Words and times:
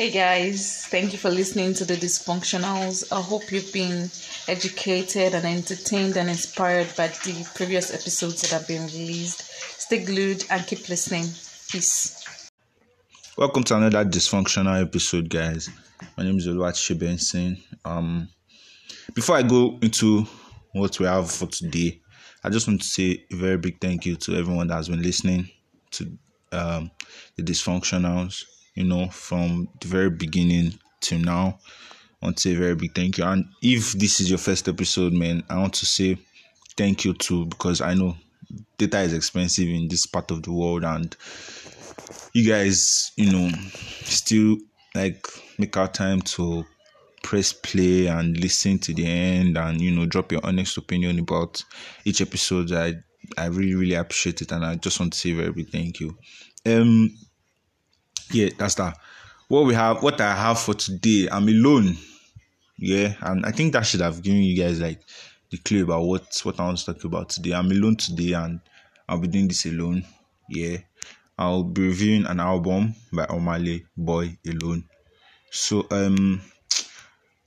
Hey 0.00 0.10
guys, 0.10 0.86
thank 0.86 1.12
you 1.12 1.18
for 1.18 1.28
listening 1.28 1.74
to 1.74 1.84
the 1.84 1.92
Dysfunktionals. 1.92 3.12
I 3.12 3.20
hope 3.20 3.52
you've 3.52 3.70
been 3.70 4.08
educated 4.48 5.34
and 5.34 5.44
entertained 5.44 6.16
and 6.16 6.30
inspired 6.30 6.86
by 6.96 7.08
the 7.08 7.46
previous 7.54 7.92
episodes 7.92 8.40
that 8.40 8.50
have 8.50 8.66
been 8.66 8.86
released. 8.86 9.42
Stay 9.78 10.02
glued 10.02 10.42
and 10.48 10.66
keep 10.66 10.88
listening. 10.88 11.24
Peace. 11.70 12.50
Welcome 13.36 13.62
to 13.64 13.76
another 13.76 14.02
dysfunctional 14.06 14.80
episode, 14.80 15.28
guys. 15.28 15.68
My 16.16 16.24
name 16.24 16.38
is 16.38 16.48
Oluwachi 16.48 16.98
Benson. 16.98 17.58
Um, 17.84 18.26
before 19.12 19.36
I 19.36 19.42
go 19.42 19.78
into 19.82 20.26
what 20.72 20.98
we 20.98 21.04
have 21.04 21.30
for 21.30 21.44
today, 21.44 22.00
I 22.42 22.48
just 22.48 22.66
want 22.66 22.80
to 22.80 22.88
say 22.88 23.26
a 23.30 23.36
very 23.36 23.58
big 23.58 23.78
thank 23.82 24.06
you 24.06 24.16
to 24.16 24.34
everyone 24.34 24.68
that 24.68 24.76
has 24.76 24.88
been 24.88 25.02
listening 25.02 25.50
to 25.90 26.10
um, 26.52 26.90
the 27.36 27.42
dysfunktionals 27.42 28.44
you 28.74 28.84
know, 28.84 29.08
from 29.08 29.68
the 29.80 29.88
very 29.88 30.10
beginning 30.10 30.78
to 31.02 31.18
now. 31.18 31.58
I 32.22 32.26
want 32.26 32.36
to 32.38 32.42
say 32.42 32.54
a 32.54 32.58
very 32.58 32.74
big 32.74 32.94
thank 32.94 33.18
you. 33.18 33.24
And 33.24 33.46
if 33.62 33.92
this 33.92 34.20
is 34.20 34.28
your 34.28 34.38
first 34.38 34.68
episode, 34.68 35.12
man, 35.12 35.42
I 35.48 35.58
want 35.58 35.74
to 35.74 35.86
say 35.86 36.18
thank 36.76 37.04
you 37.04 37.14
too 37.14 37.46
because 37.46 37.80
I 37.80 37.94
know 37.94 38.16
data 38.78 39.00
is 39.00 39.14
expensive 39.14 39.68
in 39.68 39.88
this 39.88 40.06
part 40.06 40.30
of 40.30 40.42
the 40.42 40.52
world 40.52 40.84
and 40.84 41.16
you 42.32 42.48
guys, 42.48 43.12
you 43.16 43.32
know, 43.32 43.50
still 44.02 44.56
like 44.94 45.26
make 45.58 45.76
our 45.76 45.88
time 45.88 46.20
to 46.22 46.64
press 47.22 47.52
play 47.52 48.06
and 48.06 48.38
listen 48.40 48.78
to 48.78 48.94
the 48.94 49.06
end 49.06 49.58
and 49.58 49.80
you 49.80 49.90
know 49.90 50.06
drop 50.06 50.32
your 50.32 50.40
honest 50.42 50.76
opinion 50.78 51.18
about 51.18 51.62
each 52.04 52.20
episode. 52.20 52.72
I 52.72 52.94
I 53.36 53.46
really 53.46 53.74
really 53.74 53.94
appreciate 53.94 54.40
it 54.42 54.52
and 54.52 54.64
I 54.64 54.76
just 54.76 54.98
want 54.98 55.12
to 55.12 55.18
say 55.18 55.32
very 55.32 55.52
big 55.52 55.70
thank 55.70 56.00
you. 56.00 56.16
Um 56.66 57.16
yeah, 58.32 58.50
that's 58.58 58.74
that. 58.76 58.96
What 59.48 59.66
we 59.66 59.74
have, 59.74 60.02
what 60.02 60.20
I 60.20 60.34
have 60.34 60.60
for 60.60 60.74
today, 60.74 61.28
I'm 61.30 61.48
alone. 61.48 61.96
Yeah, 62.78 63.14
and 63.20 63.44
I 63.44 63.50
think 63.50 63.72
that 63.72 63.82
should 63.82 64.00
have 64.00 64.22
given 64.22 64.42
you 64.42 64.56
guys 64.56 64.80
like 64.80 65.00
the 65.50 65.58
clue 65.58 65.84
about 65.84 66.04
what 66.04 66.40
what 66.44 66.58
I 66.58 66.64
want 66.64 66.78
to 66.78 66.86
talk 66.94 67.04
about 67.04 67.28
today. 67.28 67.52
I'm 67.52 67.70
alone 67.70 67.96
today, 67.96 68.32
and 68.32 68.60
I'll 69.08 69.18
be 69.18 69.28
doing 69.28 69.48
this 69.48 69.66
alone. 69.66 70.04
Yeah, 70.48 70.78
I'll 71.36 71.64
be 71.64 71.82
reviewing 71.82 72.26
an 72.26 72.40
album 72.40 72.94
by 73.12 73.26
Omah 73.26 73.64
Lay, 73.64 73.84
Boy 73.96 74.38
Alone. 74.46 74.84
So 75.50 75.86
um, 75.90 76.40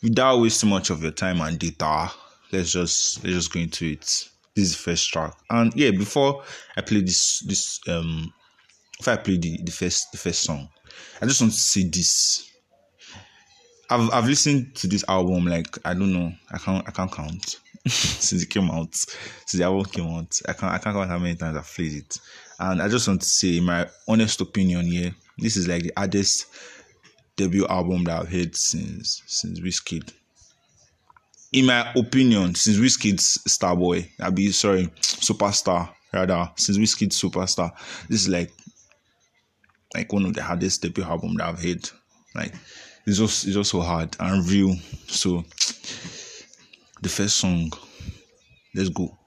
without 0.01 0.41
wasting 0.41 0.69
much 0.69 0.89
of 0.89 1.01
your 1.01 1.13
time 1.13 1.41
and 1.41 1.57
data, 1.57 2.11
let's 2.51 2.73
just 2.73 3.23
let's 3.23 3.35
just 3.35 3.53
go 3.53 3.59
into 3.59 3.85
it. 3.85 4.01
This 4.55 4.65
is 4.65 4.71
the 4.73 4.83
first 4.83 5.09
track, 5.11 5.35
and 5.49 5.73
yeah, 5.75 5.91
before 5.91 6.43
I 6.77 6.81
play 6.81 7.01
this 7.01 7.39
this 7.39 7.79
um, 7.87 8.33
if 8.99 9.07
I 9.07 9.15
play 9.17 9.37
the 9.37 9.59
the 9.63 9.71
first 9.71 10.11
the 10.11 10.17
first 10.17 10.43
song, 10.43 10.69
I 11.21 11.25
just 11.25 11.41
want 11.41 11.53
to 11.53 11.59
say 11.59 11.83
this. 11.83 12.49
I've 13.89 14.11
I've 14.11 14.25
listened 14.25 14.75
to 14.75 14.87
this 14.87 15.03
album 15.07 15.45
like 15.45 15.77
I 15.85 15.93
don't 15.93 16.13
know 16.13 16.31
I 16.51 16.57
can't 16.57 16.87
I 16.87 16.91
can't 16.91 17.11
count. 17.11 17.59
Since 17.87 18.43
it 18.43 18.49
came 18.49 18.71
out 18.71 18.95
since 18.95 19.51
the 19.51 19.63
album 19.63 19.83
came 19.85 20.07
out 20.07 20.39
I 20.47 20.53
can't 20.53 20.73
I 20.73 20.77
can't 20.77 20.95
count 20.95 21.09
how 21.09 21.19
many 21.19 21.35
times 21.35 21.57
I've 21.57 21.67
played 21.67 21.93
it. 21.93 22.19
And 22.59 22.81
I 22.81 22.87
just 22.87 23.07
want 23.07 23.21
to 23.21 23.27
say 23.27 23.59
my 23.59 23.87
honest 24.07 24.39
opinion 24.39 24.85
here. 24.85 25.13
This 25.37 25.57
is 25.57 25.67
like 25.67 25.83
the 25.83 25.91
hardest 25.97 26.45
debut 27.35 27.67
album 27.67 28.05
that 28.05 28.21
I've 28.21 28.29
heard 28.29 28.55
since 28.55 29.21
since 29.25 29.59
Wizkid. 29.59 30.13
In 31.51 31.65
my 31.65 31.91
opinion 31.95 32.55
since 32.55 32.77
Wizkid's 32.77 33.39
Starboy 33.47 34.07
I'll 34.21 34.31
be 34.31 34.51
sorry 34.51 34.87
Superstar 35.01 35.89
rather 36.13 36.49
since 36.55 36.77
Wizkid's 36.77 37.21
Superstar 37.21 37.71
this 38.07 38.21
is 38.21 38.29
like 38.29 38.51
like 39.93 40.11
one 40.11 40.25
of 40.25 40.33
the 40.33 40.43
hardest 40.43 40.81
debut 40.81 41.03
album 41.03 41.35
that 41.35 41.47
I've 41.47 41.63
heard. 41.63 41.89
Like 42.35 42.53
it's 43.05 43.17
just 43.17 43.45
it's 43.45 43.55
just 43.55 43.71
so 43.71 43.81
hard 43.81 44.15
and 44.19 44.47
real. 44.49 44.75
So 45.07 45.43
the 47.01 47.09
first 47.09 47.37
song, 47.37 47.71
let's 48.75 48.89
go. 48.89 49.17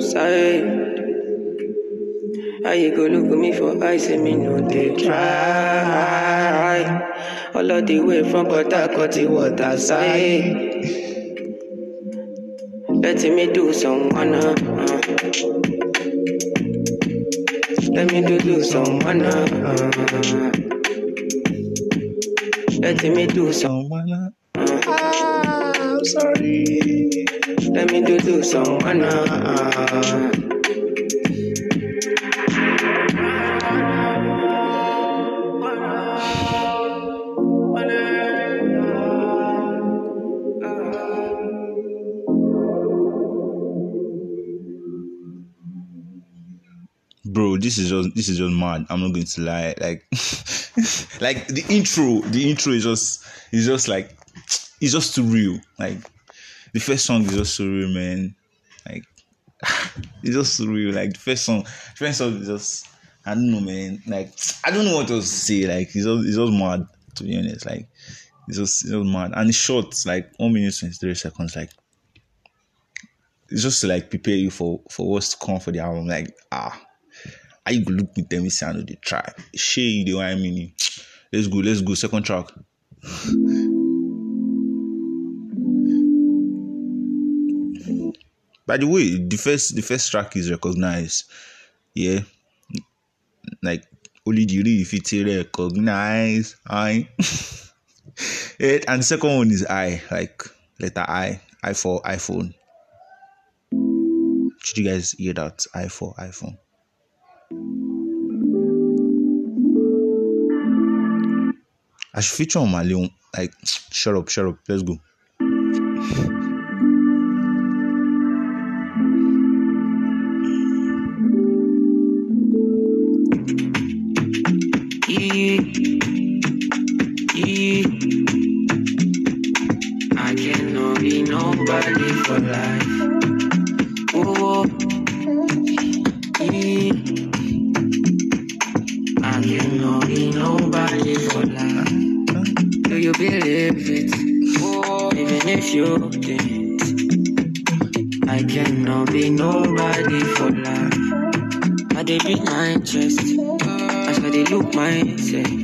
Capsize. 0.00 0.64
How 2.64 2.72
you 2.72 2.94
go 2.96 3.06
look 3.06 3.30
at 3.32 3.38
me 3.38 3.52
for 3.52 3.82
eyes 3.84 4.06
and 4.06 4.24
me 4.24 4.34
no 4.34 4.60
they 4.60 4.94
try. 4.96 5.20
All 7.54 7.70
of 7.70 7.86
the 7.86 8.00
way 8.00 8.28
from 8.30 8.46
Port 8.46 8.72
Harcourt 8.72 9.12
to 9.12 9.26
water 9.26 9.76
side. 9.78 10.84
Let 12.88 13.22
me 13.22 13.52
do 13.52 13.72
some 13.72 14.08
wanna. 14.10 14.38
Uh. 14.38 15.00
Let 17.92 18.12
me 18.12 18.20
do 18.22 18.38
do 18.38 18.62
some 18.62 18.98
wanna. 19.00 19.28
Uh. 19.28 19.90
Let 22.80 23.02
me 23.02 23.26
do 23.26 23.52
some 23.52 23.70
Someone, 23.90 24.32
ah, 24.56 25.72
I'm 25.76 26.04
sorry. 26.04 27.09
Let 27.80 27.92
me 27.92 28.02
do 28.02 28.18
do 28.18 28.42
some 28.42 28.78
wanna. 28.80 30.30
bro 47.24 47.56
this 47.56 47.78
is 47.78 47.88
just 47.88 48.14
this 48.14 48.28
is 48.28 48.36
just 48.36 48.52
mad. 48.52 48.84
I'm 48.90 49.00
not 49.00 49.14
going 49.14 49.24
to 49.24 49.40
lie. 49.40 49.74
Like 49.80 50.04
like 51.22 51.46
the 51.46 51.64
intro 51.70 52.20
the 52.28 52.50
intro 52.50 52.74
is 52.74 52.84
just 52.84 53.24
is 53.52 53.64
just 53.64 53.88
like 53.88 54.18
it's 54.82 54.92
just 54.92 55.14
too 55.14 55.22
real. 55.22 55.58
Like 55.78 55.96
the 56.72 56.80
first 56.80 57.04
song 57.04 57.22
is 57.22 57.34
just 57.34 57.54
so 57.54 57.64
real 57.64 57.88
man 57.88 58.34
like 58.88 59.04
it's 60.22 60.34
just 60.34 60.56
so 60.56 60.66
real 60.66 60.94
like 60.94 61.12
the 61.12 61.18
first 61.18 61.44
song 61.44 61.62
the 61.62 61.96
first 61.96 62.18
song 62.18 62.36
is 62.36 62.46
just 62.46 62.88
i 63.26 63.34
don't 63.34 63.50
know 63.50 63.60
man 63.60 64.02
like 64.06 64.32
i 64.64 64.70
don't 64.70 64.84
know 64.84 64.96
what 64.96 65.08
to 65.08 65.22
say 65.22 65.66
like 65.66 65.88
it's 65.94 66.04
just 66.04 66.26
it's 66.26 66.36
just 66.36 66.52
mad 66.52 66.86
to 67.14 67.24
be 67.24 67.36
honest 67.36 67.66
like 67.66 67.86
it's 68.48 68.56
just 68.56 68.82
it's 68.84 68.92
just 68.92 69.06
mad 69.06 69.32
and 69.34 69.48
it's 69.48 69.58
short 69.58 69.94
like 70.06 70.30
one 70.38 70.52
minute 70.52 70.74
23 70.78 71.14
seconds 71.14 71.56
like 71.56 71.70
it's 73.50 73.62
just 73.62 73.80
to 73.80 73.86
like 73.86 74.10
prepare 74.10 74.36
you 74.36 74.50
for 74.50 74.80
for 74.90 75.10
what's 75.10 75.34
to 75.34 75.44
come 75.44 75.60
for 75.60 75.72
the 75.72 75.80
album 75.80 76.06
like 76.06 76.32
ah 76.52 76.80
I 77.66 77.72
you 77.72 77.84
look 77.84 78.16
me 78.16 78.48
say 78.48 78.66
I 78.66 78.72
know 78.72 78.82
they 78.82 78.96
try. 78.96 79.24
Shey 79.54 79.82
you 79.82 80.04
the 80.04 80.14
one 80.14 80.26
I 80.26 80.34
mean. 80.34 80.72
Let's 81.32 81.46
go, 81.46 81.58
let's 81.58 81.80
go. 81.82 81.94
Second 81.94 82.24
track. 82.24 82.46
By 88.70 88.76
the 88.76 88.86
way, 88.86 89.18
the 89.18 89.36
first 89.36 89.74
the 89.74 89.82
first 89.82 90.12
track 90.12 90.36
is 90.36 90.48
recognized. 90.48 91.24
Yeah. 91.92 92.20
Like 93.64 93.82
only 94.24 94.46
real 94.46 94.80
if 94.80 94.94
it's 94.94 95.12
recognize. 95.12 96.54
I 96.68 97.08
it, 98.60 98.84
and 98.86 99.00
the 99.00 99.02
second 99.02 99.36
one 99.36 99.50
is 99.50 99.66
I, 99.68 100.00
like 100.12 100.44
letter 100.78 101.00
I, 101.00 101.40
I 101.64 101.72
for 101.72 102.00
iPhone. 102.02 102.54
Should 104.62 104.78
you 104.78 104.84
guys 104.84 105.16
hear 105.18 105.34
that? 105.34 105.66
I 105.74 105.88
for 105.88 106.14
iPhone. 106.14 106.56
I 112.14 112.20
should 112.20 112.36
feature 112.36 112.60
on 112.60 112.70
my 112.70 112.84
little 112.84 113.08
like 113.36 113.52
shut 113.64 114.14
up, 114.14 114.28
shut 114.28 114.46
up, 114.46 114.58
let's 114.68 114.84
go. 114.84 114.96
mindset. 154.90 155.59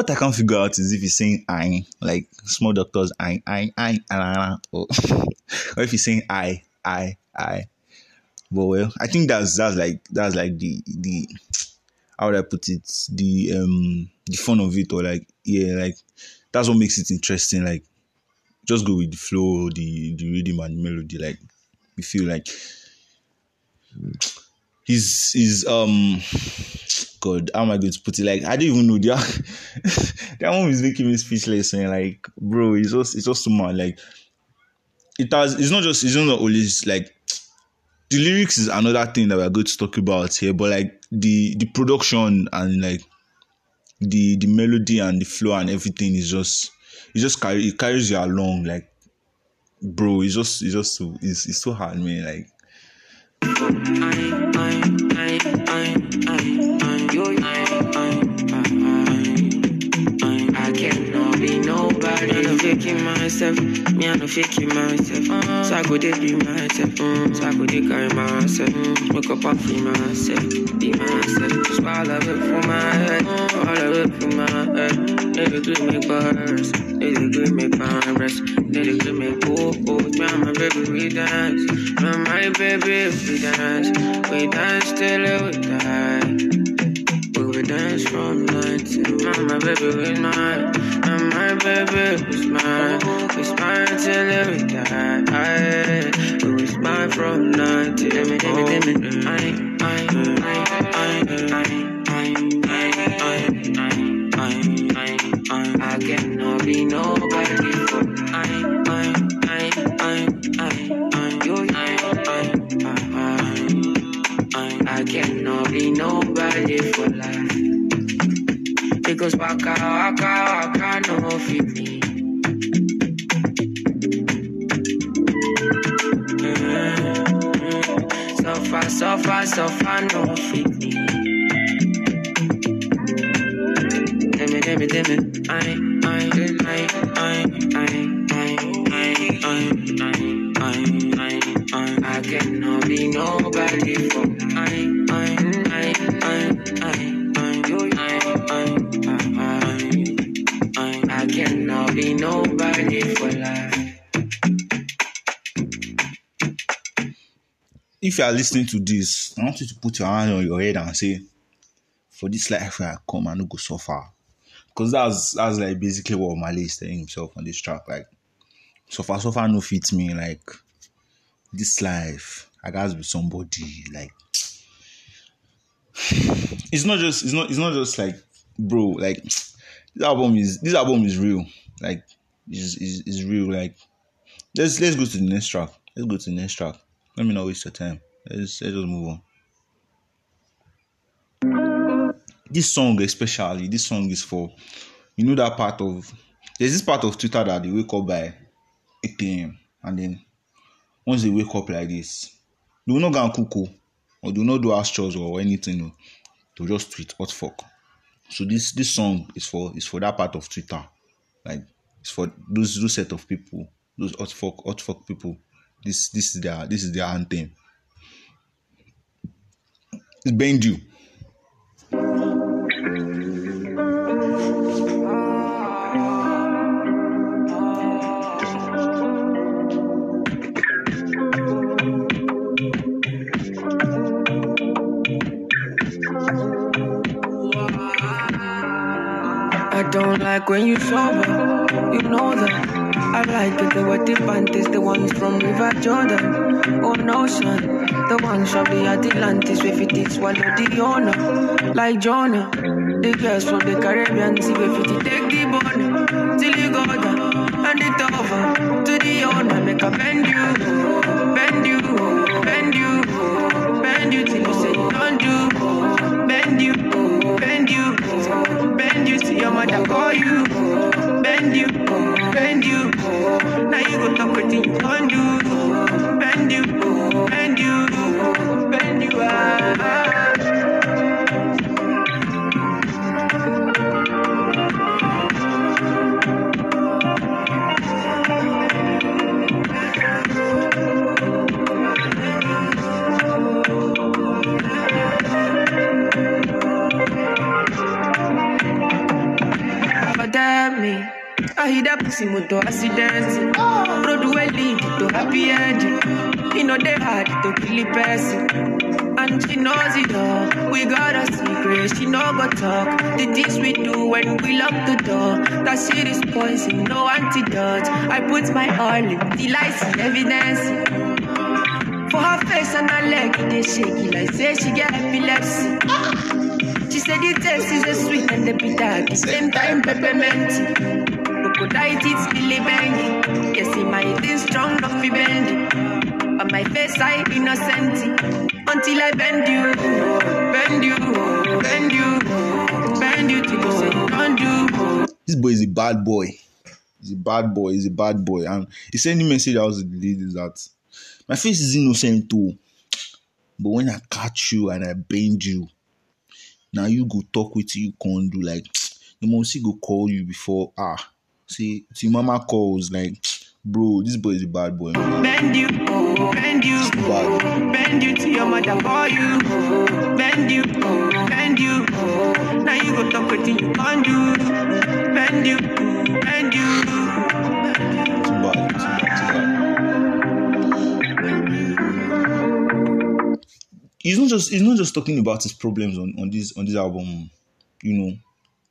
What 0.00 0.10
I 0.10 0.14
can't 0.14 0.34
figure 0.34 0.56
out 0.56 0.78
is 0.78 0.94
if 0.94 1.02
he's 1.02 1.14
saying 1.14 1.44
I, 1.46 1.84
like 2.00 2.26
small 2.46 2.72
doctors, 2.72 3.12
I, 3.20 3.42
I, 3.46 3.70
I, 3.76 4.56
or, 4.72 4.86
if 5.76 5.90
he's 5.90 6.02
saying 6.02 6.22
I, 6.30 6.62
I, 6.82 7.18
I. 7.36 7.64
But 8.50 8.64
well, 8.64 8.90
I 8.98 9.08
think 9.08 9.28
that's 9.28 9.58
that's 9.58 9.76
like 9.76 10.02
that's 10.08 10.34
like 10.34 10.56
the 10.56 10.82
the 10.86 11.28
how 12.18 12.28
would 12.28 12.36
I 12.36 12.40
put 12.40 12.70
it 12.70 12.90
the 13.12 13.58
um 13.58 14.08
the 14.24 14.38
fun 14.38 14.60
of 14.60 14.74
it 14.78 14.90
or 14.90 15.02
like 15.02 15.28
yeah 15.44 15.74
like 15.74 15.96
that's 16.50 16.70
what 16.70 16.78
makes 16.78 16.96
it 16.96 17.10
interesting 17.10 17.66
like 17.66 17.84
just 18.66 18.86
go 18.86 18.96
with 18.96 19.10
the 19.10 19.18
flow 19.18 19.68
the 19.68 20.16
the 20.16 20.32
rhythm 20.32 20.60
and 20.60 20.82
melody 20.82 21.18
like 21.18 21.38
you 21.96 22.02
feel 22.02 22.24
like 22.24 22.48
he's 24.84 25.32
he's 25.32 25.66
um 25.66 26.20
god 27.20 27.50
how 27.54 27.62
am 27.62 27.70
i 27.70 27.76
going 27.76 27.92
to 27.92 28.00
put 28.04 28.18
it? 28.18 28.24
Like 28.24 28.44
i 28.44 28.56
don't 28.56 28.66
even 28.66 28.86
know. 28.86 28.96
That 29.00 30.36
that 30.40 30.50
one 30.50 30.70
is 30.70 30.82
making 30.82 31.06
me 31.06 31.16
speechless 31.16 31.72
and 31.72 31.90
like 31.90 32.26
bro 32.40 32.74
it's 32.74 32.92
just 32.92 33.16
it's 33.16 33.26
just 33.26 33.44
too 33.44 33.50
much. 33.50 33.76
Like 33.76 33.98
it 35.18 35.32
has 35.32 35.54
it's 35.54 35.70
not 35.70 35.82
just 35.82 36.02
it's 36.02 36.16
not 36.16 36.38
always 36.38 36.86
like 36.86 37.14
the 38.10 38.18
lyrics 38.18 38.58
is 38.58 38.68
another 38.68 39.06
thing 39.06 39.28
that 39.28 39.36
we're 39.36 39.50
going 39.50 39.66
to 39.66 39.76
talk 39.76 39.96
about 39.98 40.34
here 40.34 40.52
but 40.52 40.70
like 40.70 41.00
the 41.12 41.54
the 41.58 41.66
production 41.66 42.48
and 42.52 42.82
like 42.82 43.02
the 44.00 44.36
the 44.36 44.46
melody 44.46 44.98
and 44.98 45.20
the 45.20 45.24
flow 45.24 45.54
and 45.54 45.70
everything 45.70 46.14
is 46.14 46.30
just 46.30 46.72
it 47.14 47.18
just 47.18 47.40
carry 47.40 47.64
it 47.64 47.78
carries 47.78 48.10
you 48.10 48.18
along. 48.18 48.64
Like 48.64 48.90
bro 49.82 50.22
it's 50.22 50.34
just 50.34 50.62
it's 50.62 50.72
just 50.72 50.94
so 50.94 51.14
it's, 51.20 51.46
it's 51.46 51.62
so 51.62 51.72
hard 51.72 51.98
man. 51.98 52.24
Like 52.24 52.48
I, 53.42 54.52
I. 54.56 54.99
faking 62.70 63.02
myself, 63.02 63.58
me 63.60 64.08
I 64.08 64.14
no 64.14 64.26
faking 64.28 64.68
myself. 64.68 65.24
So 65.66 65.74
I 65.74 65.82
go 65.82 65.98
dey 65.98 66.12
be 66.18 66.34
myself, 66.36 66.94
oh. 67.00 67.32
so 67.32 67.44
I 67.48 67.52
go 67.54 67.66
dey 67.66 67.80
carry 67.86 68.08
myself. 68.10 68.70
Wake 69.12 69.30
up 69.30 69.44
and 69.44 69.60
free 69.60 69.80
myself, 69.80 70.78
be 70.78 70.92
myself. 70.92 71.52
Just 71.66 71.82
all 71.82 72.10
of 72.10 72.28
it 72.28 72.38
for 72.38 72.68
my 72.68 72.80
head, 72.80 73.26
all 73.26 73.76
of 73.76 73.96
it 73.96 74.22
for 74.22 74.28
my 74.36 74.50
head. 74.78 75.34
They 75.34 75.46
dey 75.46 75.60
give 75.60 75.80
me 75.82 75.98
bars, 76.06 76.70
they 76.72 77.12
dey 77.14 77.28
give 77.30 77.52
me 77.52 77.68
powers, 77.70 78.40
they 78.40 78.82
dey 78.84 78.98
give 78.98 79.16
me 79.18 79.36
cool, 79.42 79.74
cool. 79.74 79.98
Me 80.00 80.26
and 80.26 80.44
my 80.44 80.52
baby 80.52 80.90
we 80.90 81.08
dance, 81.08 81.72
me 81.72 82.08
and 82.08 82.24
my 82.24 82.50
baby 82.50 83.08
we 83.10 83.40
dance, 83.40 84.30
we 84.30 84.46
dance 84.46 84.92
till 84.92 85.46
we 85.46 85.52
die 85.52 86.59
dance 87.70 88.02
from 88.08 88.46
night 88.46 88.84
to 88.84 89.00
night. 89.00 89.42
My 89.48 89.58
baby 89.58 89.86
was 89.96 90.18
mine, 90.18 90.74
and 91.06 91.22
my 91.30 91.54
baby 91.54 92.24
was 92.26 92.46
mine. 92.46 92.98
Was 93.36 93.50
mine 93.60 93.86
till 94.02 94.50
we 94.50 94.58
died. 94.66 95.30
I, 95.30 96.10
it 96.42 96.44
was 96.44 96.76
mine 96.78 97.10
from 97.12 97.52
night 97.52 97.96
to 97.98 98.08
night. 98.08 98.44
I, 98.44 99.54
I, 99.80 100.06
I, 100.42 100.66
I, 100.90 101.28
I, 102.08 102.34
I, 103.22 103.54
I, 105.50 105.94
I 105.94 105.98
cannot 105.98 106.64
be 106.64 106.84
nobody 106.84 107.70
I 108.32 108.34
I, 108.34 108.50
I, 108.88 109.14
I, 109.46 109.70
I, 110.00 110.96
I. 110.96 110.99
cannot 115.22 115.70
be 115.72 115.90
nobody 115.90 116.78
for 116.92 117.08
life. 117.08 117.52
Because 119.02 119.36
waka 119.36 119.74
waka 119.80 120.32
waka 120.50 121.00
no 121.08 121.30
fit 121.38 121.64
me. 121.76 122.00
Mm, 126.30 128.42
Suffer, 128.42 128.90
suffer, 128.90 129.46
suffer 129.46 130.06
no 130.14 130.36
fit 130.36 130.68
me. 130.78 130.92
Me, 134.38 134.60
me, 134.76 134.86
tell 134.88 135.04
me. 135.04 135.16
I, 135.48 135.78
I, 136.04 136.30
I, 136.66 136.66
I, 136.66 136.88
I, 137.16 137.46
I, 137.84 137.96
I, 138.92 139.40
I, 139.44 139.72
I, 140.60 141.40
I, 141.72 141.98
I, 142.04 142.20
cannot 142.22 142.88
be 142.88 143.08
nobody 143.08 143.94
for 144.10 144.22
I, 144.22 144.39
if 158.10 158.18
you 158.18 158.24
are 158.24 158.32
listening 158.32 158.66
to 158.66 158.80
this, 158.80 159.38
I 159.38 159.44
want 159.44 159.60
you 159.60 159.68
to 159.68 159.74
put 159.76 160.00
your 160.00 160.08
hand 160.08 160.32
on 160.32 160.44
your 160.44 160.60
head 160.60 160.76
and 160.76 160.96
say, 160.96 161.20
"For 162.10 162.28
this 162.28 162.50
life 162.50 162.80
I 162.80 162.96
come, 163.08 163.28
I 163.28 163.34
no 163.34 163.44
go 163.44 163.56
far, 163.78 164.12
because 164.66 164.90
that's 164.90 165.30
that's 165.30 165.60
like 165.60 165.78
basically 165.78 166.16
what 166.16 166.36
Mali 166.36 166.62
is 166.62 166.76
telling 166.76 166.98
himself 166.98 167.30
on 167.36 167.44
this 167.44 167.60
track. 167.60 167.82
Like, 167.86 168.08
so 168.88 169.04
far, 169.04 169.20
so 169.20 169.30
far 169.30 169.46
no 169.46 169.60
fits 169.60 169.92
me. 169.92 170.12
Like, 170.12 170.42
this 171.52 171.80
life, 171.80 172.50
I 172.64 172.72
gotta 172.72 172.96
be 172.96 173.04
somebody. 173.04 173.84
Like, 173.94 174.10
it's 176.72 176.84
not 176.84 176.98
just 176.98 177.22
it's 177.22 177.32
not 177.32 177.48
it's 177.48 177.58
not 177.58 177.74
just 177.74 177.96
like, 177.96 178.16
bro. 178.58 178.88
Like, 178.88 179.22
this 179.22 179.56
album 180.02 180.34
is 180.34 180.60
this 180.60 180.74
album 180.74 181.04
is 181.04 181.16
real. 181.16 181.46
Like, 181.80 182.02
is 182.50 182.76
is 182.76 183.02
is 183.06 183.24
real. 183.24 183.52
Like, 183.52 183.76
let's 184.56 184.80
let's 184.80 184.96
go 184.96 185.04
to 185.04 185.18
the 185.18 185.30
next 185.32 185.46
track. 185.46 185.70
Let's 185.94 186.08
go 186.08 186.16
to 186.16 186.30
the 186.30 186.34
next 186.34 186.54
track. 186.54 186.74
Let 187.16 187.26
me 187.26 187.34
not 187.34 187.46
waste 187.46 187.64
your 187.64 187.72
time. 187.72 188.00
Let's, 188.28 188.60
let's 188.62 188.74
just 188.74 188.86
move 188.86 189.08
on. 189.08 189.22
This 192.50 192.72
song, 192.74 193.00
especially, 193.02 193.68
this 193.68 193.86
song 193.86 194.10
is 194.10 194.22
for 194.22 194.52
you 195.16 195.24
know 195.24 195.34
that 195.36 195.56
part 195.56 195.80
of 195.80 196.12
there's 196.58 196.72
this 196.72 196.82
part 196.82 197.04
of 197.04 197.16
Twitter 197.16 197.44
that 197.44 197.62
they 197.62 197.70
wake 197.70 197.92
up 197.92 198.06
by 198.06 198.34
8 199.04 199.22
a.m. 199.22 199.58
and 199.82 199.98
then 199.98 200.20
once 201.06 201.22
they 201.22 201.30
wake 201.30 201.54
up 201.54 201.68
like 201.68 201.88
this, 201.88 202.36
they 202.86 202.92
will 202.92 203.00
not 203.00 203.12
go 203.12 203.24
and 203.24 203.32
cook 203.32 203.48
oh, 203.56 203.68
or 204.22 204.32
do 204.32 204.44
not 204.44 204.60
do 204.60 204.70
house 204.70 204.98
or 204.98 205.40
anything. 205.40 205.82
oh. 205.82 205.92
They'll 206.56 206.66
just 206.68 206.92
tweet 206.92 207.14
what 207.16 207.30
fuck. 207.30 207.62
So 208.28 208.44
this 208.44 208.72
this 208.72 208.90
song 208.90 209.30
is 209.34 209.46
for 209.46 209.72
is 209.76 209.86
for 209.86 210.00
that 210.00 210.16
part 210.16 210.36
of 210.36 210.48
Twitter. 210.48 210.84
Like 211.44 211.62
it's 212.00 212.10
for 212.10 212.30
those 212.48 212.80
those 212.80 212.94
set 212.94 213.12
of 213.12 213.26
people, 213.26 213.68
those 213.98 214.14
hot 214.18 214.30
fuck 214.30 214.64
hot 214.64 214.80
fuck 214.80 215.06
people. 215.06 215.36
This 215.82 216.10
this 216.10 216.34
is 216.36 216.42
their 216.42 216.66
this 216.66 216.82
is 216.82 216.92
their 216.92 217.06
anthem. 217.06 217.52
It's 220.24 220.32
Bend 220.36 220.64
You. 220.64 220.76
I 239.72 239.88
don't 239.90 240.20
like 240.20 240.46
when 240.50 240.66
you 240.66 240.76
sober, 240.78 241.66
you 241.94 242.02
know 242.02 242.34
that. 242.34 242.79
I 243.12 243.22
like 243.24 243.60
it, 243.60 243.74
the 243.74 243.82
wetty 243.82 244.14
panties, 244.14 244.66
the 244.66 244.80
ones 244.80 245.12
from 245.12 245.40
River 245.40 245.72
Jordan. 245.80 246.60
No, 247.04 247.26
son, 247.26 247.60
the 248.08 248.18
ones 248.22 248.52
from 248.52 248.64
the 248.66 248.86
Atlantis, 248.86 249.64
if 249.64 249.80
it 249.80 249.92
is 249.96 250.14
swallow 250.14 250.34
the 250.34 250.80
owner. 250.80 251.74
Like 251.74 251.98
Jonah, 252.00 252.48
the 252.52 253.12
girls 253.20 253.44
from 253.44 253.58
the 253.60 253.80
Caribbean, 253.80 254.40
see 254.40 254.52
if 254.52 254.78
it 254.78 255.00
take 255.04 255.28
the 255.28 255.44
bone, 255.50 256.38
till 256.38 256.56
you 256.56 256.70
go 256.70 256.84
down, 256.86 257.66
and 257.66 257.80
it 257.82 258.00
over. 258.00 258.84
To 258.84 258.98
the 258.98 259.24
owner, 259.24 259.60
make 259.64 259.82
I 259.82 259.90
bend 259.90 260.26
you, 260.26 260.54
bend 261.34 261.66
you, 261.66 261.80
bend 262.42 262.74
you, 262.74 263.02
bend 263.82 264.14
you 264.14 264.24
till 264.24 264.46
you 264.46 264.54
say 264.54 264.70
you 264.70 264.90
don't 264.90 265.18
do. 265.18 265.48
Bend 266.28 266.62
you, 266.62 266.74
bend 267.38 267.70
you, 267.70 267.96
bend 268.76 269.08
you 269.08 269.18
till 269.18 269.32
your 269.36 269.50
mother 269.50 269.84
call 269.84 270.09
what 274.66 275.10
you. 275.10 275.40
Bend 276.18 276.52
you, 276.52 276.64
bend 277.28 277.58
you, 277.58 277.86
you. 277.88 279.20
Ah, 279.22 279.76
ah. 279.80 280.10
I 301.56 301.70
hit 301.70 301.84
that 301.84 301.98
pussy 302.02 302.24
moto 302.24 302.58
accident. 302.58 303.49
Happy 305.20 305.50
ending. 305.50 306.56
You 306.56 306.64
know 306.64 306.78
they 306.78 306.94
hard 306.94 307.26
to 307.26 307.52
kill 307.60 307.80
a 307.80 307.92
person. 307.92 308.48
And 309.18 309.42
she 309.44 309.56
knows 309.56 309.94
it 309.96 310.14
all. 310.14 310.70
We 310.70 310.86
got 310.86 311.14
a 311.14 311.26
secret. 311.30 311.96
She 311.96 312.06
know 312.06 312.32
go 312.32 312.48
talk. 312.48 312.98
The 313.18 313.26
things 313.34 313.58
we 313.58 313.72
do 313.74 314.06
when 314.06 314.38
we 314.38 314.58
lock 314.58 314.76
the 314.88 314.96
door. 315.04 315.32
That 315.64 315.78
shit 315.78 316.06
is 316.06 316.20
poison, 316.32 316.84
no 316.84 317.08
antidote. 317.08 317.86
I 318.16 318.20
put 318.20 318.52
my 318.54 318.68
all 318.78 319.04
in 319.04 319.18
the 319.36 319.54
I 319.56 319.70
see 319.78 320.00
evidence. 320.00 320.62
For 322.10 322.20
her 322.20 322.38
face 322.46 322.74
and 322.74 322.90
her 322.90 323.06
leg, 323.08 323.52
is 323.52 323.74
shaky 323.74 324.08
like 324.08 324.32
say 324.32 324.54
she 324.54 324.72
get 324.72 324.92
epilepsy. 324.94 325.68
She 326.90 326.98
said 326.98 327.20
the 327.20 327.38
taste 327.42 327.72
is 327.72 327.84
a 327.84 327.94
sweet 327.94 328.32
and 328.32 328.48
the 328.48 328.54
bitter 328.54 329.04
the 329.06 329.16
same 329.16 329.50
time 329.50 329.82
peppermint. 329.82 330.99
Crocodile 331.70 332.00
teeth 332.00 332.32
really. 332.34 332.56
Yes, 333.56 333.76
in 333.76 333.90
my 333.90 334.02
thing 334.20 334.38
strong, 334.38 334.80
my 336.50 336.64
face, 336.64 336.98
I 336.98 337.22
innocent. 337.32 338.20
Until 338.68 339.02
I 339.02 339.12
bend 339.12 339.46
you, 339.46 339.74
bend 340.52 340.84
you, 340.84 340.96
bend 341.62 341.92
you, 341.92 342.18
bend 342.98 343.30
you 343.30 343.42
say 343.72 343.90
don't 343.90 344.36
do. 344.36 345.06
This 345.26 345.36
boy 345.36 345.48
is 345.50 345.62
a 345.62 345.68
bad 345.68 346.04
boy. 346.04 346.26
He's 347.00 347.12
a 347.12 347.16
bad 347.16 347.54
boy. 347.54 347.72
He's 347.72 347.86
a 347.86 347.90
bad 347.90 348.24
boy. 348.24 348.46
And 348.46 348.66
he 348.90 348.98
sent 348.98 349.18
me 349.18 349.26
a 349.26 349.28
message 349.28 349.56
I 349.56 349.62
was 349.62 349.78
the 349.84 349.88
ladies 349.94 350.34
that 350.34 350.68
my 351.28 351.36
face 351.36 351.60
is 351.60 351.76
innocent 351.76 352.28
too. 352.28 352.58
But 353.60 353.70
when 353.70 353.90
I 353.90 354.00
catch 354.10 354.52
you 354.52 354.70
and 354.70 354.84
I 354.84 354.94
bend 354.94 355.44
you, 355.44 355.68
now 356.72 356.86
you 356.86 357.06
go 357.06 357.22
talk 357.32 357.54
with 357.54 357.76
you 357.76 357.92
can't 358.02 358.32
do 358.32 358.40
like 358.40 358.66
the 359.20 359.28
must 359.28 359.62
go 359.62 359.76
call 359.80 360.10
you 360.10 360.24
before 360.24 360.72
ah 360.76 361.12
see 361.50 361.84
see 361.94 362.08
mama 362.08 362.38
calls 362.48 362.90
like 362.90 363.16
bro 363.64 364.02
this 364.02 364.16
boy 364.16 364.30
is 364.30 364.44
a 364.44 364.46
bad 364.46 364.78
boy 364.78 364.92
man. 364.92 365.22
Bend 365.22 365.56
you, 365.56 365.68
bend 366.32 366.64
you, 366.64 366.90
bad. 366.92 367.72
bend 367.72 368.02
you 368.02 368.14
till 368.14 368.28
your 368.28 368.46
mother 368.46 368.80
call 368.80 369.08
you. 369.08 369.38
Bend 370.16 370.50
you, 370.50 370.64
bend 370.64 371.58
you. 371.58 371.84
Now 372.64 372.74
you 372.74 372.94
go 372.94 373.10
talk 373.10 373.30
with 373.30 373.46
you 373.48 373.72
can't 373.72 374.04
do. 374.04 374.34
Bend 375.14 375.46
you, 375.46 375.58
bend 376.20 376.54
you. 376.54 376.82
Too 378.24 378.36
bad, 378.44 378.70
too 378.70 378.86
bad, 378.98 379.18
too 379.18 379.26
bad. 383.26 383.38
He's 383.98 384.18
not 384.18 384.28
just 384.28 384.50
he's 384.50 384.62
not 384.62 384.78
just 384.78 384.94
talking 384.94 385.18
about 385.18 385.42
his 385.42 385.52
problems 385.52 385.98
on, 385.98 386.14
on 386.18 386.30
this 386.30 386.56
on 386.56 386.64
this 386.64 386.76
album, 386.76 387.30
you 387.82 387.98
know. 387.98 388.16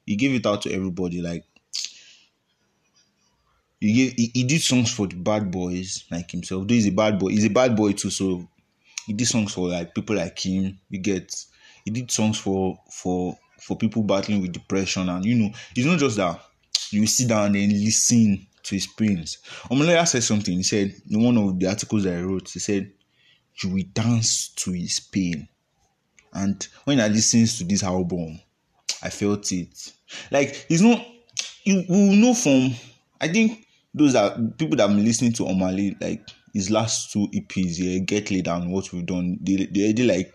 He 0.05 0.15
gave 0.15 0.33
it 0.33 0.45
out 0.47 0.63
to 0.63 0.73
everybody, 0.73 1.21
like 1.21 1.43
he 3.79 3.93
gave 3.93 4.13
he, 4.13 4.31
he 4.33 4.43
did 4.43 4.61
songs 4.61 4.91
for 4.93 5.07
the 5.07 5.15
bad 5.15 5.51
boys 5.51 6.05
like 6.11 6.31
himself. 6.31 6.67
Though 6.67 6.73
he's 6.73 6.87
a 6.87 6.91
bad 6.91 7.17
boy, 7.19 7.29
he's 7.29 7.45
a 7.45 7.49
bad 7.49 7.75
boy 7.75 7.93
too, 7.93 8.09
so 8.09 8.47
he 9.05 9.13
did 9.13 9.27
songs 9.27 9.53
for 9.53 9.69
like 9.69 9.95
people 9.95 10.15
like 10.15 10.37
him. 10.45 10.79
You 10.89 10.99
get 10.99 11.35
he 11.85 11.91
did 11.91 12.11
songs 12.11 12.37
for 12.37 12.77
for 12.91 13.37
for 13.59 13.77
people 13.77 14.03
battling 14.03 14.41
with 14.41 14.53
depression 14.53 15.09
and 15.09 15.25
you 15.25 15.35
know 15.35 15.49
it's 15.75 15.85
not 15.85 15.99
just 15.99 16.17
that 16.17 16.39
you 16.91 17.05
sit 17.07 17.27
down 17.27 17.55
and 17.55 17.71
listen 17.71 18.45
to 18.63 18.75
his 18.75 18.87
pains. 18.87 19.39
Omah 19.69 19.87
Lay 19.87 20.05
said 20.05 20.23
something. 20.23 20.55
He 20.55 20.63
said 20.63 20.93
in 21.09 21.23
one 21.23 21.37
of 21.37 21.59
the 21.59 21.67
articles 21.67 22.03
that 22.03 22.17
I 22.17 22.21
wrote, 22.21 22.49
he 22.49 22.59
said 22.59 22.91
you 23.61 23.69
will 23.69 23.83
dance 23.93 24.49
to 24.49 24.71
his 24.71 24.99
pain. 24.99 25.47
And 26.33 26.65
when 26.83 26.99
I 26.99 27.07
listened 27.07 27.47
to 27.49 27.63
this 27.63 27.83
album, 27.83 28.39
I 29.01 29.09
felt 29.09 29.51
it. 29.51 29.93
Like 30.31 30.65
it's 30.69 30.81
not 30.81 31.05
you 31.63 31.85
will 31.87 32.13
know 32.13 32.33
from 32.33 32.71
I 33.21 33.27
think 33.27 33.65
those 33.93 34.15
are 34.15 34.37
people 34.57 34.77
that 34.77 34.87
been 34.87 35.03
listening 35.03 35.33
to 35.33 35.43
Omah 35.43 35.75
Lay 35.75 35.95
like 35.99 36.27
his 36.53 36.69
last 36.69 37.11
two 37.11 37.27
EPs 37.27 37.77
here, 37.77 37.99
Get 37.99 38.31
Layd 38.31 38.47
and 38.47 38.71
What 38.71 38.91
We've 38.91 39.05
Done, 39.05 39.37
they 39.41 39.67
they 39.71 39.83
already 39.83 40.03
like 40.03 40.33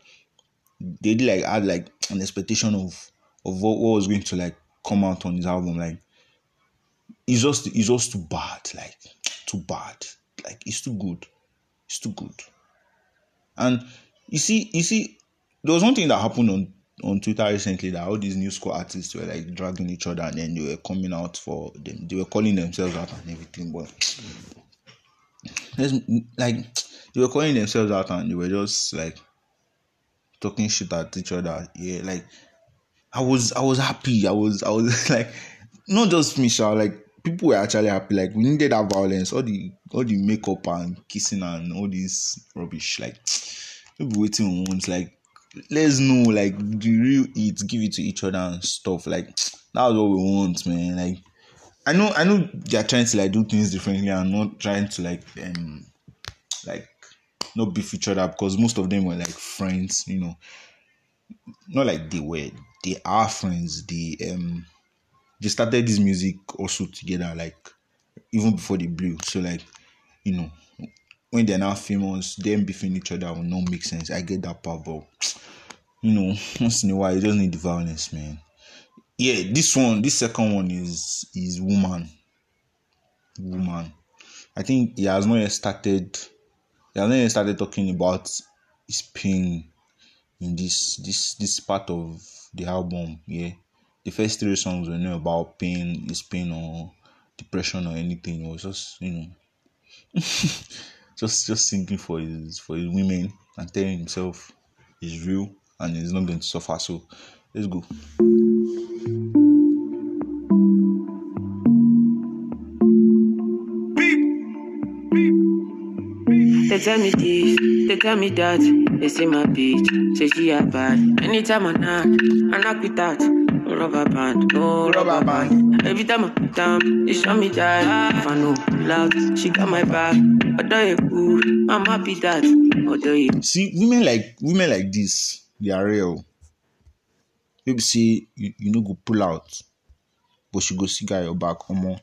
they 0.81 1.15
did 1.15 1.27
like 1.27 1.45
had 1.45 1.67
like 1.67 1.89
an 2.11 2.21
expectation 2.21 2.75
of 2.75 3.11
of 3.47 3.61
what, 3.61 3.79
what 3.79 3.95
was 3.95 4.07
going 4.07 4.23
to 4.23 4.37
like 4.37 4.57
come 4.87 5.05
out 5.05 5.25
on 5.27 5.37
his 5.37 5.47
album. 5.47 5.79
Like 5.79 5.99
it's 7.27 7.43
just 7.43 7.67
it's 7.67 7.89
just 7.89 8.13
too 8.13 8.25
bad, 8.29 8.61
like 8.75 8.97
too 9.47 9.59
bad. 9.59 9.97
Like 10.45 10.63
it's 10.67 10.81
too 10.81 10.95
good. 10.95 11.27
It's 11.87 11.99
too 11.99 12.13
good. 12.13 12.35
And 13.57 13.85
you 14.29 14.39
see, 14.39 14.71
you 14.73 14.83
see, 14.83 15.19
there 15.63 15.75
was 15.75 15.83
one 15.83 15.95
thing 15.95 16.09
that 16.09 16.21
happened 16.21 16.51
on 16.51 16.73
on 17.03 17.21
Twitter 17.21 17.45
recently 17.45 17.91
that 17.91 18.07
all 18.07 18.19
these 18.19 18.37
new 18.37 18.51
school 18.51 18.73
artists 18.73 19.15
were 19.15 19.25
like 19.25 19.53
dragging 19.55 19.91
each 19.91 20.07
other 20.07 20.23
and 20.23 20.39
then 20.39 20.55
they 20.55 20.69
were 20.71 20.77
coming 20.77 21.13
out 21.13 21.37
for 21.37 21.73
them. 21.75 22.07
They 22.09 22.17
were 22.17 22.25
calling 22.25 22.55
themselves 22.55 22.97
out 22.97 23.13
and 23.13 23.31
everything, 23.31 23.73
but 23.73 23.91
like 26.39 26.75
they 27.15 27.21
were 27.21 27.29
calling 27.29 27.55
themselves 27.55 27.91
out 27.91 28.11
and 28.11 28.31
they 28.31 28.35
were 28.35 28.49
just 28.49 28.95
like 28.95 29.19
talking 30.41 30.69
shit 30.69 30.93
at 30.93 31.17
each 31.17 31.33
other. 31.33 31.67
Yeah, 31.75 32.03
like 32.05 32.25
I 33.13 33.23
was 33.23 33.53
I 33.53 33.61
was 33.63 33.79
happy. 33.79 34.27
I 34.27 34.33
was 34.33 34.63
I 34.63 34.71
was 34.71 35.11
like 35.17 35.29
not 35.89 36.11
just 36.11 36.39
me, 36.39 36.49
like 36.59 37.05
people 37.25 37.49
were 37.49 37.57
actually 37.57 37.89
happy. 37.89 38.15
Like 38.15 38.35
we 38.35 38.45
needed 38.45 38.73
that 38.73 38.91
violence, 38.91 39.33
all 39.33 39.43
the 39.43 39.73
all 39.91 40.05
the 40.05 40.17
makeup 40.17 40.67
and 40.69 41.07
kissing 41.09 41.43
and 41.43 41.73
all 41.73 41.89
this 41.89 42.39
rubbish. 42.55 43.01
Like 43.01 43.17
people 43.99 44.21
waiting 44.23 44.47
on 44.47 44.65
once, 44.69 44.87
like 44.87 45.19
let's 45.71 45.99
know 45.99 46.31
like 46.31 46.57
the 46.59 47.01
real 47.01 47.27
it, 47.35 47.61
give 47.67 47.83
it 47.83 47.93
to 47.95 48.03
each 48.03 48.25
other 48.25 48.39
and 48.39 48.65
stuff. 48.65 49.07
Like 49.07 49.29
that's 49.29 49.55
what 49.75 49.93
we 49.95 50.17
want, 50.17 50.67
man. 50.67 50.97
Like 50.97 51.19
I 51.87 51.93
know 51.93 52.09
I 52.17 52.25
know 52.25 52.49
they're 52.55 52.85
trying 52.85 53.07
to 53.07 53.17
like 53.17 53.33
do 53.33 53.45
things 53.45 53.71
differently 53.73 54.09
and 54.09 54.33
not 54.33 54.61
trying 54.61 54.89
to 54.89 55.03
like 55.03 55.25
um 55.43 55.87
like 56.67 56.89
not 57.57 57.75
beef 57.75 57.95
each 57.95 58.09
other 58.09 58.27
because 58.29 58.59
most 58.59 58.79
of 58.79 58.91
them 58.91 59.05
were 59.05 59.17
like 59.17 59.29
friends, 59.29 60.05
you 60.09 60.21
know. 60.21 60.35
Not 61.69 61.87
like 61.87 62.11
they 62.11 62.21
were, 62.21 62.51
they 62.83 62.97
are 63.05 63.29
friends. 63.29 63.85
They 63.87 64.17
um 64.31 64.65
they 65.41 65.49
started 65.49 65.87
this 65.87 65.99
music 65.99 66.37
also 66.59 66.87
together, 66.87 67.33
like 67.37 67.57
even 68.33 68.57
before 68.57 68.79
they 68.79 68.87
blew. 68.87 69.19
So 69.25 69.41
like, 69.41 69.63
you 70.25 70.37
know, 70.37 70.51
when 71.35 71.45
they're 71.47 71.59
now 71.59 71.75
famous, 71.75 72.37
them 72.37 72.64
beefing 72.64 72.95
each 72.95 73.11
other 73.11 73.26
will 73.33 73.43
not 73.43 73.69
make 73.69 73.83
sense. 73.83 74.09
I 74.09 74.21
get 74.21 74.43
that 74.43 74.62
part, 74.62 74.85
but 74.85 75.03
you 76.00 76.12
know, 76.12 76.37
once 76.61 76.85
in 76.85 76.93
a 76.93 76.97
while 76.97 77.12
you 77.12 77.21
just 77.21 77.37
need 77.37 77.53
the 77.53 77.59
violence, 77.59 78.12
man. 78.12 78.38
Yeah, 79.19 79.53
this 79.53 79.75
one, 79.75 80.00
this 80.00 80.19
second 80.19 80.55
one 80.55 80.71
is 80.71 81.29
is 81.35 81.61
woman. 81.61 82.09
Woman. 83.41 83.93
I 84.57 84.62
think 84.62 84.97
he 84.97 85.07
has 85.07 85.26
not 85.26 85.41
yet 85.41 85.50
started 85.50 86.17
he 86.95 87.00
has 87.00 87.09
not 87.09 87.17
yet 87.17 87.31
started 87.33 87.59
talking 87.59 87.91
about 87.91 88.31
his 88.87 89.03
pain 89.03 89.73
in 90.41 90.55
this 90.55 90.99
this 90.99 91.35
this 91.35 91.59
part 91.59 91.91
of 91.91 92.23
the 92.55 92.67
album. 92.67 93.19
Yeah. 93.26 93.50
The 94.05 94.12
first 94.12 94.38
three 94.38 94.55
songs 94.55 94.88
were 94.88 94.99
not 94.99 95.17
about 95.17 95.59
pain, 95.59 96.07
his 96.09 96.23
pain 96.23 96.53
or 96.53 96.93
depression 97.37 97.88
or 97.88 97.97
anything. 97.97 98.45
It 98.45 98.53
was 98.53 98.62
just, 98.62 99.00
you 99.00 99.11
know, 100.14 100.23
just 101.25 101.47
just 101.47 101.69
singing 101.69 101.97
for 101.97 102.21
his 102.21 102.59
for 102.59 102.76
his 102.76 102.87
women 102.87 103.33
and 103.57 103.73
telling 103.73 103.99
himself 103.99 104.52
he's 105.00 105.26
real 105.26 105.49
and 105.81 105.97
he's 105.97 106.12
not 106.12 106.26
going 106.26 106.38
to 106.38 106.47
suffer. 106.47 106.78
So 106.78 107.02
let's 107.54 107.66
go. 107.66 107.83
They 116.69 116.81
tell 116.81 116.99
me 116.99 117.11
this, 117.11 117.88
they 117.88 117.97
tell 117.97 118.16
me 118.16 118.28
that. 118.31 118.61
They 119.00 119.09
say 119.09 119.26
my 119.26 119.45
bitch, 119.45 120.16
say 120.19 120.28
she 120.28 120.50
a 120.50 120.62
bad. 120.62 120.99
Anytime 121.23 121.66
I 121.66 121.73
knock, 121.73 122.07
I 122.07 122.59
knock 122.59 122.85
it 122.85 122.99
out. 122.99 123.44
Rubber 123.75 124.04
band, 124.09 124.52
oh, 124.54 124.88
no 124.88 124.90
rubber 124.90 125.25
band. 125.25 125.87
Every 125.87 126.04
time 126.04 126.25
I 126.25 126.28
down, 126.54 127.07
they 127.07 127.12
show 127.12 127.35
me 127.35 127.49
that 127.49 128.14
if 128.16 128.26
I 128.26 128.35
know 128.35 128.54
loud, 128.87 129.38
she 129.38 129.50
got 129.50 129.69
my 129.69 129.85
back. 129.85 130.16
Although 130.59 130.83
you 130.83 130.97
cool, 130.97 131.71
I'm 131.71 131.85
happy 131.85 132.14
that. 132.21 132.45
See, 133.45 133.73
women 133.75 134.04
like 134.04 134.37
women 134.40 134.71
like 134.71 134.93
this, 134.93 135.47
they 135.61 135.71
are 135.71 135.85
real. 135.85 136.25
Maybe 137.66 137.81
say 137.81 138.26
you, 138.35 138.52
you 138.59 138.73
know 138.73 138.81
go 138.83 138.97
pull 139.04 139.23
out, 139.23 139.61
but 140.52 140.62
she 140.62 140.76
go 140.76 140.87
see 140.87 141.07
guy 141.07 141.23
your 141.23 141.35
back. 141.35 141.59
Omo, 141.71 141.99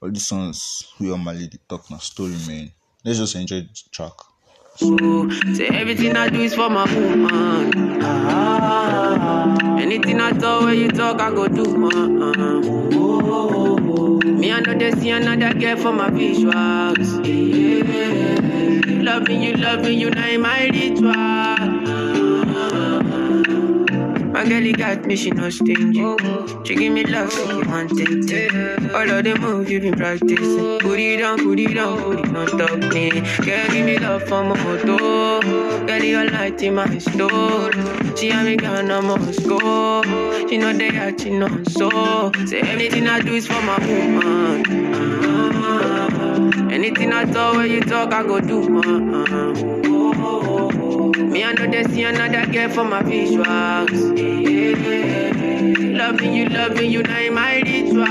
all 0.00 0.10
these 0.10 0.26
songs 0.26 0.92
we 1.00 1.12
are 1.12 1.18
my 1.18 1.32
lady 1.32 1.58
talk 1.68 1.90
na 1.90 1.98
story, 1.98 2.36
man. 2.46 2.70
Let's 3.04 3.18
just 3.18 3.34
enjoy 3.34 3.60
the 3.60 3.82
track. 3.90 4.12
Cool. 4.78 5.30
Say 5.54 5.68
everything 5.68 6.16
I 6.16 6.28
do 6.28 6.40
is 6.40 6.54
for 6.54 6.68
my 6.68 6.84
woman. 6.94 8.00
Ah, 8.02 9.78
anything 9.78 10.20
I 10.20 10.32
talk 10.32 10.62
when 10.64 10.78
you 10.78 10.88
talk, 10.88 11.20
I 11.20 11.30
go 11.30 11.48
do. 11.48 11.64
Uh, 11.64 12.60
me, 14.24 14.52
I 14.52 14.60
know 14.60 14.74
they 14.74 14.90
see 14.92 15.10
another 15.10 15.54
girl 15.58 15.76
for 15.76 15.92
my 15.92 16.10
visuals. 16.10 17.24
Yeah. 17.24 19.02
Loving 19.02 19.42
you, 19.42 19.54
loving 19.54 19.98
you, 19.98 20.10
now 20.10 20.28
in 20.28 20.40
my 20.40 20.68
ritual. 20.68 22.03
My 24.34 24.44
girl, 24.48 24.72
got 24.72 25.06
me, 25.06 25.14
she 25.14 25.30
no 25.30 25.48
stingy. 25.48 26.02
She 26.64 26.74
give 26.74 26.92
me 26.92 27.04
love, 27.04 27.32
so 27.32 27.56
you 27.56 27.68
want 27.68 27.92
it. 27.94 28.92
All 28.92 29.08
of 29.08 29.22
the 29.22 29.38
moves 29.38 29.70
you 29.70 29.80
been 29.80 29.94
practicing. 29.94 30.80
Put 30.80 30.98
it 30.98 31.18
down, 31.18 31.38
put 31.38 31.60
it 31.60 31.74
down, 31.74 32.02
put 32.02 32.18
it 32.18 32.36
on 32.36 32.46
top 32.58 32.92
me. 32.92 33.10
Girl, 33.46 33.68
give 33.68 33.86
me 33.86 33.96
love 34.00 34.24
for 34.24 34.42
my 34.42 34.56
photo. 34.56 35.40
Girl, 35.86 36.02
you 36.02 36.28
light 36.30 36.60
in 36.64 36.74
my 36.74 36.98
store. 36.98 37.70
She 38.16 38.32
and 38.32 38.48
me 38.48 38.56
gone, 38.56 38.90
I 38.90 39.00
must 39.02 39.46
go. 39.46 40.02
She 40.48 40.58
know 40.58 40.72
they 40.72 41.14
she 41.16 41.30
know 41.30 41.62
so. 41.68 42.32
Say 42.44 42.58
everything 42.62 43.06
I 43.06 43.20
do 43.20 43.34
is 43.34 43.46
for 43.46 43.62
my 43.62 43.78
woman. 43.86 44.64
Ah, 45.22 46.70
anything 46.72 47.12
I 47.12 47.24
talk, 47.24 47.54
when 47.54 47.70
you 47.70 47.82
talk, 47.82 48.12
I 48.12 48.24
go 48.24 48.40
do. 48.40 48.80
Uh, 48.80 49.93
me, 51.12 51.44
I 51.44 51.52
know 51.52 51.66
they 51.70 51.84
see 51.84 52.04
another 52.04 52.46
girl 52.50 52.68
for 52.68 52.84
my 52.84 53.02
visuals. 53.02 54.18
Yeah. 54.18 55.98
Loving 55.98 56.34
you, 56.34 56.48
loving 56.48 56.90
you, 56.90 57.02
now 57.02 57.18
in 57.20 57.34
my 57.34 57.56
ritual. 57.60 58.04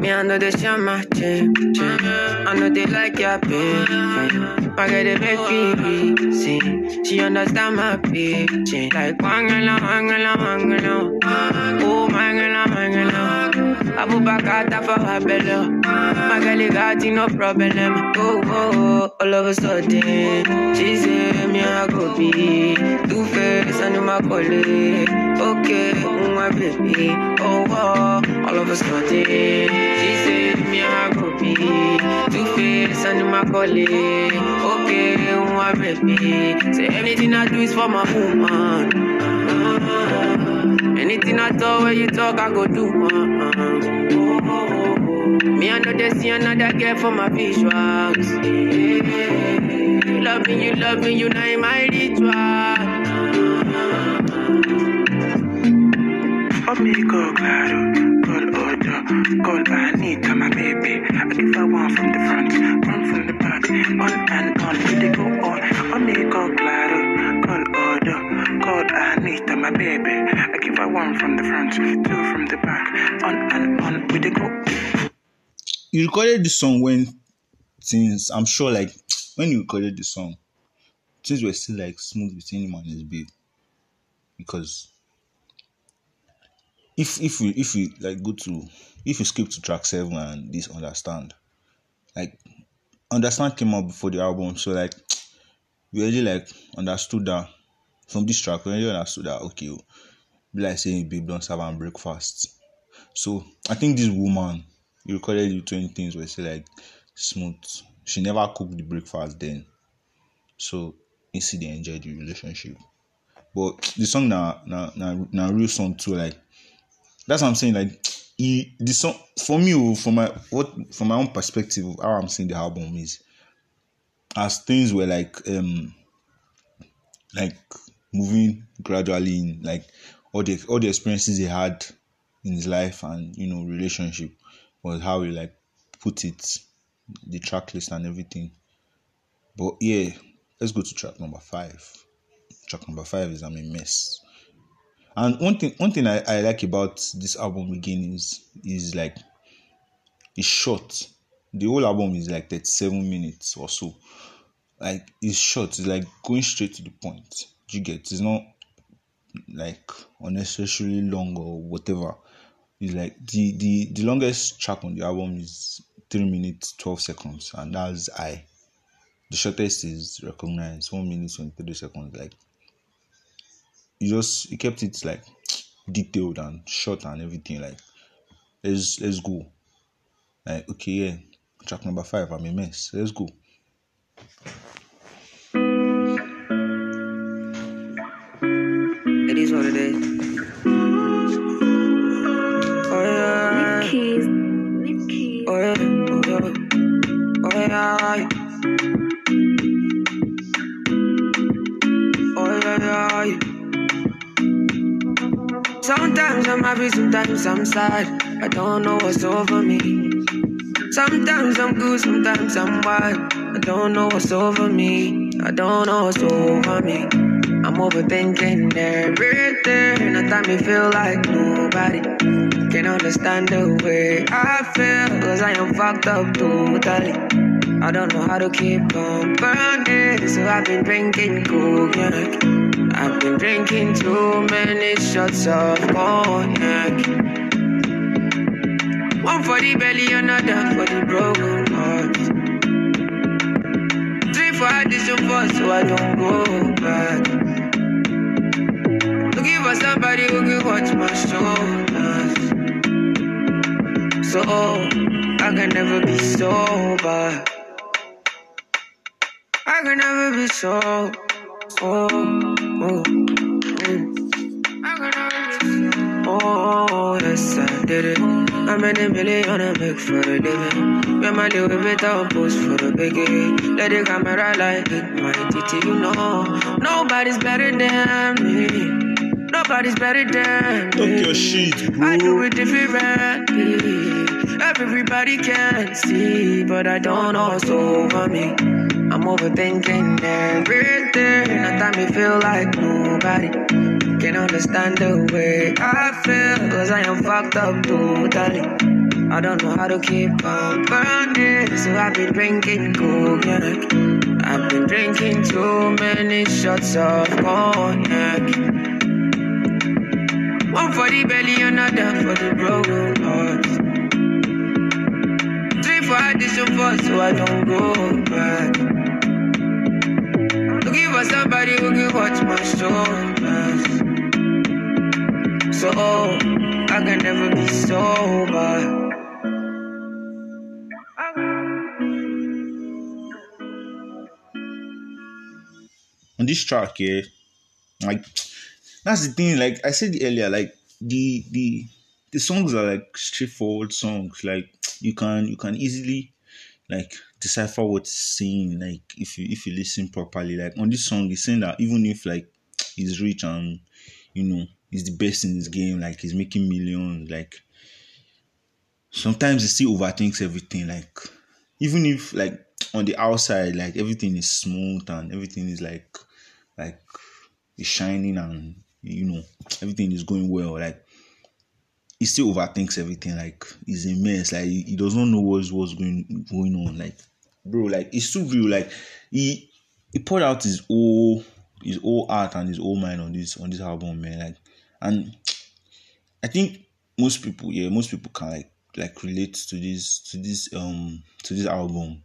Me, 0.00 0.10
I 0.12 0.22
know 0.22 0.38
they 0.38 0.50
share 0.50 0.78
my 0.78 1.02
chain. 1.14 1.54
I 1.78 2.54
know 2.58 2.68
they 2.70 2.86
like 2.86 3.18
your 3.18 3.38
pain. 3.38 3.86
My 4.76 4.88
girl, 4.88 5.04
they 5.04 5.18
make 5.18 5.40
me 5.50 5.74
reason. 5.74 7.04
She 7.04 7.20
understand 7.20 7.76
my 7.76 7.96
pitching. 7.98 8.90
Like, 8.90 9.18
wangala, 9.18 9.78
wangala, 9.78 10.36
wangala. 10.36 11.18
Oh, 11.82 12.08
wangala, 12.10 12.64
wangala. 12.66 12.81
Abu 14.22 14.42
Bakata 14.42 14.84
for 14.84 15.00
her 15.04 15.20
belly. 15.20 15.68
My 15.82 16.38
girl, 16.38 16.70
got 16.70 17.02
no 17.02 17.26
problem. 17.28 17.72
Oh, 18.16 18.40
oh, 18.44 18.70
oh, 18.74 19.16
all 19.20 19.34
of 19.34 19.46
a 19.46 19.54
sudden. 19.54 20.74
She 20.76 20.96
say, 20.96 21.46
me, 21.48 21.60
I 21.60 21.86
go 21.88 22.16
be 22.16 22.74
two 23.08 23.24
face 23.26 23.80
and 23.80 24.04
my 24.06 24.20
colleague. 24.20 25.08
Okay, 25.10 25.92
oh, 26.04 26.34
my 26.34 26.50
baby. 26.50 27.10
Oh, 27.40 27.66
oh, 27.68 28.46
all 28.46 28.58
of 28.58 28.68
a 28.68 28.76
sudden. 28.76 29.08
She 29.10 30.10
say, 30.24 30.54
me, 30.70 30.82
I 30.82 31.12
go 31.12 31.36
be 31.38 31.54
two 32.30 32.46
face 32.54 33.04
and 33.04 33.28
my 33.28 33.44
colleague. 33.44 33.88
Okay, 33.90 35.32
oh, 35.32 35.52
my 35.52 35.74
baby. 35.74 36.16
Say, 36.72 36.86
everything 36.86 37.34
I 37.34 37.48
do 37.48 37.60
is 37.60 37.74
for 37.74 37.88
my 37.88 38.04
woman. 38.12 39.11
Anything 41.02 41.40
I 41.40 41.50
talk, 41.50 41.82
when 41.82 41.98
you 41.98 42.06
talk, 42.06 42.38
I 42.38 42.48
go 42.48 42.64
do. 42.64 42.86
Uh-uh. 42.86 43.80
Me, 45.42 45.68
I 45.68 45.78
know 45.80 45.92
they 45.98 46.10
see 46.10 46.28
another 46.28 46.72
girl 46.78 46.96
for 46.96 47.10
my 47.10 47.28
visuals. 47.28 48.28
Yeah. 49.02 50.22
Loving 50.22 50.60
you, 50.62 50.74
loving 50.76 51.18
you, 51.18 51.28
now 51.28 51.44
in 51.44 51.60
my 51.60 51.88
ritual. 51.90 52.30
Amigo, 56.70 57.32
claro, 57.34 57.80
call 58.22 58.46
Odo, 58.62 58.94
call 59.42 59.64
Anita, 59.66 60.34
my 60.36 60.48
baby. 60.50 61.02
I 61.02 61.26
give 61.30 61.52
her 61.56 61.66
one 61.66 61.90
from 61.96 62.12
the 62.12 62.18
front, 62.28 62.52
one 62.86 63.04
from 63.10 63.26
the 63.26 63.32
back, 63.32 63.68
on 63.68 64.12
and 64.30 64.62
on, 64.62 64.76
we 65.00 65.08
go 65.08 65.24
on. 65.48 65.58
Amigo, 65.94 66.54
claro, 66.54 67.00
call 67.42 67.64
Odo, 67.76 68.31
Anita, 68.64 69.56
my 69.56 69.70
baby. 69.70 70.10
I 70.10 70.58
give 70.60 70.76
her 70.78 70.88
one 70.92 71.18
from 71.18 71.36
the 71.36 71.42
front, 71.42 71.72
two 71.72 72.32
from 72.32 72.46
the 72.46 72.56
back, 72.58 73.22
on 73.24 73.52
and 73.52 73.80
on, 73.80 74.08
we 74.08 74.18
they 74.18 74.30
go. 74.30 75.10
You 75.90 76.06
recorded 76.06 76.44
this 76.44 76.58
song 76.58 76.80
when 76.80 77.06
things, 77.82 78.30
I'm 78.30 78.44
sure, 78.44 78.70
like 78.70 78.90
when 79.36 79.50
you 79.50 79.60
recorded 79.60 79.96
the 79.96 80.04
song, 80.04 80.36
things 81.24 81.42
were 81.42 81.52
still 81.52 81.78
like 81.78 81.98
smooth 81.98 82.36
between 82.36 82.68
him 82.68 82.74
and 82.74 82.86
his 82.86 83.02
babe. 83.02 83.26
Because 84.38 84.88
if 86.96 87.20
if 87.20 87.40
we 87.40 87.48
if 87.50 87.74
we 87.74 87.92
like 88.00 88.22
go 88.22 88.32
to 88.32 88.62
if 89.04 89.18
you 89.18 89.24
skip 89.24 89.48
to 89.48 89.60
track 89.60 89.84
seven 89.84 90.16
and 90.16 90.52
this 90.52 90.70
understand, 90.70 91.34
like 92.14 92.38
understand 93.10 93.56
came 93.56 93.74
out 93.74 93.88
before 93.88 94.10
the 94.10 94.20
album, 94.20 94.56
so 94.56 94.70
like 94.70 94.94
we 95.92 96.02
already 96.02 96.22
like 96.22 96.48
understood 96.76 97.26
that 97.26 97.48
from 98.12 98.26
this 98.26 98.40
track, 98.40 98.64
we 98.64 98.72
already 98.72 98.90
understood 98.90 99.26
that 99.26 99.40
okay, 99.42 99.70
oh, 99.70 99.80
be 100.54 100.62
like 100.62 100.78
saying 100.78 101.08
babe 101.08 101.26
don't 101.26 101.42
serve 101.44 101.60
and 101.60 101.78
breakfast. 101.78 102.58
So 103.14 103.44
I 103.70 103.74
think 103.74 103.96
this 103.96 104.10
woman 104.10 104.64
you 105.04 105.14
recorded 105.16 105.50
you 105.52 105.62
doing 105.62 105.88
things 105.90 106.16
were 106.16 106.26
still 106.26 106.46
like 106.46 106.66
smooth. 107.14 107.56
She 108.04 108.22
never 108.22 108.52
cooked 108.54 108.76
the 108.76 108.82
breakfast 108.82 109.38
then. 109.40 109.66
So 110.58 110.94
you 111.32 111.40
see 111.40 111.58
they 111.58 111.68
enjoyed 111.68 112.02
the 112.02 112.14
relationship. 112.14 112.76
But 113.54 113.94
the 113.96 114.06
song 114.06 114.28
na 114.28 114.60
na 114.66 114.90
na, 114.96 115.16
na 115.32 115.48
real 115.48 115.68
song 115.68 115.96
too, 115.96 116.14
like 116.14 116.36
that's 117.26 117.42
what 117.42 117.48
I'm 117.48 117.54
saying. 117.54 117.74
Like 117.74 118.04
he, 118.36 118.76
the 118.78 118.92
song 118.92 119.14
for 119.44 119.58
me, 119.58 119.74
oh, 119.74 119.94
from 119.94 120.16
my 120.16 120.28
what 120.50 120.94
from 120.94 121.08
my 121.08 121.16
own 121.16 121.28
perspective, 121.28 121.84
how 122.02 122.12
I'm 122.20 122.28
seeing 122.28 122.48
the 122.48 122.56
album 122.56 122.96
is 122.96 123.22
as 124.36 124.60
things 124.64 124.92
were 124.92 125.06
like 125.06 125.36
um 125.48 125.94
like 127.34 127.56
moving 128.12 128.66
gradually 128.82 129.38
in 129.38 129.60
like 129.62 129.86
all 130.32 130.42
the 130.42 130.60
all 130.68 130.78
the 130.78 130.88
experiences 130.88 131.38
he 131.38 131.44
had 131.44 131.84
in 132.44 132.52
his 132.54 132.66
life 132.66 133.02
and 133.02 133.36
you 133.36 133.46
know 133.46 133.64
relationship 133.64 134.30
was 134.82 135.00
how 135.00 135.22
he 135.22 135.30
like 135.30 135.54
put 136.00 136.24
it 136.24 136.58
the 137.26 137.38
track 137.38 137.74
list 137.74 137.90
and 137.92 138.06
everything. 138.06 138.50
But 139.56 139.74
yeah 139.80 140.10
let's 140.60 140.72
go 140.72 140.82
to 140.82 140.94
track 140.94 141.18
number 141.20 141.38
five. 141.38 141.82
Track 142.68 142.86
number 142.88 143.04
five 143.04 143.30
is 143.30 143.42
i'm 143.42 143.56
a 143.56 143.62
mess. 143.62 144.20
And 145.16 145.38
one 145.40 145.58
thing 145.58 145.74
one 145.78 145.92
thing 145.92 146.06
I, 146.06 146.22
I 146.26 146.40
like 146.40 146.62
about 146.62 146.96
this 147.14 147.36
album 147.36 147.72
again 147.72 148.12
is 148.14 148.44
is 148.64 148.94
like 148.94 149.16
it's 150.36 150.46
short. 150.46 151.08
The 151.52 151.66
whole 151.66 151.84
album 151.84 152.14
is 152.14 152.30
like 152.30 152.48
37 152.48 153.10
minutes 153.10 153.56
or 153.56 153.68
so. 153.68 153.94
Like 154.80 155.06
it's 155.20 155.36
short. 155.36 155.78
It's 155.78 155.86
like 155.86 156.04
going 156.24 156.42
straight 156.42 156.74
to 156.74 156.82
the 156.82 156.90
point 156.90 157.46
you 157.74 157.80
get? 157.80 158.00
It's 158.12 158.20
not 158.20 158.42
like 159.54 159.90
unnecessarily 160.20 161.02
long 161.02 161.36
or 161.36 161.62
whatever. 161.62 162.14
It's 162.80 162.94
like 162.94 163.16
the 163.26 163.56
the 163.56 163.88
the 163.92 164.02
longest 164.02 164.60
track 164.60 164.84
on 164.84 164.94
the 164.94 165.04
album 165.04 165.36
is 165.38 165.82
three 166.10 166.28
minutes 166.28 166.74
12 166.76 167.00
seconds 167.00 167.52
and 167.54 167.74
that's 167.74 168.10
i 168.18 168.44
the 169.30 169.36
shortest 169.36 169.84
is 169.84 170.20
recognized 170.22 170.92
one 170.92 171.08
minute 171.08 171.32
23 171.34 171.72
seconds 171.72 172.14
like 172.14 172.34
you 173.98 174.10
just 174.10 174.50
you 174.50 174.58
kept 174.58 174.82
it 174.82 175.02
like 175.06 175.22
detailed 175.90 176.38
and 176.38 176.68
short 176.68 177.04
and 177.06 177.22
everything 177.22 177.62
like 177.62 177.78
let's 178.62 179.00
let's 179.00 179.20
go. 179.20 179.46
Like 180.44 180.68
okay 180.68 180.92
yeah 180.92 181.16
track 181.64 181.84
number 181.86 182.02
five 182.02 182.30
i'm 182.30 182.44
a 182.44 182.52
mess 182.52 182.90
let's 182.92 183.12
go 183.12 183.28
It 189.42 189.46
is 189.46 189.52
what 189.52 189.66
it 189.66 189.74
is. 189.74 189.96
Oh 192.92 193.02
yeah. 193.02 193.82
Keys. 193.90 194.24
With 194.24 195.08
keys. 195.08 195.48
Oh 195.48 195.58
yeah. 195.58 195.74
Oh 195.82 196.22
yeah. 196.28 196.46
Oh 197.42 197.50
yeah. 197.58 197.98
Oh 202.38 202.46
yeah. 202.62 203.24
yeah. 203.24 203.38
Sometimes 205.82 206.46
I'm 206.46 206.62
happy, 206.62 206.88
sometimes 206.90 207.44
I'm 207.44 207.64
sad. 207.66 208.06
I 208.44 208.46
don't 208.46 208.82
know 208.82 208.94
what's 208.98 209.24
over 209.24 209.60
me. 209.60 209.80
Sometimes 210.92 211.58
I'm 211.58 211.74
good, 211.74 211.98
sometimes 211.98 212.56
I'm 212.56 212.80
wild. 212.82 213.34
I 213.34 213.58
don't 213.58 213.92
know 213.92 214.06
what's 214.06 214.30
over 214.30 214.68
me. 214.68 215.32
I 215.42 215.50
don't 215.50 215.86
know 215.86 216.04
what's 216.04 216.22
over 216.22 216.80
me. 216.80 217.31
I'm 217.72 217.78
overthinking 217.78 218.76
everything. 218.76 220.16
At 220.16 220.28
time 220.28 220.46
me 220.46 220.58
feel 220.62 220.90
like 220.90 221.26
nobody 221.26 222.02
can 222.68 222.86
understand 222.86 223.48
the 223.48 223.80
way 223.82 224.26
I 224.28 224.62
feel. 224.76 225.20
Cause 225.22 225.40
I 225.40 225.52
am 225.52 225.72
fucked 225.72 226.06
up 226.06 226.34
totally. 226.34 227.12
I 227.80 227.90
don't 227.90 228.12
know 228.12 228.26
how 228.28 228.36
to 228.36 228.50
keep 228.50 228.94
on 228.94 229.36
burning. 229.36 230.28
So 230.28 230.46
I've 230.46 230.66
been 230.66 230.84
drinking 230.84 231.44
cognac. 231.44 232.44
I've 232.94 233.18
been 233.20 233.38
drinking 233.38 233.94
too 233.94 234.46
many 234.50 234.96
shots 234.96 235.46
of 235.46 235.78
cognac. 235.88 236.92
One 239.24 239.42
for 239.44 239.58
the 239.62 239.76
belly, 239.80 240.12
another 240.12 240.74
for 240.76 240.84
the 240.92 241.06
broken 241.06 241.66
heart. 241.72 242.16
Three 244.34 244.52
for 244.58 244.68
addition 244.68 245.16
four, 245.26 245.48
so 245.56 245.72
I 245.72 245.82
don't 245.84 246.18
go 246.18 246.74
back. 246.74 247.41
Somebody 250.12 250.34
who 250.34 250.40
can 250.42 250.60
watch 250.66 250.92
my 250.92 251.08
shoulders. 251.24 252.36
So 254.30 254.42
I 254.42 255.54
can 255.56 255.68
never 255.70 256.04
be 256.04 256.18
sober. 256.18 257.44
I 259.66 259.80
can 259.82 259.96
never 259.96 260.36
be 260.36 260.46
sober. 260.48 261.12
Oh, 261.80 262.08
oh. 262.82 263.02
I 264.84 264.96
can 265.00 265.10
never 265.16 265.30
be 265.48 265.80
sober. 265.80 266.28
Oh, 266.28 267.18
yes, 267.22 267.56
I 267.56 267.84
did 267.86 268.04
it. 268.04 268.20
I'm 268.20 268.84
in 268.84 268.98
a 268.98 269.08
million 269.08 269.62
I 269.62 269.78
make 269.78 269.98
for 269.98 270.20
a 270.20 270.38
living. 270.38 271.20
Me 271.20 271.26
and 271.26 271.36
my 271.38 271.48
little 271.48 271.68
bit 271.68 272.04
I'll 272.04 272.26
post 272.26 272.58
for 272.58 272.76
the 272.76 272.92
biggie. 272.92 273.78
Let 273.78 273.88
the 273.88 274.04
camera 274.04 274.54
light 274.58 274.88
hit 274.88 275.10
my 275.22 275.32
titty, 275.32 275.88
you 275.88 275.94
know. 275.94 276.76
Nobody's 276.82 277.38
better 277.38 277.74
than 277.74 278.34
me. 278.44 279.11
Nobody's 279.52 279.94
better 279.96 280.24
than 280.24 280.90
Talk 280.92 281.00
me. 281.06 281.20
your 281.24 281.34
shit, 281.34 281.74
I 282.00 282.16
do 282.16 282.36
bro. 282.36 282.42
it 282.44 282.54
differently. 282.54 284.26
Everybody 284.62 285.36
can 285.38 285.94
see, 285.94 286.64
but 286.64 286.86
I 286.86 286.98
don't 286.98 287.34
know 287.34 287.48
what's 287.48 287.68
over 287.68 288.28
me. 288.28 288.50
I'm 289.12 289.24
overthinking 289.24 290.22
everything. 290.22 291.50
At 291.50 291.78
time 291.78 291.96
me 292.06 292.10
feel 292.12 292.38
like 292.40 292.74
nobody 292.78 293.48
can 294.22 294.36
understand 294.36 294.98
the 294.98 295.28
way 295.32 295.74
I 295.78 296.12
feel. 296.24 296.70
Cause 296.70 296.90
I 296.90 297.00
am 297.00 297.22
fucked 297.22 297.56
up 297.56 297.82
totally. 297.84 298.62
I 299.30 299.40
don't 299.40 299.62
know 299.62 299.76
how 299.76 299.88
to 299.88 299.98
keep 300.00 300.44
on 300.44 300.84
burning. 300.86 301.76
So 301.76 301.94
I've 301.94 302.14
been 302.14 302.32
drinking 302.32 302.94
cognac. 302.94 303.92
I've 304.44 304.68
been 304.70 304.86
drinking 304.86 305.44
too 305.44 305.90
many 305.96 306.44
shots 306.46 306.96
of 306.96 307.28
cognac. 307.38 308.91
One 310.72 310.90
for 310.92 311.10
the 311.10 311.24
belly, 311.24 311.60
another 311.60 312.22
for 312.22 312.34
the 312.34 312.54
broken 312.56 313.22
heart. 313.22 313.66
Three 315.84 316.00
for 316.00 316.16
addition 316.30 316.66
four, 316.76 316.96
so 316.98 317.20
I 317.20 317.32
don't 317.32 317.66
go 317.66 317.92
back. 318.24 318.76
Looking 320.84 321.12
for 321.12 321.24
somebody 321.24 321.72
who 321.72 321.90
can 321.92 322.12
watch 322.14 322.42
my 322.42 322.56
shoulders. 322.64 323.82
So 325.78 325.90
oh, 325.94 326.36
I 326.36 327.02
can 327.04 327.18
never 327.18 327.54
be 327.54 327.66
sober. 327.68 329.02
on 336.42 336.46
this 336.46 336.64
track 336.64 336.98
yeah 336.98 337.20
like 338.04 338.24
that's 339.04 339.26
the 339.26 339.32
thing 339.32 339.58
like 339.58 339.84
i 339.84 339.90
said 339.90 340.14
earlier 340.20 340.48
like 340.48 340.72
the 341.00 341.44
the 341.50 341.86
the 342.32 342.38
songs 342.38 342.72
are 342.72 342.84
like 342.90 343.14
straightforward 343.14 343.92
songs. 343.92 344.42
Like 344.42 344.74
you 345.00 345.14
can 345.14 345.46
you 345.48 345.56
can 345.58 345.76
easily 345.76 346.32
like 346.90 347.12
decipher 347.40 347.84
what's 347.84 348.14
saying 348.14 348.80
like 348.80 349.02
if 349.18 349.38
you 349.38 349.46
if 349.50 349.66
you 349.66 349.74
listen 349.74 350.08
properly. 350.08 350.56
Like 350.56 350.78
on 350.78 350.90
this 350.90 351.06
song 351.06 351.28
he's 351.28 351.44
saying 351.44 351.60
that 351.60 351.80
even 351.80 352.06
if 352.06 352.26
like 352.26 352.52
he's 352.94 353.20
rich 353.20 353.44
and 353.44 353.80
you 354.34 354.44
know 354.44 354.66
he's 354.90 355.04
the 355.04 355.16
best 355.16 355.44
in 355.44 355.56
his 355.56 355.68
game 355.68 356.00
like 356.00 356.20
he's 356.20 356.34
making 356.34 356.68
millions 356.68 357.30
like 357.30 357.54
sometimes 359.10 359.62
he 359.62 359.68
still 359.68 359.92
overthinks 359.96 360.42
everything. 360.42 360.86
Like 360.88 361.18
even 361.80 362.06
if 362.06 362.32
like 362.32 362.54
on 362.94 363.04
the 363.04 363.16
outside 363.16 363.74
like 363.76 363.96
everything 363.96 364.36
is 364.36 364.50
smooth 364.50 365.08
and 365.10 365.32
everything 365.32 365.68
is 365.68 365.80
like 365.80 366.16
like 366.78 367.00
is 367.78 367.86
shining 367.86 368.38
and 368.38 368.82
you 369.02 369.24
know 369.24 369.42
everything 369.80 370.12
is 370.12 370.22
going 370.22 370.48
well 370.48 370.78
like 370.78 371.04
he 372.18 372.24
still 372.26 372.54
overthinks 372.54 372.98
everything 372.98 373.36
like 373.36 373.64
he's 373.84 374.06
a 374.06 374.14
mess 374.22 374.52
like 374.52 374.64
he, 374.64 374.82
he 374.82 374.96
does 374.96 375.14
not 375.14 375.26
know 375.26 375.40
what's 375.40 375.72
what's 375.72 375.94
going 375.94 376.46
going 376.50 376.74
on 376.86 376.96
like 376.96 377.18
bro 377.64 377.84
like 377.84 378.08
it's 378.12 378.32
too 378.32 378.44
real 378.44 378.68
like 378.68 378.90
he 379.30 379.70
he 380.12 380.18
poured 380.20 380.42
out 380.42 380.62
his 380.62 380.80
whole 380.88 381.44
his 381.82 381.96
whole 381.96 382.26
heart 382.28 382.54
and 382.54 382.68
his 382.68 382.78
whole 382.78 382.96
mind 382.96 383.20
on 383.20 383.32
this 383.32 383.56
on 383.56 383.70
this 383.70 383.80
album 383.80 384.20
man 384.20 384.38
like 384.38 384.56
and 385.00 385.36
I 386.42 386.48
think 386.48 386.86
most 387.18 387.42
people, 387.42 387.72
yeah, 387.72 387.88
most 387.88 388.10
people 388.10 388.30
can 388.32 388.50
like 388.50 388.70
like 388.96 389.22
relate 389.22 389.54
to 389.54 389.76
this 389.76 390.20
to 390.30 390.38
this 390.38 390.68
um 390.74 391.22
to 391.44 391.54
this 391.54 391.66
album. 391.66 392.22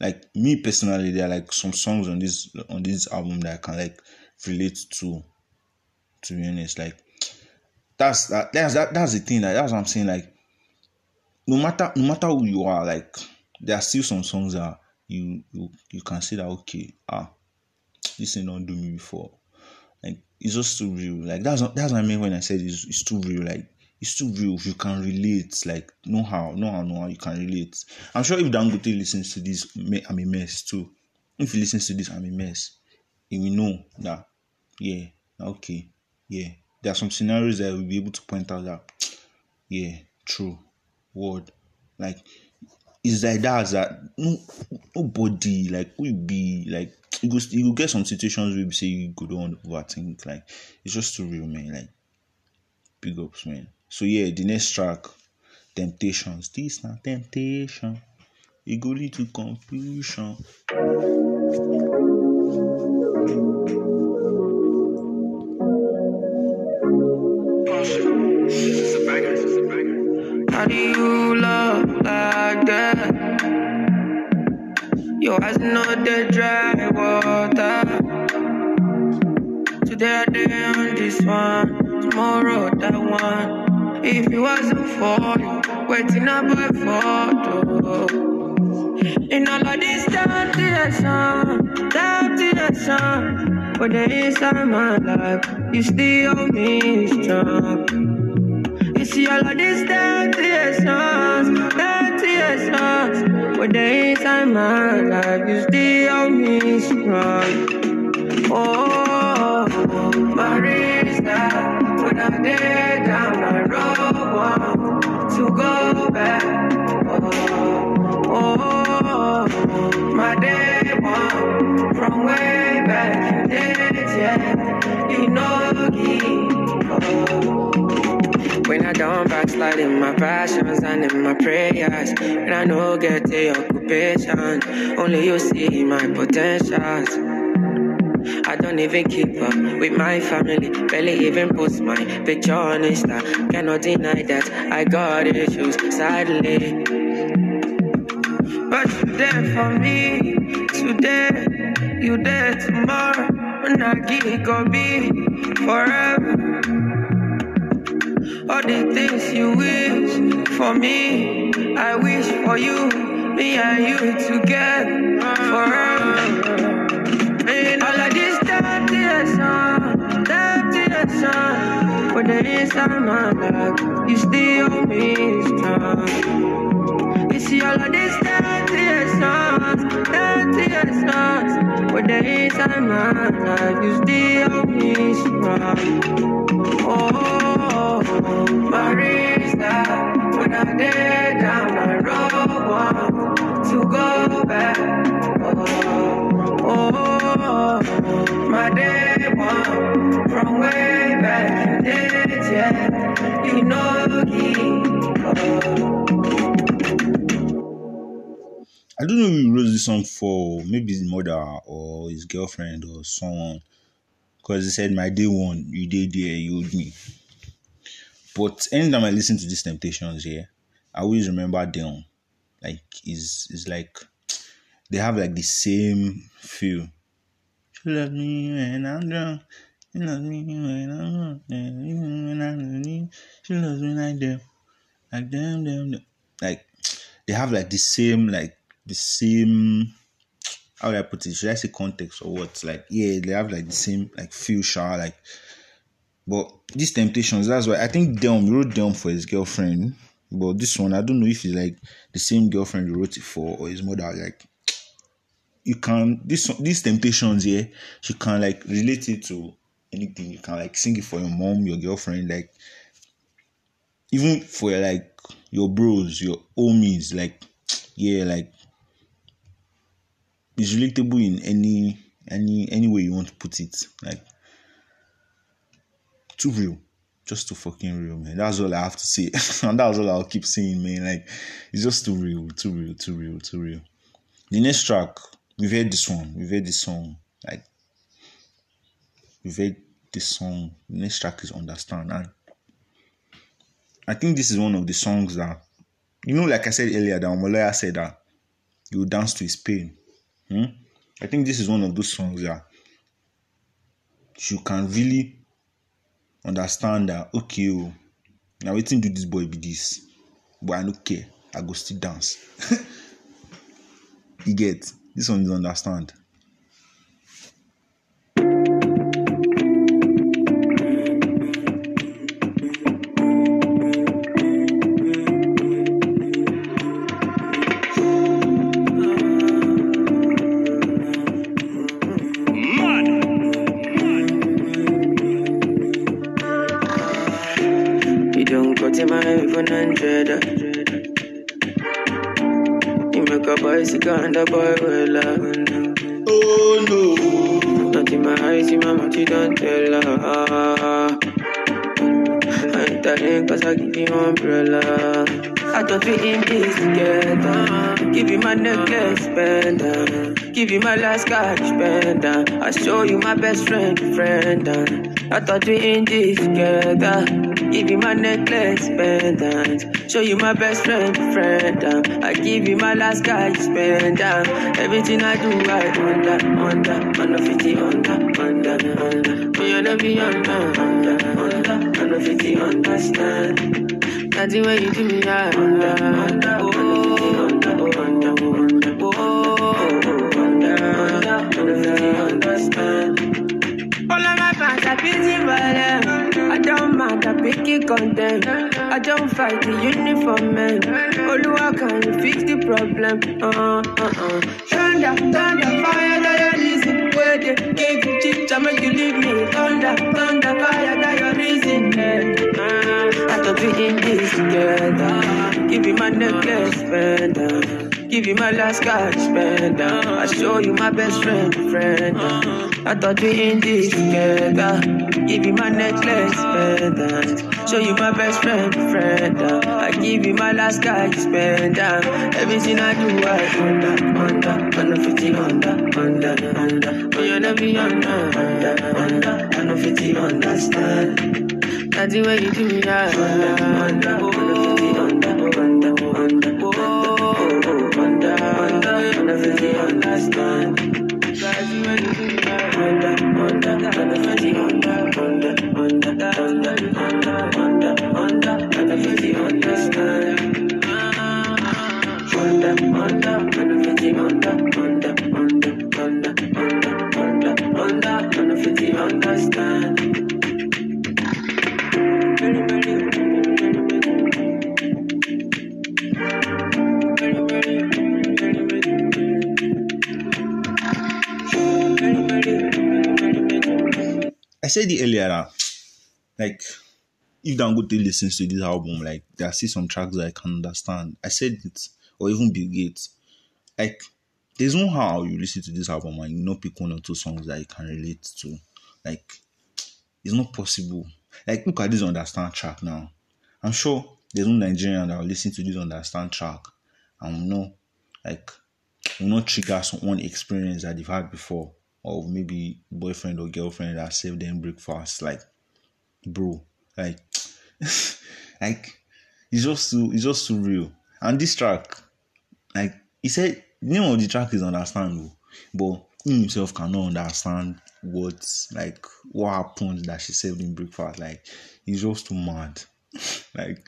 Like 0.00 0.24
me 0.34 0.56
personally, 0.60 1.10
there 1.10 1.26
are 1.26 1.30
like 1.30 1.52
some 1.52 1.72
songs 1.72 2.08
on 2.08 2.18
this 2.18 2.54
on 2.70 2.82
this 2.82 3.10
album 3.12 3.40
that 3.40 3.54
I 3.54 3.56
can 3.58 3.76
like 3.76 4.00
relate 4.46 4.78
to. 4.94 5.22
To 6.26 6.34
be 6.34 6.46
honest, 6.46 6.78
like 6.78 6.96
that's 7.96 8.28
that 8.28 8.52
that's 8.52 8.74
that 8.74 8.94
that's 8.94 9.12
the 9.12 9.20
thing. 9.20 9.42
Like 9.42 9.54
that's 9.54 9.72
what 9.72 9.78
I'm 9.78 9.86
saying. 9.86 10.06
Like 10.06 10.32
no 11.46 11.56
matter 11.56 11.92
no 11.96 12.08
matter 12.08 12.28
who 12.28 12.44
you 12.44 12.64
are, 12.64 12.84
like 12.84 13.16
there 13.60 13.76
are 13.76 13.82
still 13.82 14.02
some 14.02 14.22
songs 14.24 14.54
that 14.54 14.78
you 15.08 15.42
you 15.52 15.70
you 15.90 16.02
can 16.02 16.20
say 16.20 16.36
that 16.36 16.46
okay 16.46 16.92
ah 17.08 17.30
this 18.18 18.34
thing 18.34 18.46
don't 18.46 18.66
do 18.66 18.74
me 18.74 18.90
before 18.92 19.30
like 20.02 20.18
it's 20.40 20.54
just 20.54 20.78
too 20.78 20.90
real. 20.94 21.24
Like 21.24 21.42
that's 21.42 21.62
that's 21.62 21.92
what 21.92 22.02
I 22.02 22.02
mean 22.02 22.20
when 22.20 22.32
I 22.32 22.40
said 22.40 22.60
it's, 22.60 22.86
it's 22.86 23.04
too 23.04 23.20
real. 23.20 23.42
Like 23.42 23.66
it's 24.00 24.16
too 24.16 24.32
real. 24.34 24.56
You 24.60 24.74
can 24.74 25.02
relate. 25.02 25.62
Like 25.66 25.92
know 26.04 26.22
how, 26.22 26.52
know 26.52 26.70
how, 26.70 26.82
know 26.82 27.00
how 27.00 27.06
you 27.06 27.16
can 27.16 27.38
relate. 27.38 27.84
I'm 28.14 28.22
sure 28.22 28.38
if 28.38 28.46
Dangote 28.46 28.96
listens 28.98 29.32
to 29.34 29.40
this, 29.40 29.76
I'm 29.76 30.18
a 30.18 30.24
mess 30.24 30.62
too. 30.62 30.90
If 31.38 31.52
he 31.52 31.60
listens 31.60 31.86
to 31.88 31.94
this, 31.94 32.10
I'm 32.10 32.24
a 32.24 32.30
mess. 32.30 32.78
He 33.28 33.38
will 33.38 33.56
know 33.56 33.78
that 33.98 34.26
yeah, 34.78 35.06
okay, 35.40 35.88
yeah. 36.28 36.48
There 36.82 36.92
are 36.92 36.96
some 36.96 37.10
scenarios 37.10 37.58
that 37.58 37.72
we'll 37.72 37.82
be 37.82 37.96
able 37.96 38.12
to 38.12 38.22
point 38.22 38.50
out 38.50 38.64
that 38.64 38.92
yeah, 39.68 39.96
true, 40.24 40.58
word. 41.14 41.50
Like 41.98 42.18
it's 43.02 43.22
like 43.24 43.40
that 43.40 43.68
that 43.70 44.00
no 44.18 44.38
nobody 44.94 45.68
like 45.68 45.92
will 45.98 46.12
be 46.12 46.66
like 46.68 46.92
you 47.22 47.30
go 47.30 47.38
you 47.50 47.64
go 47.66 47.72
get 47.72 47.90
some 47.90 48.04
situations 48.04 48.54
where 48.54 48.64
you 48.64 48.72
say 48.72 48.86
you 48.86 49.12
go 49.16 49.26
don't 49.26 49.62
overthink 49.64 50.26
like 50.26 50.42
it's 50.84 50.94
just 50.94 51.16
too 51.16 51.26
real 51.26 51.46
man. 51.46 51.72
Like 51.72 51.88
big 53.00 53.18
ups 53.18 53.46
man. 53.46 53.68
So 53.88 54.04
yeah 54.04 54.30
the 54.30 54.44
next 54.44 54.72
track 54.72 55.06
temptations. 55.74 56.50
This 56.50 56.84
not 56.84 57.02
temptation. 57.02 58.00
It 58.66 58.80
go 58.80 58.88
lead 58.88 59.12
to 59.14 59.26
confusion 59.26 60.36
Eyes 75.42 75.58
know 75.58 75.84
the 75.84 76.28
dry 76.32 76.88
water. 76.90 77.84
Today 79.84 80.24
I 80.26 80.30
day 80.32 80.64
on 80.64 80.94
this 80.94 81.20
one, 81.22 82.00
tomorrow 82.02 82.70
that 82.76 82.94
one. 82.94 84.04
If 84.04 84.26
it 84.32 84.38
wasn't 84.38 84.88
for 84.96 85.38
you, 85.38 85.60
waiting 85.88 86.28
up 86.28 86.46
by 86.46 86.68
photo. 86.68 88.06
In 89.30 89.48
all 89.48 89.66
of 89.66 89.80
this 89.80 90.04
temptation, 90.06 91.66
temptation, 91.90 93.72
but 93.78 93.90
the 93.92 94.04
inside 94.04 94.64
my 94.66 94.96
life, 94.96 95.44
you 95.74 95.82
still 95.82 96.34
hold 96.34 96.54
me 96.54 97.06
strong. 97.22 97.86
You 98.96 99.04
see 99.04 99.26
all 99.26 99.46
of 99.46 99.58
these 99.58 99.86
temptations, 99.86 100.76
temptations, 100.76 101.25
but 103.66 103.72
the 103.72 104.10
inside 104.10 104.44
my 104.46 105.00
life, 105.00 105.48
you 105.48 105.62
still 105.62 106.16
hold 106.16 106.32
me 106.32 106.80
strong. 106.80 107.50
Oh, 108.52 109.66
Marisa, 110.36 111.40
when 112.02 112.18
I'm 112.20 112.42
dead 112.42 113.06
down 113.06 113.32
the 113.32 113.68
road, 113.68 114.14
want 114.36 115.02
to 115.32 115.50
go 115.50 116.10
back. 116.10 116.44
Oh, 117.08 118.22
oh, 118.28 120.12
my 120.14 120.34
day 120.36 120.94
one 121.00 121.94
from 121.94 122.24
way 122.24 122.55
slide 128.66 129.78
in 129.78 130.00
my 130.00 130.12
passions 130.14 130.82
and 130.82 131.04
in 131.04 131.22
my 131.22 131.34
prayers. 131.34 132.10
And 132.20 132.52
I 132.52 132.64
know 132.64 132.96
get 132.98 133.24
the 133.24 133.50
occupation. 133.50 134.98
Only 134.98 135.24
you 135.24 135.38
see 135.38 135.84
my 135.84 136.06
potentials. 136.08 137.10
I 138.48 138.56
don't 138.56 138.78
even 138.80 139.04
keep 139.04 139.40
up 139.40 139.54
with 139.54 139.92
my 139.96 140.20
family. 140.20 140.70
Barely 140.88 141.26
even 141.26 141.54
post 141.54 141.80
my 141.80 141.96
picture 142.24 142.54
on 142.54 142.82
Insta. 142.82 143.50
Cannot 143.50 143.82
deny 143.82 144.22
that 144.24 144.50
I 144.72 144.84
got 144.84 145.26
issues, 145.28 145.76
sadly. 145.96 146.82
But 148.68 148.90
you're 148.92 149.16
there 149.16 149.44
for 149.54 149.78
me 149.78 150.66
today, 150.68 151.46
you 152.00 152.22
there 152.22 152.56
tomorrow. 152.56 153.28
When 153.62 153.80
I 153.82 153.94
get 153.94 154.44
go 154.44 154.64
be 154.68 155.10
forever. 155.64 156.75
All 158.48 158.62
the 158.62 158.94
things 158.94 159.32
you 159.32 159.56
wish 159.56 160.12
for 160.56 160.72
me, 160.72 161.50
I 161.76 161.96
wish 161.96 162.26
for 162.44 162.56
you. 162.56 162.88
Me 163.34 163.56
and 163.56 163.82
you 163.88 163.98
together 164.24 165.20
forever. 165.50 166.14
And 167.48 167.82
all 167.82 168.00
of 168.00 168.14
this 168.14 168.38
dirty 168.46 169.02
sun, 169.34 170.22
dirty 170.22 170.86
sun. 171.20 172.14
But 172.14 172.26
there 172.26 172.46
is 172.46 172.72
my 172.72 173.32
life, 173.32 173.80
you 174.08 174.16
still 174.16 174.70
hold 174.70 174.88
me 174.90 175.42
strong. 175.42 176.06
You 177.32 177.40
see 177.40 177.62
all 177.62 177.82
of 177.82 177.90
this 177.90 178.14
dirty 178.22 179.08
songs, 179.18 179.82
dirty 180.06 180.92
songs. 181.02 181.92
But 181.92 182.06
there 182.06 182.24
is 182.24 182.54
my 182.54 183.28
life, 183.28 183.82
you 183.82 183.96
still 184.04 184.50
hold 184.50 184.68
me 184.68 185.14
strong. 185.14 186.36
Oh, 186.88 187.45
Marisa, 188.72 189.74
when 190.38 190.52
I 190.52 190.64
did 190.76 191.40
down 191.40 191.68
the 191.74 191.86
road, 192.04 192.62
want 192.70 193.66
to 193.70 193.78
go 193.84 194.44
back. 194.44 194.78
Oh, 195.42 195.64
oh, 196.62 197.80
my 198.48 198.70
day 198.70 199.28
one 199.34 200.28
from 200.28 200.60
way 200.60 201.18
back 201.20 201.82
days, 201.84 202.50
yeah. 202.50 203.44
You 203.44 203.62
know. 203.62 204.24
Oh. 205.24 205.86
I 208.98 209.04
don't 209.04 209.18
know 209.18 209.28
who 209.28 209.54
wrote 209.54 209.64
this 209.64 209.84
song 209.84 210.04
for, 210.04 210.62
maybe 210.64 210.92
his 210.92 211.02
mother 211.10 211.36
or 211.66 212.08
his 212.10 212.24
girlfriend 212.24 212.84
or 212.84 213.04
someone. 213.04 213.60
Because 214.38 214.64
he 214.64 214.70
said, 214.70 214.92
My 214.92 215.08
day 215.10 215.26
one, 215.26 215.66
you 215.70 215.86
did 215.88 216.12
there, 216.12 216.36
you 216.36 216.58
owed 216.58 216.72
me. 216.72 216.92
But 218.36 218.66
anytime 218.72 219.04
I 219.04 219.10
listen 219.10 219.38
to 219.38 219.46
these 219.46 219.62
temptations 219.62 220.24
here, 220.24 220.48
I 220.94 221.00
always 221.00 221.28
remember 221.28 221.64
them. 221.66 222.04
Like 222.62 222.82
is 223.04 223.48
is 223.50 223.68
like 223.68 223.98
they 224.90 224.98
have 224.98 225.16
like 225.16 225.34
the 225.34 225.42
same 225.42 226.30
feel. 226.38 226.88
She 227.72 227.90
loves 227.90 228.12
me 228.12 228.52
when 228.52 228.86
I'm 228.86 229.08
drunk. 229.08 229.42
She 229.92 229.98
loves 229.98 230.22
me 230.22 230.44
when 230.44 230.90
I'm 230.90 231.12
drunk. 231.16 231.42
Even 231.50 232.26
when 232.28 232.42
I'm 232.42 233.10
she 233.42 233.54
loves 233.54 233.80
me 233.80 233.94
like 233.94 234.18
them. 234.18 234.40
Like 235.12 235.30
them, 235.30 235.64
them, 235.64 235.90
them. 235.92 236.06
Like 236.42 236.66
they 237.26 237.32
have 237.34 237.52
like 237.52 237.70
the 237.70 237.78
same, 237.78 238.28
like 238.28 238.56
the 238.84 238.94
same 238.94 239.94
how 240.80 240.90
do 240.90 240.98
I 240.98 241.02
put 241.02 241.24
it? 241.26 241.34
Should 241.34 241.50
I 241.50 241.54
say 241.54 241.68
context 241.68 242.22
or 242.22 242.34
what? 242.34 242.62
Like, 242.62 242.84
yeah, 242.90 243.18
they 243.24 243.32
have 243.32 243.50
like 243.50 243.66
the 243.66 243.72
same 243.72 244.10
like 244.16 244.32
feel 244.32 244.62
shower, 244.62 244.98
like 244.98 245.16
but 246.26 246.50
these 246.74 246.92
temptations, 246.92 247.46
that's 247.46 247.66
why 247.66 247.82
I 247.82 247.86
think 247.86 248.20
Damn 248.20 248.50
wrote 248.50 248.74
Damn 248.74 248.94
for 248.94 249.10
his 249.10 249.26
girlfriend. 249.26 249.94
But 250.30 250.58
this 250.58 250.76
one, 250.78 250.92
I 250.92 251.02
don't 251.02 251.20
know 251.20 251.26
if 251.26 251.44
it's 251.44 251.54
like 251.54 251.76
the 252.12 252.18
same 252.18 252.50
girlfriend 252.50 252.88
he 252.88 252.94
wrote 252.94 253.16
it 253.16 253.22
for 253.22 253.56
or 253.58 253.68
his 253.68 253.82
mother. 253.82 254.12
Like 254.12 254.42
you 255.62 255.76
can 255.76 256.20
this 256.24 256.48
these 256.58 256.82
temptations 256.82 257.44
here, 257.44 257.70
she 258.00 258.14
can 258.14 258.40
like 258.40 258.64
relate 258.64 259.08
it 259.08 259.24
to 259.26 259.52
anything. 259.92 260.32
You 260.32 260.40
can 260.40 260.56
like 260.56 260.76
sing 260.76 260.96
it 260.96 261.04
for 261.04 261.20
your 261.20 261.30
mom, 261.30 261.66
your 261.66 261.76
girlfriend, 261.76 262.28
like 262.28 262.52
even 264.10 264.40
for 264.40 264.70
like 264.72 265.16
your 265.50 265.68
bros, 265.68 266.20
your 266.20 266.38
homies, 266.58 267.14
like 267.14 267.40
yeah, 267.94 268.24
like 268.24 268.52
it's 270.56 270.74
relatable 270.74 271.24
in 271.24 271.42
any 271.44 271.98
any 272.28 272.68
any 272.72 272.88
way 272.88 273.02
you 273.02 273.12
want 273.12 273.28
to 273.28 273.34
put 273.34 273.60
it. 273.60 273.76
Like 274.02 274.20
too 276.36 276.50
real. 276.50 276.78
Just 277.24 277.48
too 277.48 277.54
fucking 277.54 278.04
real, 278.04 278.16
man. 278.16 278.36
That's 278.36 278.60
all 278.60 278.72
I 278.72 278.80
have 278.80 278.96
to 278.96 279.06
say. 279.06 279.24
and 279.68 279.78
that's 279.78 279.98
all 279.98 280.10
I'll 280.10 280.24
keep 280.24 280.44
saying, 280.44 280.82
man. 280.82 281.04
Like, 281.04 281.28
it's 281.72 281.82
just 281.82 282.04
too 282.04 282.14
real, 282.14 282.48
too 282.48 282.70
real, 282.70 282.94
too 282.94 283.14
real, 283.14 283.40
too 283.40 283.60
real. 283.60 283.80
The 284.50 284.60
next 284.60 284.84
track, 284.84 285.16
we've 285.58 285.72
heard 285.72 285.90
this 285.90 286.08
one. 286.08 286.34
We've 286.36 286.50
heard 286.50 286.66
this 286.66 286.80
song. 286.80 287.16
Like, 287.46 287.64
we've 289.42 289.56
heard 289.56 289.76
this 290.12 290.28
song. 290.28 290.74
The 290.88 290.98
next 290.98 291.18
track 291.18 291.42
is 291.42 291.50
Understand. 291.50 292.12
And 292.12 292.28
I 294.06 294.14
think 294.14 294.36
this 294.36 294.52
is 294.52 294.58
one 294.58 294.74
of 294.76 294.86
the 294.86 294.94
songs 294.94 295.34
that, 295.34 295.62
you 296.24 296.34
know, 296.34 296.44
like 296.44 296.66
I 296.66 296.70
said 296.70 296.88
earlier, 296.94 297.18
that 297.18 297.26
Omah 297.26 297.52
Lay 297.52 297.72
said 297.72 297.94
that 297.94 298.20
you 298.90 299.04
dance 299.04 299.34
to 299.34 299.44
his 299.44 299.56
pain. 299.56 299.96
Hmm? 300.48 300.64
I 301.20 301.26
think 301.26 301.46
this 301.46 301.58
is 301.58 301.68
one 301.68 301.82
of 301.82 301.94
those 301.94 302.12
songs 302.12 302.42
that 302.42 302.66
you 304.50 304.58
can 304.60 304.88
really 304.90 305.38
understand 306.46 307.08
that 307.08 307.28
okay 307.34 307.70
oh 307.70 307.92
na 308.64 308.72
wetin 308.72 309.00
do 309.00 309.08
dis 309.08 309.24
boy 309.24 309.46
be 309.46 309.58
dis? 309.58 310.00
But 310.62 310.78
i 310.78 310.82
no 310.82 310.92
care. 310.92 311.26
I 311.54 311.60
go 311.62 311.72
still 311.72 311.98
dance. 311.98 312.38
You 314.46 314.54
get? 314.54 314.92
This 315.14 315.28
one 315.28 315.42
is 315.42 315.50
understand 315.50 316.12
even 339.26 339.66
hundred. 339.66 340.28
You 343.14 343.22
make 343.24 343.46
a 343.46 343.56
bicycle 343.62 344.14
and 344.14 344.36
a 344.36 344.44
boy 344.44 344.74
well. 344.80 345.16
oh 346.28 346.84
no 346.88 347.90
Not 347.90 348.12
in 348.12 348.22
my 348.22 348.36
eyes, 348.40 348.70
in 348.70 348.80
my 348.80 348.92
mouth, 348.92 349.14
you 349.16 349.24
don't 349.26 349.56
tell 349.56 349.92
her. 350.02 351.18
I 352.74 352.84
ain't 352.88 353.02
telling 353.02 353.48
cause 353.48 353.64
I 353.64 353.74
give 353.74 353.96
you 353.96 354.06
umbrella. 354.06 355.24
I 355.74 355.82
thought 355.82 356.04
we 356.04 356.14
in 356.32 356.40
this 356.42 356.74
together. 356.76 358.12
Give 358.12 358.30
you 358.30 358.38
my 358.38 358.54
necklace, 358.54 359.20
spender. 359.24 360.34
Give 360.52 360.70
you 360.70 360.80
my 360.80 360.96
last 360.96 361.26
cash, 361.26 361.58
spender. 361.58 362.44
I 362.62 362.70
show 362.70 363.02
you 363.02 363.18
my 363.18 363.34
best 363.34 363.66
friend, 363.68 363.98
friend. 364.14 365.15
I 365.28 365.40
thought 365.40 365.66
we 365.66 365.76
in 365.94 366.04
this 366.04 366.38
together. 366.38 367.24
Give 367.72 367.90
you 367.90 367.98
my 367.98 368.14
necklace, 368.14 368.86
pendant. 368.86 370.10
Show 370.10 370.20
you 370.20 370.36
my 370.36 370.52
best 370.52 370.84
friend, 370.84 371.16
friend. 371.34 371.84
Ah. 371.84 372.26
I 372.28 372.32
give 372.34 372.68
you 372.68 372.76
my 372.76 372.94
last 372.94 373.24
cash, 373.24 373.58
spender. 373.58 374.44
Everything 374.78 375.22
I 375.22 375.34
do, 375.36 375.50
I 375.68 375.88
under, 375.98 376.46
under, 376.60 377.20
under 377.20 377.38
50, 377.38 377.76
under, 377.76 378.12
under, 378.40 379.02
under. 379.02 379.60
Me 379.60 379.72
under, 379.72 379.96
be 379.96 380.20
under, 380.20 380.80
under, 380.80 381.40
under, 381.40 382.00
under 382.00 382.20
50, 382.20 382.56
understand. 382.56 384.32
Nothing 384.32 384.62
when 384.62 384.82
you 384.82 384.92
do 384.92 385.04
me, 385.08 385.22
I 385.24 385.48
under, 385.48 386.04
under, 386.04 386.58
oh, 386.60 387.46
under, 387.46 387.70
oh, 387.70 388.02
under, 388.02 388.34
oh, 388.38 388.54
under, 388.62 388.96
oh, 389.00 390.38
under, 390.38 390.74
under 390.76 391.50
50, 391.50 391.58
understand. 391.58 392.15
Are 394.96 395.02
busy 395.02 395.36
them. 395.44 396.52
I 396.52 396.58
don't 396.58 396.96
mind, 396.96 397.26
I 397.26 397.34
pick 397.34 397.68
it 397.68 397.86
content. 397.86 398.46
I 398.78 398.98
don't 398.98 399.28
fight 399.28 399.60
the 399.62 399.72
uniform 399.72 400.54
man. 400.54 400.80
Oluwa, 400.80 401.76
can 401.76 402.02
you 402.02 402.14
fix 402.22 402.44
the 402.44 402.56
problem? 402.64 403.20
Uh, 403.42 403.48
uh, 403.48 403.82
uh. 403.82 404.40
Thunder, 404.70 405.14
thunder, 405.32 405.84
fire, 405.84 406.20
that 406.22 406.38
your 406.40 406.62
reason. 406.62 407.10
Where 407.10 407.38
they 407.38 407.54
gave 407.74 408.04
you 408.06 408.20
chips, 408.22 408.52
I 408.52 408.58
make 408.58 408.80
you 408.80 408.92
leave 408.92 409.16
me. 409.16 409.46
Thunder, 409.52 409.96
thunder, 410.12 410.60
fire, 410.60 410.96
that 411.02 411.18
your 411.18 411.34
reason. 411.34 411.98
Uh, 411.98 413.32
I 413.32 413.42
thought 413.42 413.60
we 413.60 413.86
in 413.86 413.96
this 413.96 414.30
together. 414.30 415.68
Give 415.68 415.86
you 415.86 415.94
my 415.94 416.08
necklace, 416.08 416.74
spender. 416.76 417.60
Give 417.60 417.85
give 418.16 418.26
you 418.28 418.34
my 418.36 418.50
last 418.50 418.82
cash 418.82 419.12
spend. 419.12 419.78
uh, 419.78 420.02
I 420.22 420.24
show 420.24 420.56
you 420.58 420.72
my 420.72 420.88
best 420.90 421.22
friend, 421.22 421.52
friend. 421.70 422.16
uh, 422.16 422.70
I 422.86 422.94
thought 422.94 423.20
we 423.20 423.50
in 423.50 423.60
this 423.60 423.90
together. 423.90 424.80
Give 425.26 425.44
you 425.44 425.52
my 425.52 425.68
necklace, 425.68 426.34
pendant. 426.34 427.68
Show 427.68 427.76
you 427.78 427.94
my 427.96 428.12
best 428.12 428.40
friend, 428.40 428.72
friend. 428.72 429.42
uh, 429.42 429.60
I 429.66 429.90
give 429.90 430.24
you 430.24 430.32
my 430.32 430.52
last 430.52 430.82
cash 430.82 431.14
spend. 431.16 431.78
uh, 431.78 432.00
Everything 432.36 432.78
I 432.80 432.94
do, 432.94 433.26
I 433.26 433.38
under, 433.68 434.18
under, 434.18 434.78
under 434.80 434.96
50 434.96 435.34
under, 435.34 436.00
under, 436.00 436.58
under. 436.58 437.08
But 437.08 437.22
you 437.22 437.38
never 437.38 437.60
be 437.60 437.76
under, 437.76 438.08
under, 438.08 438.96
under, 438.96 439.50
under 439.60 439.76
50 439.76 440.16
understand. 440.16 441.52
That's 441.92 442.14
the 442.14 442.22
way 442.22 442.40
you 442.40 442.50
do 442.50 442.66
me, 442.66 442.80
yeah. 442.82 443.12
Under, 443.14 443.62
under, 443.62 444.24
under 444.24 444.54
50 444.54 444.88
under, 444.88 444.96
under, 444.96 445.00
under, 445.00 445.25
50 449.38 449.76
understand. 449.76 450.80
Way 450.80 451.60
you 451.70 451.82
yeah. 452.38 452.72
Under, 452.76 453.14
under, 453.40 454.00
under 454.00 454.22
50 454.22 454.48
under, 454.48 454.60
under, 454.60 454.65
said 484.76 484.90
it 484.90 485.02
earlier 485.02 485.48
like, 486.38 486.60
if 487.42 487.56
Dan 487.56 487.74
Dangote 487.74 488.04
listens 488.04 488.36
to 488.36 488.46
this 488.46 488.60
album, 488.62 489.00
like, 489.00 489.24
there 489.36 489.48
are 489.48 489.52
still 489.52 489.70
some 489.70 489.88
tracks 489.88 490.14
that 490.16 490.26
I 490.26 490.30
can 490.32 490.56
understand. 490.56 491.16
I 491.24 491.28
said 491.28 491.56
it, 491.64 491.88
or 492.18 492.28
even 492.28 492.52
Bill 492.52 492.68
Gates. 492.68 493.14
Like, 493.78 494.02
there's 494.58 494.74
no 494.74 494.90
how 494.90 495.22
you 495.22 495.38
listen 495.38 495.62
to 495.62 495.70
this 495.70 495.88
album 495.88 496.18
and 496.18 496.30
you 496.30 496.44
know 496.44 496.56
pick 496.56 496.78
one 496.78 496.92
or 496.92 496.98
two 496.98 497.14
songs 497.14 497.46
that 497.46 497.58
you 497.58 497.64
can 497.64 497.86
relate 497.86 498.22
to. 498.38 498.56
Like, 499.02 499.32
it's 500.24 500.34
not 500.34 500.52
possible. 500.52 501.06
Like, 501.46 501.66
look 501.66 501.80
at 501.80 501.90
this 501.90 502.02
understand 502.02 502.52
track 502.52 502.82
now. 502.82 503.10
I'm 503.62 503.72
sure 503.72 504.18
there's 504.34 504.46
no 504.46 504.66
Nigerian 504.66 505.08
that 505.08 505.18
will 505.18 505.26
listen 505.26 505.52
to 505.52 505.62
this 505.62 505.76
understand 505.76 506.32
track 506.32 506.60
and 507.22 507.32
will 507.34 507.58
know, 507.58 507.72
like, 508.24 508.50
will 509.20 509.28
not 509.28 509.46
trigger 509.46 509.80
one 510.02 510.20
experience 510.20 510.82
that 510.82 510.96
they've 510.96 511.06
had 511.06 511.30
before, 511.30 511.72
or 512.06 512.22
maybe 512.28 512.78
boyfriend 512.92 513.40
or 513.40 513.48
girlfriend 513.48 513.98
that 513.98 514.14
saved 514.14 514.40
them 514.40 514.60
breakfast. 514.60 515.22
Like, 515.22 515.40
bro, 516.24 516.62
like, 516.96 517.18
like, 518.60 518.96
it's 519.50 519.64
just 519.64 519.90
too, 519.90 520.12
it's 520.12 520.22
just 520.22 520.46
too 520.46 520.60
real. 520.60 520.92
And 521.20 521.38
this 521.38 521.56
track, 521.56 521.98
like, 522.76 522.94
he 523.20 523.28
said, 523.28 523.64
name 523.82 524.04
of 524.04 524.20
the 524.20 524.28
track 524.28 524.54
is 524.54 524.62
understandable, 524.62 525.36
but 525.74 526.06
he 526.22 526.42
himself 526.42 526.72
cannot 526.72 527.08
understand 527.08 527.80
what, 528.04 528.46
like, 528.72 529.04
what 529.32 529.54
happened 529.54 530.04
that 530.04 530.20
she 530.20 530.32
saved 530.32 530.60
him 530.60 530.74
breakfast. 530.74 531.18
Like, 531.18 531.44
he's 531.84 532.02
just 532.02 532.28
too 532.28 532.36
mad. 532.36 532.80
like, 533.58 533.84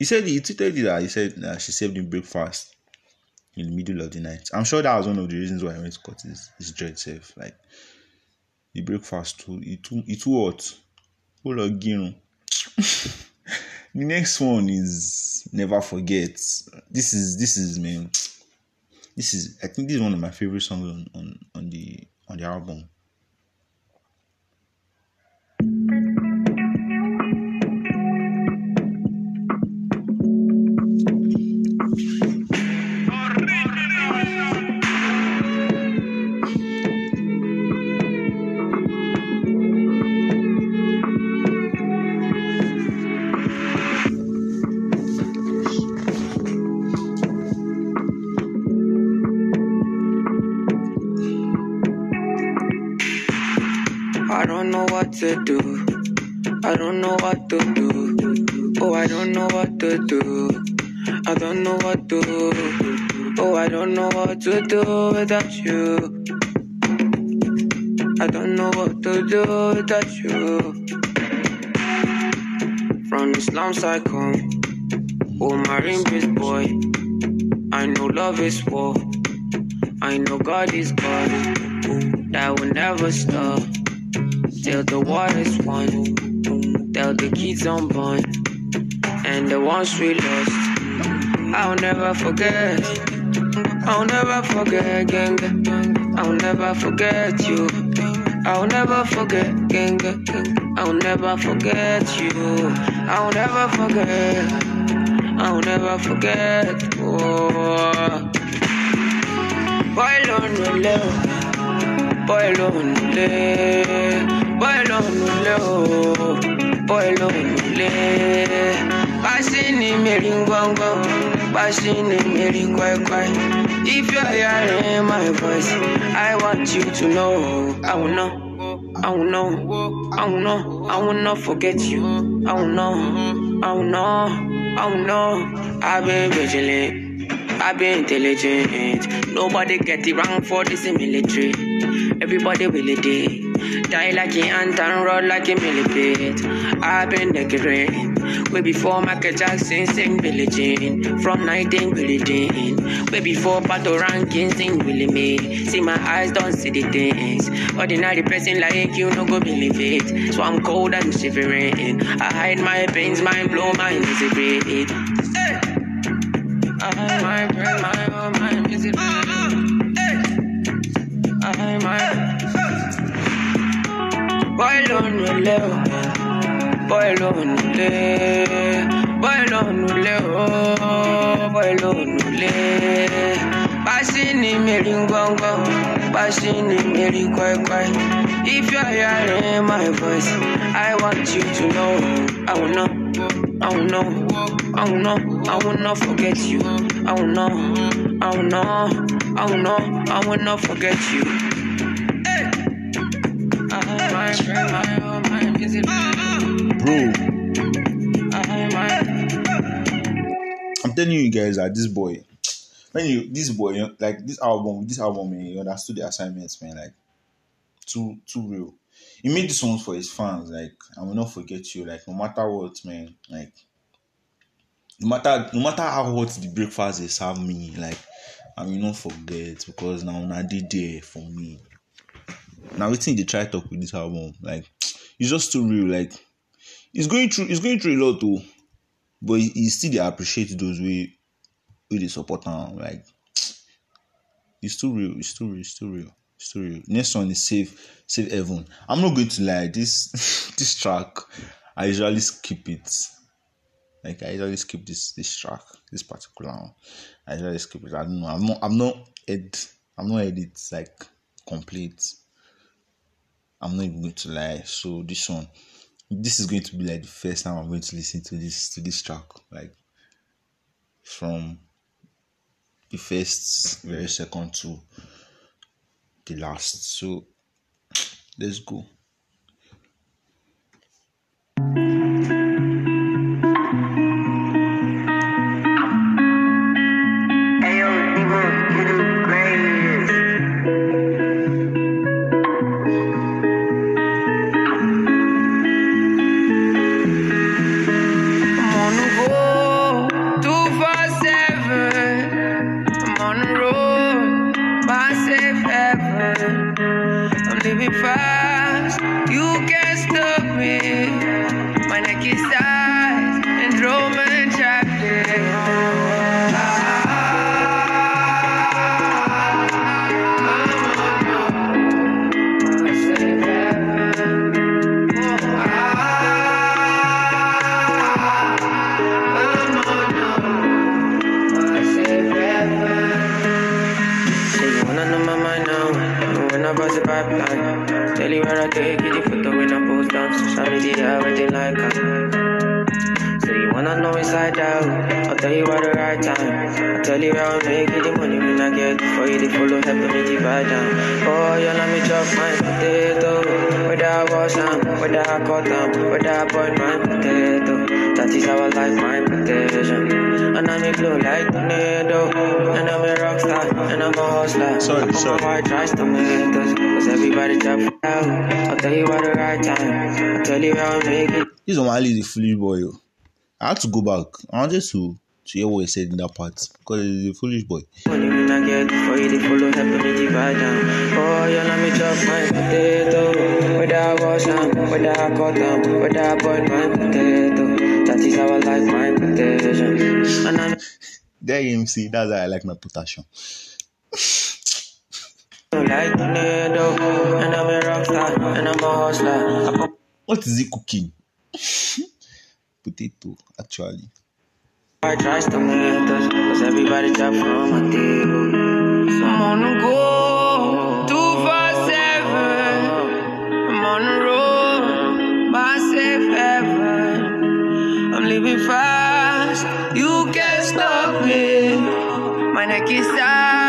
he 0.00 0.04
said 0.04 0.24
he 0.24 0.40
tweeted 0.40 0.82
that 0.82 1.02
he 1.02 1.08
said 1.08 1.36
that 1.36 1.62
she 1.62 1.70
saved 1.70 1.96
him 1.96 2.10
breakfast 2.10 2.74
in 3.58 3.70
the 3.70 3.76
middle 3.76 4.00
of 4.00 4.10
the 4.10 4.20
night. 4.20 4.48
I'm 4.52 4.64
sure 4.64 4.82
that 4.82 4.96
was 4.96 5.06
one 5.06 5.18
of 5.18 5.28
the 5.28 5.36
reasons 5.36 5.64
why 5.64 5.74
I 5.74 5.78
went 5.78 5.92
to 5.94 6.00
cut 6.00 6.20
his, 6.22 6.50
his 6.58 6.72
dread 6.72 6.98
safe. 6.98 7.32
Like 7.36 7.54
the 8.74 8.82
breakfast 8.82 9.40
too, 9.40 9.60
it 9.62 9.82
too 9.82 10.02
it 10.06 10.20
too 10.20 10.44
hot. 10.44 10.74
On, 11.44 11.56
the 12.76 13.24
next 13.94 14.40
one 14.40 14.68
is 14.68 15.48
never 15.52 15.80
forget. 15.80 16.32
This 16.90 17.14
is 17.14 17.38
this 17.38 17.56
is 17.56 17.78
man. 17.78 18.10
This 19.16 19.34
is 19.34 19.58
I 19.62 19.68
think 19.68 19.88
this 19.88 19.96
is 19.96 20.02
one 20.02 20.12
of 20.12 20.20
my 20.20 20.30
favorite 20.30 20.60
songs 20.60 20.84
on, 20.84 21.06
on, 21.14 21.38
on 21.54 21.70
the 21.70 22.06
on 22.28 22.36
the 22.36 22.44
album. 22.44 22.88
To 59.78 60.04
do. 60.06 60.64
I 61.26 61.34
don't 61.34 61.62
know 61.62 61.76
what 61.82 62.08
to 62.08 62.20
do. 62.20 63.34
Oh, 63.38 63.54
I 63.54 63.68
don't 63.68 63.94
know 63.94 64.08
what 64.08 64.40
to 64.40 64.60
do 64.62 65.12
without 65.14 65.52
you. 65.52 66.24
I 68.20 68.26
don't 68.26 68.56
know 68.56 68.70
what 68.74 69.02
to 69.04 69.26
do 69.26 69.42
without 69.76 70.10
you. 70.16 70.58
From 73.08 73.32
the 73.32 73.40
slums 73.40 73.84
I 73.84 74.00
come. 74.00 74.50
Oh, 75.40 75.56
marine 75.56 76.02
beast 76.04 76.34
boy. 76.34 76.64
I 77.72 77.86
know 77.86 78.06
love 78.06 78.40
is 78.40 78.64
war. 78.66 78.94
I 80.02 80.18
know 80.18 80.38
God 80.38 80.74
is 80.74 80.92
God. 80.92 81.30
That 82.32 82.58
will 82.58 82.72
never 82.72 83.12
stop. 83.12 83.62
Till 84.64 84.82
the 84.82 85.00
war 85.06 85.28
is 85.36 85.56
won. 85.58 85.86
Till 86.92 87.14
the 87.14 87.30
kids 87.34 87.66
unborn. 87.66 88.37
And 89.30 89.46
the 89.50 89.60
ones 89.60 90.00
we 90.00 90.14
lost. 90.14 90.50
I'll 91.54 91.76
never 91.76 92.14
forget. 92.14 92.80
I'll 93.86 94.06
never 94.06 94.42
forget, 94.42 95.06
gang. 95.06 95.38
I'll 96.16 96.32
never 96.32 96.74
forget 96.74 97.46
you. 97.46 97.68
I'll 98.46 98.66
never 98.66 99.04
forget, 99.04 99.68
gang. 99.68 100.00
I'll 100.78 100.94
never 100.94 101.36
forget 101.36 102.04
you. 102.18 102.32
I'll 103.14 103.30
never 103.32 103.68
forget. 103.76 104.52
I'll 105.44 105.60
never 105.60 105.98
forget. 105.98 106.76
Oh. 106.98 108.30
Boy, 109.94 110.16
lonely, 110.28 110.80
lonely, 110.84 111.26
boy, 112.26 112.46
lonely, 112.58 113.28
boy, 114.58 114.78
in 119.88 120.02
me 120.02 120.18
ring 120.18 120.44
gong 120.46 120.74
gong, 120.74 121.02
passing 121.52 122.10
in 122.10 122.32
me 122.34 122.48
ring 122.48 122.76
quite 122.76 123.04
quite. 123.06 123.30
If 123.86 124.10
you're 124.12 124.24
hearing 124.24 125.06
my 125.06 125.30
voice, 125.30 125.70
I 126.14 126.36
want 126.40 126.74
you 126.74 126.84
to 126.84 127.08
know. 127.08 127.80
I 127.84 127.94
will 127.94 128.08
know, 128.08 128.92
I 129.02 129.10
will 129.10 129.24
know, 129.24 130.10
I 130.12 130.28
will 130.28 130.40
know, 130.40 130.86
I 130.86 130.98
will 130.98 131.14
not 131.14 131.38
forget 131.38 131.78
you. 131.80 132.44
I 132.46 132.52
will 132.54 132.68
know, 132.68 133.60
I 133.62 133.72
will 133.72 133.84
know, 133.84 134.26
I 134.78 134.86
will 134.86 135.04
know. 135.04 135.80
I've 135.82 136.04
been 136.04 136.32
vigilant. 136.32 137.07
I've 137.60 137.76
been 137.78 138.00
intelligent. 138.00 139.28
Nobody 139.28 139.78
get 139.78 140.06
it 140.06 140.14
wrong 140.14 140.42
for 140.42 140.64
this 140.64 140.84
military. 140.84 141.52
Everybody 142.20 142.66
will 142.68 142.88
it 142.88 143.02
day. 143.02 143.48
Die 143.82 144.10
like 144.12 144.36
an 144.36 144.44
ant 144.44 144.80
and 144.80 145.04
run 145.04 145.28
like 145.28 145.48
a 145.48 145.54
millipede. 145.56 146.44
I've 146.82 147.10
been 147.10 147.32
decorating. 147.32 148.14
Way 148.52 148.60
before 148.60 149.02
Michael 149.02 149.32
Jackson 149.32 149.86
sing 149.86 150.18
Billie 150.18 150.46
Jean. 150.46 151.18
From 151.20 151.44
19 151.46 151.94
Billie 151.94 152.18
Jean. 152.18 152.76
Way 153.06 153.20
before 153.20 153.60
Pato 153.60 154.00
Ranking 154.00 154.52
sing 154.54 154.78
Willie 154.78 155.06
Mae. 155.06 155.64
See 155.64 155.80
my 155.80 155.98
eyes 156.08 156.30
don't 156.32 156.52
see 156.52 156.70
the 156.70 156.82
things. 156.82 157.48
Ordinary 157.76 158.22
person 158.22 158.60
like 158.60 158.94
you 158.96 159.10
no 159.10 159.24
go 159.24 159.40
believe 159.40 159.80
it. 159.80 160.34
So 160.34 160.42
I'm 160.42 160.62
cold 160.62 160.94
and 160.94 161.12
shivering. 161.12 162.02
I 162.20 162.32
hide 162.32 162.58
my 162.60 162.86
pains, 162.86 163.20
mind 163.20 163.50
blow 163.50 163.72
misery. 163.72 164.60
Hey. 164.62 165.07
My 166.96 167.44
mind 168.38 168.66
visit 168.68 168.94
I 168.96 169.02
might 171.84 172.38
Boy 174.56 174.78
Boy 176.88 177.14
oh, 185.42 185.64
bashini 186.12 186.78
meri 186.94 187.24
kwai 187.34 187.56
kwai. 187.64 187.88
If 188.46 188.72
you're 188.72 188.84
hearing 188.84 189.66
my 189.66 189.88
voice, 189.90 190.28
I 190.74 190.96
want 191.00 191.34
you 191.34 191.42
to 191.42 191.68
know, 191.68 191.92
I 192.48 192.52
will 192.58 192.68
know, 192.68 192.88
I 193.60 193.68
will 193.76 193.84
know, 193.84 194.57
I 194.78 194.88
will 194.88 195.00
know, 195.00 195.42
I 195.48 195.56
will 195.64 195.76
not 195.76 195.98
forget 195.98 196.38
you. 196.38 196.60
I 197.04 197.12
will 197.12 197.26
not, 197.26 197.50
I 198.22 198.36
will 198.36 198.44
not, 198.44 199.12
I 199.36 199.44
will 199.50 199.58
not, 199.60 200.08
I 200.08 200.24
will 200.24 200.38
not 200.38 200.60
forget 200.60 200.94
you. 201.12 201.24
Hey. 202.22 202.48
I, 203.72 203.82
my, 204.12 204.30
my, 204.70 205.00
oh, 205.02 205.20
my, 205.30 205.40
is 205.60 205.74
it 205.74 205.84
Bro. 206.78 206.94
I, 208.32 208.68
my. 208.72 208.88
I'm 210.84 210.94
telling 210.94 211.10
you 211.10 211.28
guys 211.28 211.56
that 211.56 211.74
this 211.74 211.88
boy, 211.88 212.22
when 212.92 213.06
you 213.06 213.28
this 213.30 213.50
boy, 213.50 213.84
like 213.98 214.24
this 214.24 214.40
album, 214.40 214.86
this 214.86 215.00
album, 215.00 215.32
eh, 215.32 215.36
man, 215.38 215.44
he 215.44 215.58
understood 215.58 215.96
the 215.96 216.06
assignments, 216.06 216.62
man, 216.62 216.76
like 216.76 216.92
too 217.84 218.16
too 218.26 218.46
real. 218.46 218.74
He 219.22 219.28
made 219.28 219.50
this 219.50 219.60
one 219.60 219.80
for 219.80 219.96
his 219.96 220.12
fans, 220.12 220.52
like 220.52 220.76
I 220.96 221.02
will 221.02 221.16
not 221.16 221.32
forget 221.32 221.74
you, 221.74 221.84
like 221.84 222.06
no 222.06 222.14
matter 222.14 222.48
what, 222.48 222.76
man, 222.84 223.16
like 223.28 223.52
no 225.00 225.08
matter 225.08 225.50
no 225.52 225.60
matter 225.62 225.82
how 225.82 226.04
hot 226.04 226.28
the 226.30 226.48
breakfast 226.48 227.00
they 227.00 227.06
serve 227.06 227.40
me, 227.40 227.74
like 227.76 227.98
I 228.56 228.64
will 228.64 228.72
not 228.72 228.96
forget 228.96 229.64
because 229.66 230.02
na 230.04 230.42
dey 230.42 230.62
there 230.70 231.00
for 231.02 231.22
me. 231.30 231.60
Now 232.76 232.90
wetin 232.90 233.16
they 233.16 233.24
try 233.24 233.44
talk 233.46 233.70
with 233.70 233.80
this 233.80 233.94
album, 233.94 234.32
like 234.42 234.68
it's 235.18 235.30
just 235.30 235.52
too 235.52 235.68
real, 235.68 235.86
like 235.88 236.12
he's 236.92 237.06
going 237.06 237.30
through 237.30 237.46
he's 237.46 237.60
going 237.60 237.78
through 237.80 237.94
a 237.96 238.02
lot 238.04 238.20
though. 238.20 238.40
But 239.22 239.40
he, 239.40 239.48
he 239.50 239.68
still 239.70 239.92
dey 239.92 239.98
appreciate 239.98 240.58
those 240.58 240.80
wey 240.80 241.14
wey 241.90 241.98
dey 241.98 242.08
support 242.08 242.46
am, 242.46 242.76
like 242.76 243.04
it's 244.62 244.80
too 244.80 244.94
real, 244.96 245.16
it's 245.18 245.34
too 245.34 245.48
real, 245.50 245.60
it's 245.60 245.78
too 245.78 245.92
real. 245.92 246.10
It's 246.36 246.52
too 246.52 246.62
real. 246.62 246.82
Next 246.86 247.14
one 247.16 247.30
is 247.32 247.46
Safe 247.48 248.02
Safe 248.06 248.30
Haven. 248.30 248.64
I'm 248.88 249.00
not 249.00 249.14
going 249.16 249.28
to 249.28 249.42
lie, 249.42 249.66
this 249.68 250.08
this 250.58 250.76
track 250.76 251.16
I 251.76 251.86
usually 251.86 252.20
skip 252.20 252.68
it. 252.68 252.88
Like 254.04 254.22
I 254.22 254.30
usually 254.30 254.56
skip 254.56 254.86
this 254.86 255.12
this 255.12 255.36
track, 255.36 255.62
this 255.90 256.02
particular 256.02 256.52
one. 256.52 256.74
I 257.26 257.34
usually 257.34 257.58
skip 257.58 257.84
it. 257.84 257.94
I 257.94 258.02
don't 258.02 258.20
know. 258.20 258.28
I'm 258.28 258.46
not 258.46 258.58
I'm 258.62 258.78
not 258.78 258.96
ed 259.26 259.58
I'm 259.96 260.08
not 260.08 260.18
edit 260.22 260.58
like 260.72 261.06
complete. 261.46 262.14
I'm 263.60 263.76
not 263.76 263.86
even 263.86 264.00
going 264.00 264.12
to 264.14 264.30
lie. 264.30 264.62
So 264.64 265.02
this 265.02 265.28
one, 265.28 265.48
this 266.10 266.38
is 266.38 266.46
going 266.46 266.62
to 266.62 266.76
be 266.76 266.84
like 266.84 267.02
the 267.02 267.08
first 267.08 267.44
time 267.44 267.58
I'm 267.58 267.68
going 267.68 267.80
to 267.80 267.96
listen 267.96 268.22
to 268.22 268.36
this 268.36 268.70
to 268.74 268.80
this 268.80 269.02
track. 269.02 269.24
Like 269.50 269.74
from 271.02 271.58
the 272.90 272.98
first 272.98 273.82
very 273.82 274.08
second 274.08 274.54
to 274.54 274.78
the 276.26 276.36
last. 276.36 276.98
So 276.98 277.26
let's 278.38 278.60
go. 278.60 278.84
I'm 307.68 307.76
living 307.76 308.00
fast, 308.00 308.37
and 364.54 364.62
I'm 364.62 364.70
a 364.70 364.74
hustler. 364.74 364.80
Sorry, 364.80 365.12
sorry. 365.14 365.40
my 365.40 365.60
white 365.60 365.70
rice 365.70 365.90
tomatoes. 365.90 366.74
Cause 366.74 367.08
everybody 367.08 367.58
drop 367.58 367.92
out. 368.04 368.24
I'll 368.24 368.76
tell 368.76 368.92
you 368.92 369.06
at 369.06 369.24
the 369.24 369.30
right 369.32 369.62
time. 369.62 370.36
I'll 370.38 370.44
tell 370.44 370.62
you 370.62 370.74
how 370.74 370.98
I 370.98 371.04
make 371.04 371.30
it. 371.30 371.48
This 371.66 371.78
one 371.78 371.88
Ali 371.88 372.10
is 372.10 372.26
a 372.26 372.28
foolish 372.28 372.56
boy. 372.56 372.82
oh. 372.84 373.00
I 373.60 373.68
had 373.68 373.80
to 373.80 373.88
go 373.88 374.02
back. 374.02 374.26
I 374.50 374.60
wanted 374.60 374.82
to 374.82 375.18
to 375.46 375.58
hear 375.58 375.66
what 375.66 375.80
he 375.80 375.86
said 375.86 376.08
in 376.08 376.16
that 376.18 376.34
part 376.34 376.54
because 376.78 377.02
he's 377.02 377.30
a 377.30 377.34
foolish 377.34 377.64
boy. 377.64 377.80
Money 378.06 378.28
when 378.28 378.50
I 378.50 378.66
get 378.66 378.92
it 378.92 379.06
for 379.06 379.16
you, 379.16 379.28
the 379.30 379.38
follow 379.48 379.72
helping 379.72 380.02
me 380.02 380.26
divide 380.26 380.58
down. 380.58 380.84
Oh, 381.16 381.46
you 381.46 381.56
let 381.56 381.78
me 381.80 381.98
chop 381.98 382.16
my 382.28 382.46
potato. 382.46 383.78
Whether 383.78 383.96
I 383.96 384.14
wash 384.14 384.44
them, 384.44 384.90
whether 384.90 385.10
I 385.10 385.36
cut 385.36 385.54
them, 385.54 386.00
whether 386.00 386.20
I 386.20 386.36
boil 386.36 386.62
my 386.64 386.96
potato. 386.96 387.64
That 388.04 388.20
is 388.20 388.36
how 388.36 388.48
I 388.48 388.58
like 388.58 388.84
my 388.84 389.10
potato. 389.14 390.76
There 391.40 391.60
you 391.60 391.86
see, 391.86 392.08
that's 392.08 392.30
how 392.32 392.36
I 392.36 392.46
like 392.46 392.64
my 392.64 392.74
potassium. 392.74 393.24
I 394.14 394.16
What 400.26 400.46
is 400.46 400.58
he 400.58 400.66
cooking? 400.72 401.12
Potato, 402.84 403.36
actually. 403.60 404.04
white 405.02 405.22
rice 405.24 405.46
tomatoes. 405.46 406.28
Cause 406.30 406.62
everybody 406.62 407.12
drop 407.14 407.34
from 407.34 407.70
my 407.72 407.80
table. 407.92 408.56
I'm 409.24 409.42
on 409.42 409.60
the 409.62 409.80
go, 409.80 411.06
two 411.08 411.30
four 411.44 411.70
seven. 411.90 413.22
I'm 413.70 413.84
on 413.94 414.02
the 414.06 414.18
road, 414.26 415.52
by 415.52 415.78
safe 415.92 416.28
haven. 416.38 417.44
I'm 418.14 418.24
living 418.24 418.58
fast, 418.66 419.64
you 419.96 420.30
can't 420.32 420.64
stop 420.64 421.24
me. 421.26 421.76
My 422.56 422.66
neck 422.66 422.90
is 422.90 423.06
tight, 423.06 423.67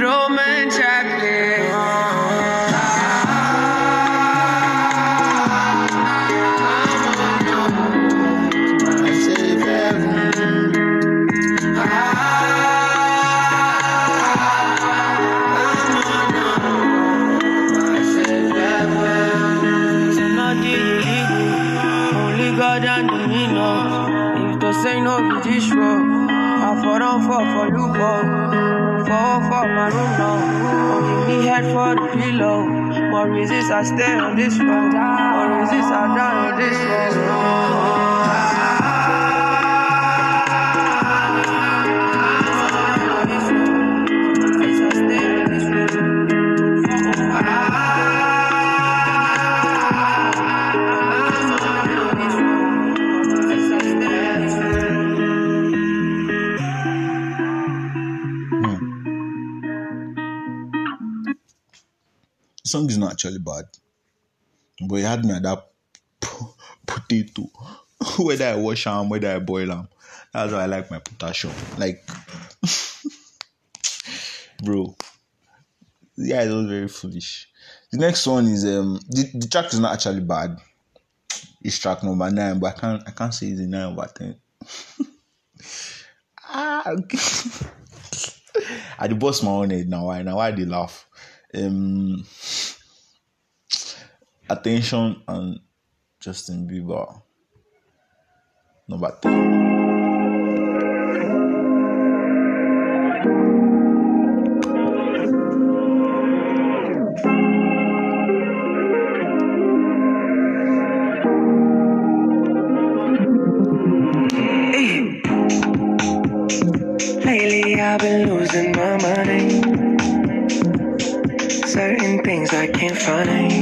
Roman 0.00 0.70
Stay 33.84 34.14
on 34.14 34.36
this 34.36 34.58
road. 34.60 34.92
More 34.94 35.58
resist 35.58 35.90
I 35.90 36.14
die 36.14 36.56
this 36.56 36.78
road. 36.78 36.91
Actually 63.12 63.38
bad, 63.38 63.64
but 64.88 64.96
it 64.96 65.04
had 65.04 65.24
me 65.24 65.32
at 65.34 65.42
that 65.42 65.70
po- 66.20 66.54
potato. 66.86 67.50
whether 68.18 68.46
I 68.46 68.56
wash 68.56 68.84
them, 68.84 69.08
whether 69.08 69.34
I 69.34 69.38
boil 69.38 69.68
them, 69.68 69.88
that's 70.32 70.52
why 70.52 70.62
I 70.62 70.66
like 70.66 70.90
my 70.90 70.98
potassium. 70.98 71.54
Like, 71.78 72.04
bro, 74.64 74.94
yeah, 76.16 76.42
it 76.42 76.52
was 76.52 76.66
very 76.66 76.88
foolish. 76.88 77.48
The 77.90 77.98
next 77.98 78.26
one 78.26 78.46
is 78.46 78.64
um 78.64 78.98
the, 79.08 79.30
the 79.34 79.48
track 79.48 79.72
is 79.72 79.80
not 79.80 79.94
actually 79.94 80.20
bad. 80.20 80.58
It's 81.62 81.78
track 81.78 82.02
number 82.02 82.30
nine, 82.30 82.58
but 82.58 82.76
I 82.76 82.80
can't 82.80 83.02
I 83.06 83.10
can't 83.12 83.34
say 83.34 83.48
it's 83.48 83.60
a 83.60 83.66
nine 83.66 83.92
over 83.92 84.10
ten. 84.14 84.36
ah. 86.44 86.82
I 88.98 89.08
dey 89.08 89.14
bust 89.14 89.44
my 89.44 89.50
own 89.50 89.70
head 89.70 89.88
now. 89.88 90.06
Why 90.06 90.22
now? 90.22 90.36
Why 90.36 90.50
they 90.50 90.64
laugh? 90.64 91.06
Um, 91.54 92.24
attention 94.52 95.22
and 95.26 95.60
Justin 96.20 96.68
Bieber. 96.68 97.22
Number 98.86 99.16
ten. 99.20 99.72
Lately 117.24 117.80
I've 117.80 118.00
been 118.00 118.28
losing 118.28 118.72
my 118.72 118.96
money. 119.00 119.62
Certain 121.66 122.22
things 122.22 122.52
I 122.52 122.66
can't 122.66 122.98
find. 122.98 123.61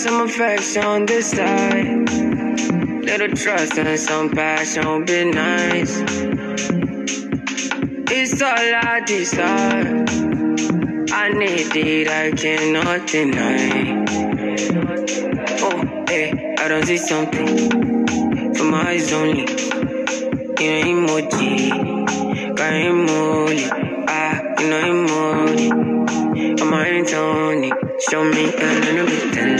some 0.00 0.22
affection 0.22 1.04
this 1.04 1.30
side. 1.32 2.08
Little 3.04 3.36
trust 3.36 3.76
and 3.76 4.00
some 4.00 4.30
passion 4.30 5.04
be 5.04 5.30
nice. 5.30 6.00
It's 8.08 8.40
all 8.40 8.48
I 8.56 9.02
desire. 9.04 10.06
I 11.12 11.28
need 11.34 11.76
it, 11.76 12.08
I 12.08 12.30
cannot 12.30 13.06
deny. 13.08 14.06
Oh, 15.66 16.04
hey, 16.08 16.54
I 16.58 16.68
don't 16.68 16.86
see 16.86 16.96
something 16.96 18.54
for 18.54 18.64
my 18.64 18.92
eyes 18.92 19.12
only. 19.12 19.40
You 20.60 20.96
know 20.96 21.08
emoji, 21.12 22.56
got 22.56 22.72
emoji. 22.72 23.68
Ah, 24.08 24.40
you 24.60 24.70
know 24.70 24.82
emoji. 24.92 25.90
I'm 26.62 26.72
a 26.72 27.04
Tony. 27.04 27.72
Show 28.08 28.24
me 28.24 28.44
a 28.46 28.80
little 28.80 29.06
bit 29.06 29.59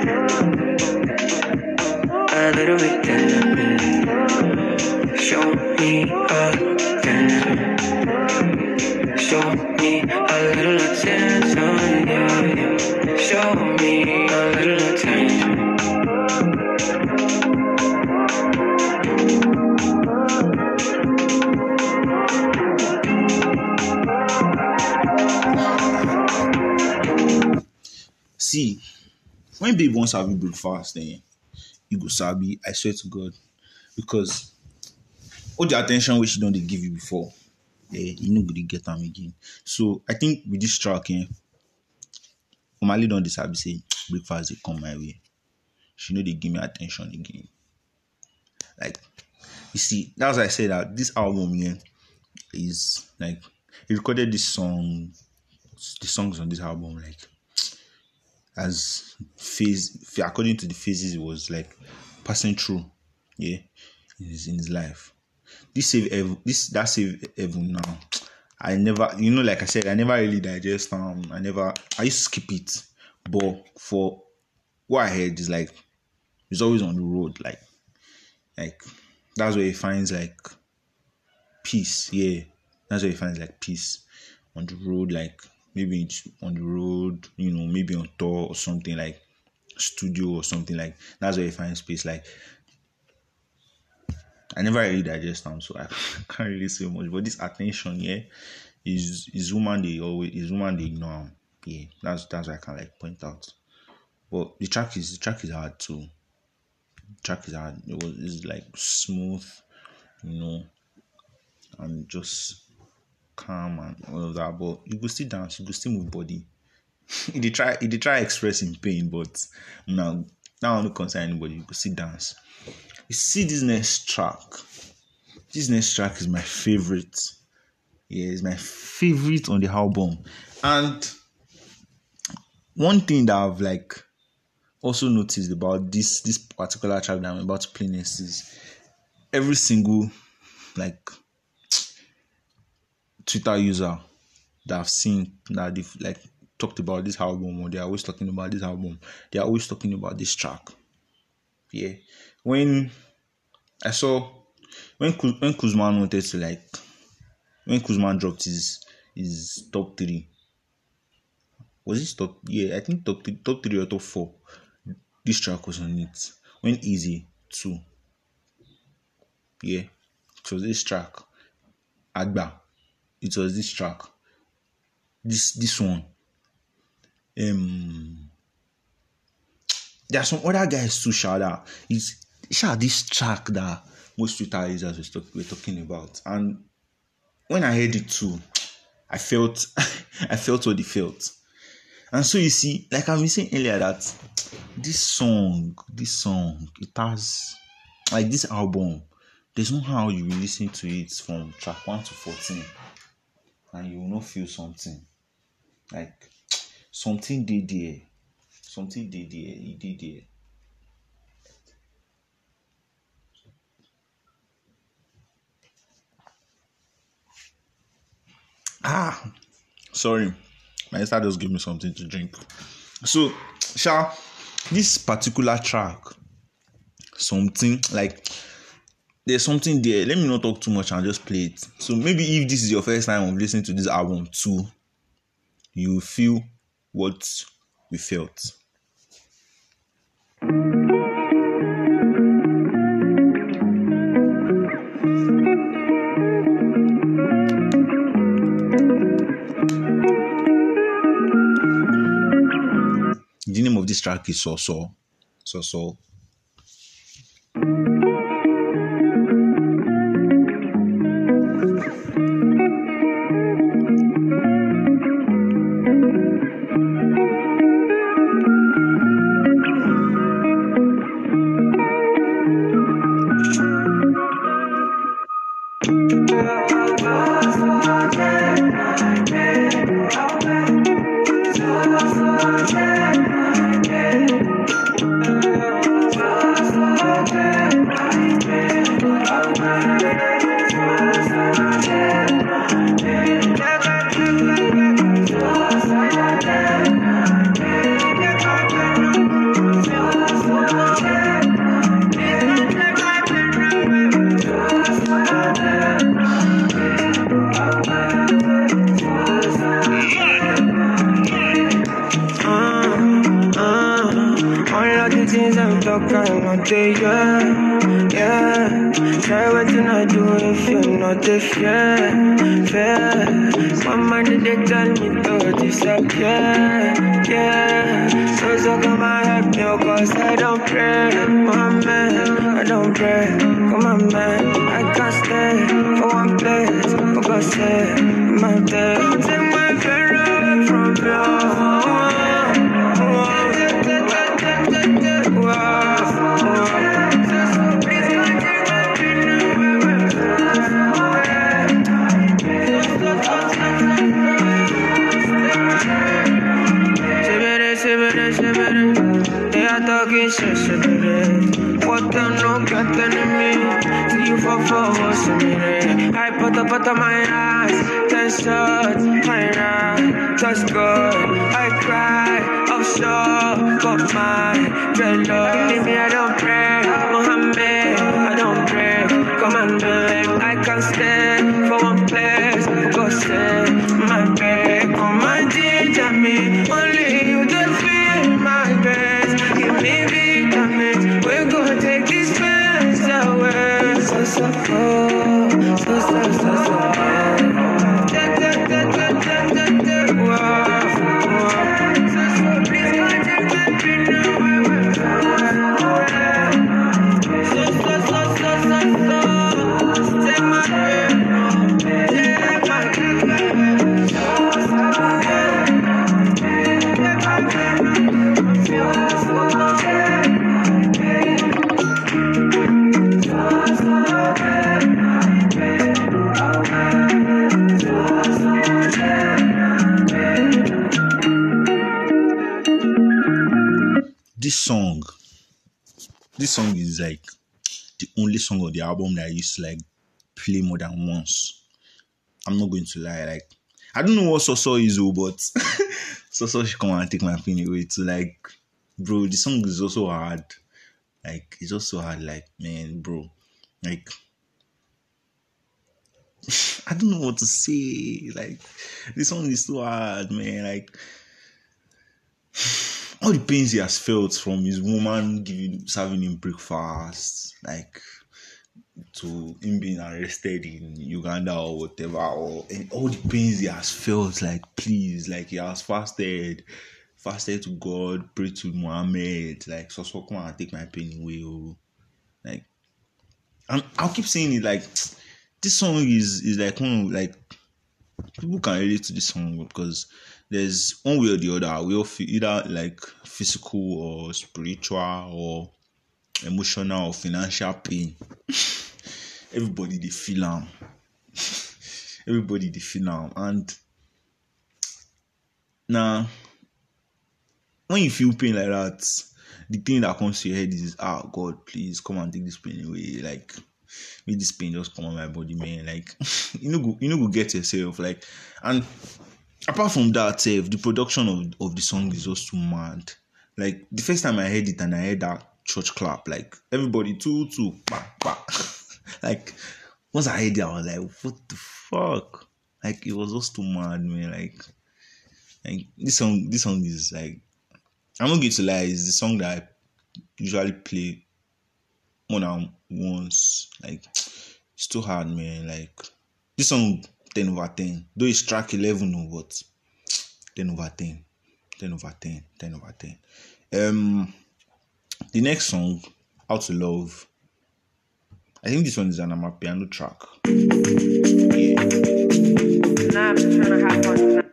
a 2.33 2.51
little 2.53 2.77
bit 2.77 3.00
when 29.71 29.77
babe 29.77 29.95
wants 29.95 30.13
you 30.13 30.35
breakfast, 30.35 30.95
then 30.95 31.21
you 31.89 31.97
go 31.97 32.07
sabi. 32.07 32.59
I 32.65 32.71
swear 32.73 32.93
to 32.93 33.07
God, 33.07 33.31
because 33.95 34.53
all 35.57 35.65
the 35.67 35.83
attention 35.83 36.17
which 36.19 36.31
she 36.31 36.39
don't 36.41 36.51
dey 36.53 36.59
give 36.61 36.81
you 36.81 36.91
before, 36.91 37.31
eh, 37.93 38.15
you 38.17 38.33
no 38.33 38.41
go 38.41 38.53
dey 38.53 38.63
get 38.63 38.87
am 38.87 39.01
again. 39.01 39.33
So 39.63 40.01
I 40.09 40.13
think 40.13 40.43
with 40.49 40.61
this 40.61 40.77
track, 40.77 41.09
eh, 41.11 41.23
Omah 42.83 42.99
Lay 42.99 43.07
don 43.07 43.23
dey 43.23 43.29
sabi 43.29 43.55
say 43.55 43.79
breakfast 44.09 44.49
dey 44.49 44.57
come 44.65 44.81
my 44.81 44.95
way. 44.97 45.19
She 45.95 46.13
no 46.13 46.21
dey 46.21 46.33
give 46.33 46.51
me 46.51 46.59
attention 46.59 47.09
again. 47.09 47.47
Like 48.79 48.97
you 49.73 49.79
see, 49.79 50.13
that's 50.17 50.37
why 50.37 50.43
I 50.45 50.47
say 50.47 50.67
that 50.67 50.95
this 50.97 51.15
album 51.15 51.55
yeah 51.55 51.75
is 52.53 53.09
like 53.19 53.41
he 53.87 53.93
recorded 53.95 54.31
this 54.31 54.43
song, 54.45 55.13
the 56.01 56.07
songs 56.07 56.39
on 56.39 56.49
this 56.49 56.59
album 56.59 56.97
like 56.97 57.17
as 58.61 59.15
phase 59.37 60.17
according 60.23 60.57
to 60.57 60.67
the 60.67 60.73
phases 60.73 61.15
it 61.15 61.21
was 61.21 61.49
like 61.49 61.75
passing 62.23 62.55
through 62.55 62.85
yeah 63.37 63.57
in 64.19 64.25
his, 64.25 64.47
in 64.47 64.55
his 64.55 64.69
life. 64.69 65.13
This 65.73 65.89
save 65.89 66.37
this 66.45 66.67
that 66.69 66.85
Safe 66.85 67.23
Haven 67.35 67.73
now 67.73 67.97
i 68.63 68.75
never 68.75 69.09
you 69.17 69.31
know 69.31 69.41
like 69.41 69.63
i 69.63 69.65
said 69.65 69.87
i 69.87 69.95
never 69.95 70.13
really 70.13 70.39
digest 70.39 70.93
um 70.93 71.23
i 71.31 71.39
never 71.39 71.73
i 71.97 72.07
skip 72.09 72.51
it. 72.51 72.83
But 73.29 73.67
for 73.79 74.21
what 74.87 75.05
i 75.05 75.09
heard 75.09 75.39
is 75.39 75.49
like 75.49 75.71
he's 76.49 76.61
always 76.61 76.81
on 76.81 76.95
the 76.95 77.01
road 77.01 77.37
like 77.43 77.59
like 78.57 78.81
that's 79.35 79.55
where 79.55 79.65
he 79.65 79.73
finds 79.73 80.11
like 80.11 80.37
peace 81.63 82.11
yeah. 82.13 82.41
That's 82.89 83.03
where 83.03 83.11
he 83.11 83.17
finds 83.17 83.39
like 83.39 83.59
peace 83.61 84.03
on 84.55 84.65
the 84.65 84.75
road 84.85 85.11
like 85.11 85.41
maybe 85.75 86.03
it's 86.03 86.27
on 86.41 86.55
the 86.55 86.61
road 86.61 87.27
you 87.37 87.51
know 87.51 87.65
maybe 87.71 87.95
on 87.95 88.09
tour 88.17 88.47
or 88.49 88.55
something 88.55 88.97
like 88.97 89.21
studio 89.77 90.29
or 90.29 90.43
something 90.43 90.77
like 90.77 90.97
that's 91.19 91.37
where 91.37 91.45
you 91.45 91.51
find 91.51 91.77
space 91.77 92.05
like 92.05 92.25
I 94.55 94.61
never 94.61 94.79
really 94.81 95.03
digest 95.03 95.43
them, 95.43 95.61
so 95.61 95.77
I 95.77 95.85
can't 96.29 96.49
really 96.49 96.67
say 96.67 96.85
much. 96.87 97.09
But 97.11 97.23
this 97.25 97.39
attention, 97.39 97.99
yeah, 97.99 98.19
is 98.85 99.29
is 99.33 99.53
woman 99.53 99.81
they 99.81 99.99
always 99.99 100.33
is 100.33 100.51
woman 100.51 100.77
they 100.77 100.85
ignore. 100.85 101.31
Yeah, 101.65 101.85
that's 102.01 102.25
that's 102.27 102.47
what 102.47 102.57
I 102.57 102.59
can 102.65 102.77
like 102.77 102.99
point 102.99 103.23
out. 103.23 103.53
But 104.31 104.59
the 104.59 104.67
track 104.67 104.97
is 104.97 105.13
the 105.13 105.19
track 105.19 105.43
is 105.43 105.51
hard 105.51 105.79
too. 105.79 106.07
The 107.15 107.21
track 107.23 107.47
is 107.47 107.53
hard. 107.53 107.87
It 107.87 108.03
was 108.03 108.17
it's 108.19 108.43
like 108.45 108.65
smooth, 108.75 109.45
you 110.23 110.39
know, 110.39 110.65
and 111.79 112.07
just 112.09 112.70
calm 113.35 113.79
and 113.79 113.95
all 114.13 114.23
of 114.25 114.33
that. 114.35 114.57
But 114.57 114.79
you 114.85 114.99
go 114.99 115.07
still 115.07 115.27
dance, 115.27 115.59
you 115.59 115.65
go 115.65 115.71
still 115.71 115.91
move 115.93 116.11
body. 116.11 116.45
he 117.33 117.39
dey 117.39 117.49
try 117.49 117.75
he 117.79 117.87
dey 117.87 117.97
try 117.97 118.19
expressing 118.19 118.75
pain 118.75 119.09
but 119.09 119.45
now 119.87 120.23
that 120.61 120.71
one 120.73 120.85
no 120.85 120.89
concern 120.91 121.29
anybody 121.29 121.55
you 121.55 121.61
go 121.63 121.73
see 121.73 121.93
dance 121.93 122.35
you 123.07 123.15
see 123.15 123.43
this 123.43 123.61
next 123.61 124.07
track 124.07 124.39
this 125.53 125.69
next 125.69 125.93
track 125.93 126.19
is 126.21 126.27
my 126.27 126.41
favorite 126.41 127.15
yeah 128.09 128.31
it's 128.31 128.43
my 128.43 128.55
favorite 128.55 129.49
on 129.49 129.59
the 129.59 129.67
album 129.67 130.17
and 130.63 131.11
one 132.75 133.01
thing 133.01 133.25
that 133.25 133.35
i've 133.35 133.59
like 133.59 133.93
also 134.81 135.09
noticed 135.09 135.51
about 135.51 135.91
this 135.91 136.21
this 136.21 136.37
particular 136.37 137.01
track 137.01 137.19
that 137.19 137.31
i'm 137.31 137.39
about 137.39 137.61
to 137.61 137.69
play 137.69 137.87
next 137.87 138.19
is 138.19 138.57
every 139.33 139.55
single 139.55 140.09
like 140.77 141.09
twitter 143.31 143.57
user 143.57 143.97
that 144.65 144.79
i've 144.79 144.89
seen 144.89 145.37
that 145.49 145.73
they've 145.73 145.95
like 146.01 146.19
talked 146.57 146.79
about 146.79 147.03
this 147.03 147.19
album 147.19 147.61
or 147.61 147.69
they're 147.69 147.81
always 147.81 148.03
talking 148.03 148.29
about 148.29 148.51
this 148.51 148.61
album 148.61 148.99
they're 149.31 149.41
always 149.41 149.67
talking 149.67 149.93
about 149.93 150.15
this 150.17 150.35
track. 150.35 150.61
Yeah. 151.73 151.93
When 152.43 152.91
i 153.83 153.91
saw 153.91 154.29
when 154.97 155.13
when 155.13 155.53
kuzman 155.53 155.99
wanted 155.99 156.23
to 156.23 156.37
like 156.37 156.61
when 157.65 157.79
kuzman 157.79 158.19
dropped 158.19 158.43
his 158.43 158.85
his 159.15 159.69
top 159.73 159.97
three 159.97 160.27
was 161.85 162.01
it 162.01 162.15
top 162.17 162.37
yeah 162.47 162.75
i 162.75 162.79
think 162.79 163.03
top 163.05 163.23
three, 163.23 163.39
top 163.43 163.63
three 163.63 163.79
or 163.79 163.85
top 163.85 164.01
four 164.01 164.33
this 165.25 165.39
track 165.39 165.65
was 165.67 165.79
on 165.79 165.97
it. 165.99 166.31
When 166.61 166.77
easy 166.83 167.27
two 167.49 167.77
yeah 169.63 169.83
was 170.51 170.63
this 170.63 170.83
track 170.83 171.15
agba 172.15 172.60
it 173.21 173.37
was 173.37 173.55
this 173.55 173.71
track. 173.71 174.01
This 175.23 175.53
this 175.53 175.79
one. 175.79 176.05
Um 177.39 178.31
there 180.11 180.21
are 180.21 180.25
some 180.25 180.41
other 180.45 180.67
guys 180.67 181.01
too 181.01 181.11
shout 181.11 181.41
out 181.41 181.65
it's 181.89 182.25
shout 182.51 182.79
this 182.79 183.07
track 183.07 183.45
that 183.45 183.81
most 184.17 184.37
twitter 184.37 184.67
users 184.67 184.97
were, 184.97 185.21
talk, 185.21 185.33
were 185.35 185.43
talking 185.43 185.81
about. 185.81 186.21
And 186.25 186.63
when 187.47 187.63
i 187.63 187.73
heard 187.73 187.95
it 187.95 188.09
too 188.09 188.39
i 189.09 189.17
felt 189.17 189.65
i 190.29 190.35
felt 190.35 190.67
what 190.67 190.77
he 190.77 190.83
felt. 190.83 191.31
And 192.11 192.25
so 192.25 192.37
you 192.37 192.49
see 192.49 192.87
like 192.91 193.07
i've 193.07 193.19
been 193.19 193.29
saying 193.29 193.49
earlier 193.53 193.79
that 193.79 194.13
this 194.77 194.99
song 194.99 195.77
this 195.93 196.11
song 196.11 196.69
it 196.81 196.89
has 196.97 197.55
like 198.11 198.29
this 198.29 198.51
album 198.51 199.01
there's 199.55 199.71
no 199.71 199.79
how 199.79 200.09
you 200.09 200.25
listen 200.25 200.67
to 200.69 200.87
it 200.89 201.11
from 201.11 201.53
track 201.59 201.87
1 201.87 202.03
to 202.03 202.13
14 202.13 202.63
and 203.73 203.91
you 203.91 203.99
will 203.99 204.07
not 204.07 204.23
feel 204.23 204.47
something. 204.47 205.05
Like 205.91 206.29
something 206.91 207.45
did 207.45 207.69
there. 207.69 208.01
Something 208.61 209.09
did 209.09 209.31
there. 209.31 209.39
E 209.39 209.77
did 209.79 209.99
there. 209.99 210.21
Ah 218.83 219.31
sorry. 219.91 220.33
My 220.91 220.99
sister 220.99 221.19
just 221.21 221.39
gave 221.39 221.51
me 221.51 221.59
something 221.59 221.93
to 221.93 222.07
drink. 222.07 222.35
So 223.05 223.31
sha 223.75 224.13
this 224.71 224.97
particular 224.97 225.57
track 225.57 226.03
something 227.17 227.79
like 227.93 228.27
there's 229.25 229.45
something 229.45 229.81
there. 229.81 230.05
Let 230.05 230.17
me 230.17 230.27
not 230.27 230.41
talk 230.41 230.61
too 230.61 230.71
much 230.71 230.91
and 230.91 231.05
just 231.05 231.25
play 231.25 231.45
it. 231.45 231.59
So 231.79 231.95
maybe 231.95 232.23
if 232.37 232.49
this 232.49 232.63
is 232.63 232.71
your 232.71 232.81
first 232.81 233.05
time 233.07 233.29
of 233.29 233.35
listening 233.35 233.63
to 233.63 233.73
this 233.73 233.87
album 233.87 234.27
too 234.31 234.65
you 235.73 236.01
feel 236.01 236.43
what 236.91 237.45
we 237.89 237.97
felt. 237.97 238.53
The 253.47 253.61
name 253.63 253.77
of 253.77 253.87
this 253.87 254.01
track 254.01 254.27
is 254.29 254.41
so 254.41 254.55
so 254.55 254.93
so 255.43 255.61
so 255.61 255.97
a 321.27 321.39
fair, 321.39 322.65
fair. 322.67 323.51
My 323.85 323.95
mind 323.95 324.45
they 324.45 324.55
tell 324.65 324.89
me 324.89 325.21
to 325.23 325.53
disappear, 325.59 326.93
yeah. 327.29 328.07
So 328.37 328.57
so 328.57 328.81
come 328.81 329.01
and 329.01 329.27
help 329.27 329.55
me, 329.55 329.63
oh, 329.63 329.77
cause 329.77 330.11
I 330.15 330.35
don't 330.35 330.65
pray, 330.67 331.09
my 331.27 331.69
man, 331.85 332.57
I 332.57 332.63
don't 332.63 332.93
pray. 332.95 333.27
Come 333.39 333.85
on, 333.85 334.07
man, 334.11 334.45
I 334.69 334.93
can't 334.93 335.13
stay 335.25 335.99
for 335.99 336.07
one 336.07 336.37
place, 336.37 336.93
oh, 336.97 337.21
God 337.21 337.43
say, 337.43 338.01
my 338.41 338.59
day. 338.59 339.30
I 364.53 366.29
put 366.37 366.57
up 366.57 366.71
out 366.71 366.87
of 366.87 366.97
my 366.97 367.25
eyes. 367.29 368.11
Ten 368.11 368.29
shots, 368.29 369.03
my 369.27 369.49
right. 369.49 370.37
Just 370.37 370.67
good. 370.67 371.29
I 371.63 371.69
cry, 371.81 372.39
offshore. 372.69 373.79
Got 373.79 374.13
my 374.13 374.55
dreadlock. 374.93 375.69
Believe 375.69 375.85
me, 375.85 375.95
like 437.01 437.25
the 437.99 438.07
only 438.17 438.37
song 438.37 438.65
of 438.65 438.73
the 438.73 438.81
album 438.81 439.15
that 439.15 439.25
I 439.25 439.29
used 439.29 439.55
to 439.55 439.63
like 439.63 439.79
play 440.35 440.61
more 440.61 440.77
than 440.77 441.07
once. 441.07 441.63
I'm 442.47 442.57
not 442.57 442.69
going 442.69 442.85
to 442.85 442.99
lie, 442.99 443.25
like 443.25 443.49
I 443.93 444.01
don't 444.01 444.15
know 444.15 444.31
what 444.31 444.41
Soso 444.41 444.83
is, 444.83 444.97
oh, 444.99 445.11
but 445.11 445.37
Soso 446.31 446.65
should 446.65 446.79
come 446.79 446.91
and 446.91 447.09
take 447.11 447.21
my 447.21 447.37
pin 447.43 447.67
away 447.67 447.85
to 447.91 448.01
like, 448.03 448.37
bro. 448.97 449.25
The 449.27 449.37
song 449.37 449.61
is 449.65 449.81
also 449.81 450.07
hard. 450.07 450.43
Like 451.25 451.57
it's 451.59 451.71
also 451.71 451.99
hard. 452.01 452.23
Like 452.23 452.45
man, 452.59 453.01
bro, 453.01 453.29
like 453.83 454.09
I 456.87 456.95
don't 456.95 457.11
know 457.11 457.19
what 457.19 457.37
to 457.37 457.45
say. 457.45 458.31
Like 458.33 458.59
this 459.15 459.29
song 459.29 459.45
is 459.45 459.65
so 459.65 459.83
hard, 459.83 460.31
man. 460.31 460.63
Like 460.63 460.89
all 463.21 463.31
the 463.33 463.39
pains 463.39 463.71
he 463.71 463.79
has 463.79 463.97
felt 463.97 464.33
from 464.33 464.63
his 464.65 464.81
woman 464.81 465.43
giving 465.43 465.87
serving 465.87 466.23
him 466.23 466.35
breakfast, 466.35 467.55
like 467.65 468.01
to 469.13 469.55
him 469.61 469.79
being 469.79 469.99
arrested 469.99 470.65
in 470.65 470.95
Uganda 470.95 471.57
or 471.57 471.77
whatever, 471.79 472.17
or 472.17 472.65
and 472.69 472.91
all 472.91 473.09
the 473.09 473.29
pains 473.29 473.59
he 473.59 473.67
has 473.67 473.91
felt, 473.91 474.41
like 474.41 474.63
please, 474.75 475.29
like 475.29 475.47
he 475.47 475.57
has 475.57 475.81
fasted, 475.81 476.63
fasted 477.17 477.63
to 477.63 477.69
God, 477.77 478.33
prayed 478.35 478.55
to 478.57 478.73
Muhammad, 478.73 479.67
like 479.67 479.91
so 479.91 480.03
so 480.03 480.23
come 480.23 480.37
and 480.37 480.57
take 480.57 480.73
my 480.73 480.85
pain 480.85 481.21
away, 481.21 481.41
oh, 481.45 481.77
like 482.43 482.65
and 483.69 483.83
I'll 483.97 484.13
keep 484.13 484.25
saying 484.25 484.53
it, 484.53 484.63
like 484.63 484.83
this 485.61 485.75
song 485.75 485.97
is 485.97 486.41
is 486.41 486.57
like 486.57 486.79
one 486.79 487.11
like 487.11 487.35
people 488.39 488.59
can 488.59 488.79
relate 488.79 489.03
to 489.03 489.13
this 489.13 489.27
song 489.27 489.63
because 489.67 490.07
there's 490.51 490.99
one 491.03 491.17
way 491.17 491.29
or 491.33 491.37
the 491.37 491.55
other 491.55 491.87
we 491.87 491.95
all 491.95 492.03
feel 492.03 492.29
either 492.29 492.63
like 492.67 492.99
physical 493.23 493.93
or 494.03 494.33
spiritual 494.33 495.29
or 495.33 495.71
emotional 496.45 497.07
or 497.07 497.13
financial 497.13 497.73
pain. 497.73 498.15
Everybody 499.53 499.97
they 499.97 500.09
feel 500.09 500.43
am. 500.43 500.67
Everybody 502.27 502.69
dey 502.69 502.79
feel 502.81 503.09
am. 503.09 503.31
And 503.37 503.73
now 505.87 506.27
when 507.87 508.03
you 508.03 508.09
feel 508.09 508.33
pain 508.33 508.55
like 508.55 508.67
that 508.67 509.01
the 509.69 509.77
thing 509.79 510.01
that 510.01 510.17
comes 510.17 510.41
to 510.41 510.49
your 510.49 510.57
head 510.57 510.73
is 510.73 510.97
ah 510.99 511.25
god 511.31 511.65
please 511.65 512.01
come 512.01 512.17
and 512.17 512.31
take 512.31 512.43
this 512.43 512.57
pain 512.57 512.85
away. 512.85 513.21
Like 513.23 513.55
make 514.27 514.37
this 514.37 514.51
pain 514.51 514.73
just 514.73 514.93
come 514.97 515.05
on 515.05 515.15
my 515.15 515.27
body 515.27 515.55
man. 515.55 515.85
Like 515.85 516.13
you 516.59 516.71
know 516.71 516.97
you 516.99 517.07
know 517.07 517.17
go 517.17 517.29
get 517.29 517.53
yourself 517.53 517.99
like 517.99 518.25
and 518.63 518.85
apart 519.67 519.91
from 519.91 520.11
that 520.11 520.39
sef 520.41 520.69
the 520.69 520.77
production 520.77 521.27
of 521.27 521.53
of 521.65 521.75
the 521.75 521.81
song 521.81 522.11
is 522.13 522.25
just 522.25 522.49
too 522.49 522.57
mad 522.57 523.11
like 523.57 523.87
the 523.91 524.01
first 524.01 524.23
time 524.23 524.39
i 524.39 524.49
heard 524.49 524.67
it 524.67 524.79
and 524.81 524.95
i 524.95 524.99
heard 524.99 525.19
that 525.19 525.63
church 525.65 525.93
clap 525.95 526.27
like 526.27 526.55
everybody 526.71 527.15
two 527.15 527.47
two 527.49 527.73
pa 527.85 528.13
pa 528.19 528.45
like 529.23 529.53
once 530.13 530.27
i 530.27 530.37
heard 530.37 530.57
it 530.57 530.61
i 530.61 530.73
was 530.73 530.85
like 530.85 531.09
what 531.23 531.49
the 531.49 531.55
fuck 531.55 532.47
like 532.83 533.05
it 533.05 533.13
was 533.13 533.31
just 533.31 533.55
too 533.55 533.63
mad 533.63 534.01
man 534.01 534.31
like 534.31 534.63
like 535.65 535.85
this 535.97 536.17
song 536.17 536.49
this 536.49 536.63
song 536.63 536.83
is 536.83 537.11
like 537.13 537.39
i'm 538.19 538.29
not 538.29 538.39
going 538.39 538.49
to 538.49 538.63
lie 538.63 538.81
it's 538.81 539.05
the 539.05 539.11
song 539.11 539.37
that 539.37 539.57
i 539.57 539.67
usually 540.37 540.71
play 540.71 541.23
more 542.31 542.39
than 542.39 542.71
once. 542.89 543.69
Like 543.83 544.05
it's 544.05 544.87
too 544.89 545.01
hard, 545.01 545.29
man. 545.29 545.67
Like 545.67 545.93
this 546.57 546.69
song 546.69 547.03
10 547.33 547.49
over 547.49 547.67
10. 547.75 548.05
Though 548.15 548.25
it's 548.25 548.41
track 548.43 548.73
11, 548.73 549.11
no, 549.11 549.27
but 549.31 549.61
10 550.55 550.69
over 550.69 550.91
10. 550.95 551.23
10 551.79 551.93
over 551.93 552.15
10. 552.19 552.43
10 552.59 552.73
over 552.75 552.95
10. 552.97 553.17
Um 553.73 554.33
the 555.31 555.41
next 555.41 555.67
song, 555.67 556.01
How 556.49 556.57
to 556.57 556.73
Love. 556.73 557.27
I 558.63 558.69
think 558.69 558.85
this 558.85 558.97
one 558.97 559.09
is 559.09 559.19
an 559.19 559.53
piano 559.59 559.85
track. 559.87 560.21
Yeah. 560.45 561.81
I'm 563.13 563.35
just 563.37 563.57
trying 563.57 563.71
to 563.71 563.79
have 563.87 564.05
fun. 564.05 564.51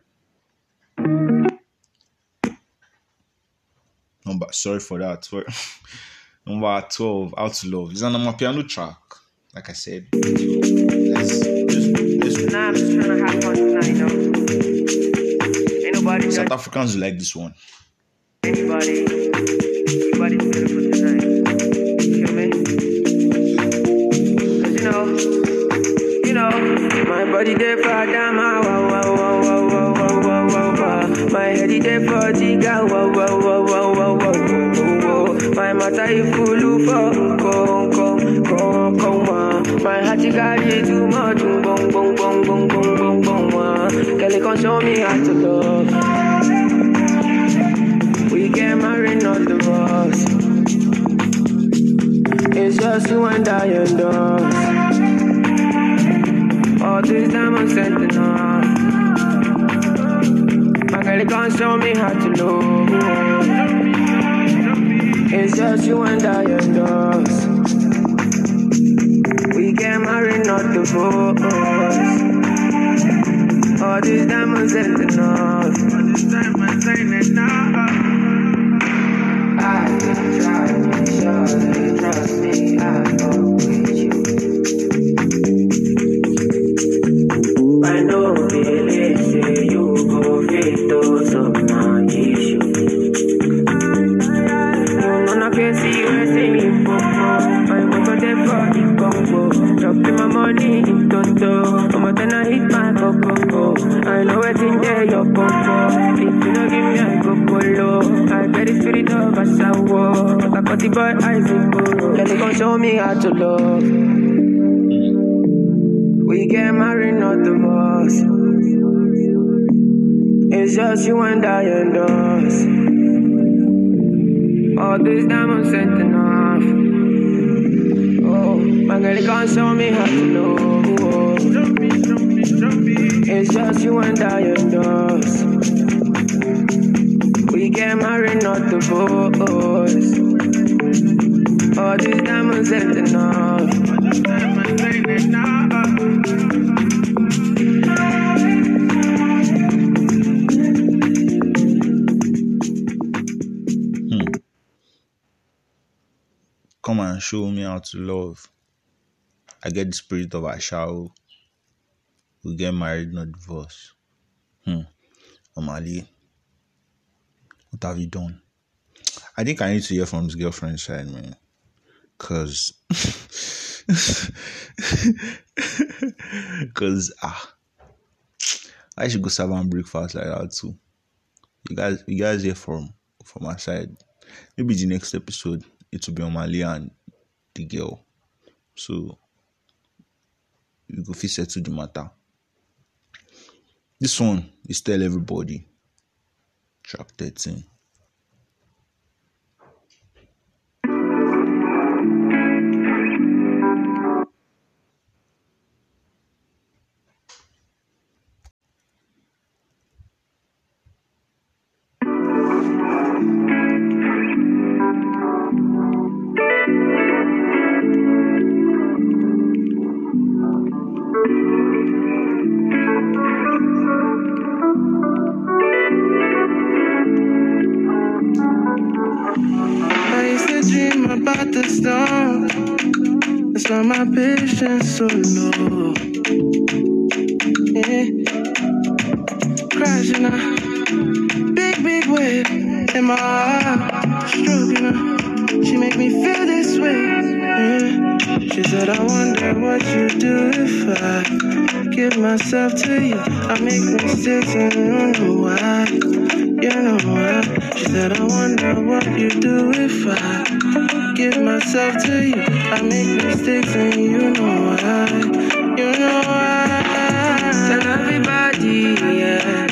Number 4.24 4.46
sorry 4.52 4.80
for 4.80 4.98
that. 4.98 5.28
Number 6.46 6.86
12, 6.90 7.34
How 7.36 7.48
to 7.48 7.68
Love. 7.68 7.90
It's 7.92 8.02
an 8.02 8.34
piano 8.34 8.62
track. 8.62 8.96
Like 9.54 9.70
I 9.70 9.72
said. 9.72 10.06
Nah, 12.50 12.68
I'm 12.68 12.74
just 12.74 12.92
trying 12.94 13.18
to 13.18 13.24
have 13.26 13.42
fun 13.44 13.56
tonight, 13.56 13.86
you 13.88 13.94
know. 13.94 14.14
Ain't 15.86 15.94
nobody 15.94 16.30
South 16.30 16.52
Africans 16.52 16.96
like 16.96 17.18
this 17.18 17.34
one. 17.36 17.54
anybody. 18.44 19.04
Everybody's 19.98 20.42
beautiful 20.50 20.90
tonight. 20.90 21.24
You 22.02 22.26
feel 22.26 22.34
me? 22.36 22.50
'Cause 24.62 24.74
you 24.76 24.84
know, 24.90 25.02
you 26.26 26.34
know, 26.34 26.50
my 27.08 27.24
body 27.32 27.54
there 27.54 27.76
for 27.78 27.90
Adama, 27.90 28.64
wow, 28.64 28.88
wow, 28.90 29.16
wow, 29.16 29.42
wow, 29.42 29.68
wow, 29.70 29.92
wow, 29.94 30.20
wow, 30.22 30.46
wow, 30.48 30.80
wow. 30.80 31.28
My 31.30 31.46
head 31.58 31.70
is 31.70 31.82
there 31.84 32.00
for 32.00 32.32
Jiga, 32.32 32.90
wow, 32.90 33.10
wow, 33.12 33.38
wow, 33.38 33.62
wow, 33.70 33.92
wow, 33.94 34.14
wow, 34.16 34.32
wow, 34.42 35.06
wow. 35.06 35.54
My 35.54 35.72
matter 35.74 36.04
is 36.06 36.34
full 36.36 36.78
for 36.86 37.36
come, 37.38 37.87
my 39.88 40.04
heart 40.04 40.20
you 40.20 40.30
carry 40.32 40.82
too 40.82 41.06
much. 41.06 41.38
Boom, 41.38 41.62
boom, 41.62 41.90
boom, 41.90 42.14
boom, 42.14 42.42
boom, 42.42 42.68
boom, 42.68 42.96
boom, 42.96 43.22
boom. 43.22 43.54
Uh. 43.54 43.88
Girl, 43.88 44.32
you 44.32 44.42
can 44.42 44.56
show 44.60 44.80
me 44.82 44.98
how 44.98 45.16
to 45.16 45.32
love. 45.32 45.86
We 48.30 48.50
get 48.50 48.74
married, 48.76 49.22
not 49.22 49.46
divorce. 49.48 50.26
It's 52.54 52.76
just 52.76 53.08
you 53.08 53.24
and 53.24 53.48
I 53.48 53.64
and 53.64 54.00
us. 54.02 54.54
All 56.82 57.00
this 57.00 57.32
time 57.32 57.56
I'm 57.56 57.68
sending 57.70 58.18
off. 58.18 58.64
My 60.92 61.02
girl, 61.02 61.18
you 61.18 61.24
can 61.26 61.50
show 61.56 61.78
me 61.78 61.94
how 61.96 62.12
to 62.12 62.28
love. 62.44 62.90
It's 65.32 65.56
just 65.56 65.86
you 65.86 66.02
and 66.02 66.22
I 66.26 66.42
and 66.42 66.76
us. 66.76 67.47
Get 69.78 70.00
married, 70.00 70.44
not 70.46 70.72
divorced. 70.72 71.42
All 73.80 74.00
these 74.00 74.26
diamonds 74.26 74.74
ain't 74.74 75.00
enough. 75.00 75.64
All 75.94 76.02
these 76.02 76.24
diamonds 76.24 76.88
ain't 76.88 77.14
enough. 77.28 77.74
I 79.60 79.98
can 80.00 80.40
try, 80.40 80.66
surely 81.20 81.98
trust 81.98 82.34
me, 82.40 82.78
I 82.78 83.12
know. 83.12 83.47
The 110.78 110.88
boy 110.88 111.14
eyes 111.26 111.50
in 111.50 111.70
poro. 111.72 112.16
Let 112.16 112.28
me 112.28 112.36
go 112.36 112.52
show 112.52 112.78
me 112.78 112.96
how 112.96 113.14
to 113.14 113.30
love. 113.30 113.82
We 116.28 116.46
get 116.46 116.72
married, 116.72 117.14
not 117.14 117.42
divorced. 117.42 118.24
It's 120.52 120.76
just 120.76 121.06
you 121.06 121.20
and 121.22 121.44
I 121.44 121.62
and 121.62 121.96
us. 121.96 122.62
All 124.78 124.98
this 125.02 125.26
time 125.26 125.50
I'm 125.50 125.64
sending 125.64 126.14
off. 126.14 126.62
Oh, 128.24 128.58
my 128.58 129.00
girl, 129.00 129.16
you 129.18 129.26
can't 129.26 129.50
show 129.50 129.74
me 129.74 129.88
how 129.88 130.06
to 130.06 130.24
love. 130.36 130.78
It's 133.30 133.52
just 133.52 133.80
you 133.82 133.98
and 133.98 134.20
I 134.20 134.40
and 134.40 134.74
us. 134.74 135.42
We 137.52 137.68
get 137.70 137.96
married, 137.96 138.42
not 138.42 138.70
divorced. 138.70 140.17
Time 141.98 142.50
I'm 142.52 142.64
sending 142.64 143.16
off. 143.16 143.70
Come 156.82 157.00
and 157.00 157.20
show 157.20 157.48
me 157.50 157.62
how 157.62 157.78
to 157.80 157.98
love. 157.98 158.48
I 159.62 159.70
get 159.70 159.88
the 159.88 159.92
spirit 159.92 160.32
of 160.34 160.44
Ashao. 160.44 161.10
We 162.44 162.56
get 162.56 162.72
married, 162.72 163.12
not 163.12 163.32
divorced. 163.32 163.92
Hmm. 164.64 164.82
Omah 165.56 165.84
Lay, 165.84 166.08
what 167.70 167.82
have 167.82 167.98
you 167.98 168.06
done? 168.06 168.40
I 169.36 169.44
think 169.44 169.60
I 169.60 169.72
need 169.72 169.82
to 169.82 169.94
hear 169.94 170.06
from 170.06 170.24
his 170.24 170.36
girlfriend 170.36 170.80
side, 170.80 171.08
man. 171.08 171.36
Cause, 172.18 172.74
cause 176.74 177.14
ah, 177.22 177.54
I 178.96 179.08
should 179.08 179.22
go 179.22 179.28
serve 179.28 179.52
and 179.52 179.70
breakfast 179.70 180.14
like 180.16 180.24
that 180.24 180.50
too. 180.52 180.76
You 181.70 181.76
guys, 181.76 182.02
you 182.06 182.18
guys 182.18 182.42
hear 182.42 182.54
from 182.54 182.92
from 183.24 183.44
my 183.44 183.56
side. 183.56 183.96
Maybe 184.56 184.74
the 184.74 184.86
next 184.86 185.14
episode 185.14 185.64
it 185.92 186.06
will 186.06 186.14
be 186.14 186.22
on 186.22 186.32
Mali 186.32 186.62
and 186.62 186.90
the 187.54 187.64
girl. 187.64 188.04
So 188.74 189.18
you 190.88 191.04
go 191.04 191.12
fit 191.12 191.30
settle 191.30 191.62
the 191.62 191.70
matter. 191.70 192.10
This 194.00 194.20
one 194.20 194.50
is 194.68 194.80
tell 194.80 195.02
everybody. 195.02 195.66
Track 196.82 197.10
13. 197.18 197.64
My 234.60 234.68
patience 234.68 234.96
so 234.96 235.06
low. 235.06 235.94
Yeah. 237.74 238.06
Crashing 239.70 240.24
a 240.24 241.52
big, 241.52 241.82
big 241.82 242.06
wave 242.08 242.50
in 242.94 243.04
my 243.04 243.16
heart. 243.16 244.28
Stroking 244.28 244.84
her. 244.84 245.64
She 245.64 245.76
make 245.76 245.96
me 245.96 246.10
feel 246.10 246.46
this 246.46 246.78
way. 246.78 246.92
Yeah. 246.92 248.38
She 248.38 248.62
said, 248.64 248.88
I 248.88 249.02
wonder 249.04 249.54
what 249.60 249.82
you 249.94 250.08
do 250.08 250.50
if 250.54 251.02
I 251.02 251.84
give 251.90 252.18
myself 252.18 252.74
to 252.82 253.00
you. 253.00 253.16
I 253.16 253.60
make 253.60 253.82
mistakes 254.02 254.54
and 254.54 254.74
you 254.74 255.12
know 255.12 255.34
why. 255.34 255.86
You 255.86 256.82
know 256.82 256.98
why. 257.04 257.42
She 257.76 257.84
said, 257.86 258.12
I 258.12 258.24
wonder 258.24 258.80
what 258.80 259.06
you 259.18 259.30
do 259.30 259.70
if 259.72 260.06
I 260.06 261.07
give 261.18 261.42
myself 261.42 261.96
to 262.04 262.28
you. 262.28 262.40
I 262.40 262.80
make 262.80 263.24
mistakes 263.24 263.74
and 263.74 263.94
you 263.96 264.30
know 264.30 264.76
why. 264.76 265.08
You 265.76 265.90
know 265.98 266.22
why. 266.28 267.50
Tell 267.66 267.82
everybody, 267.88 268.94
yeah. 269.18 269.67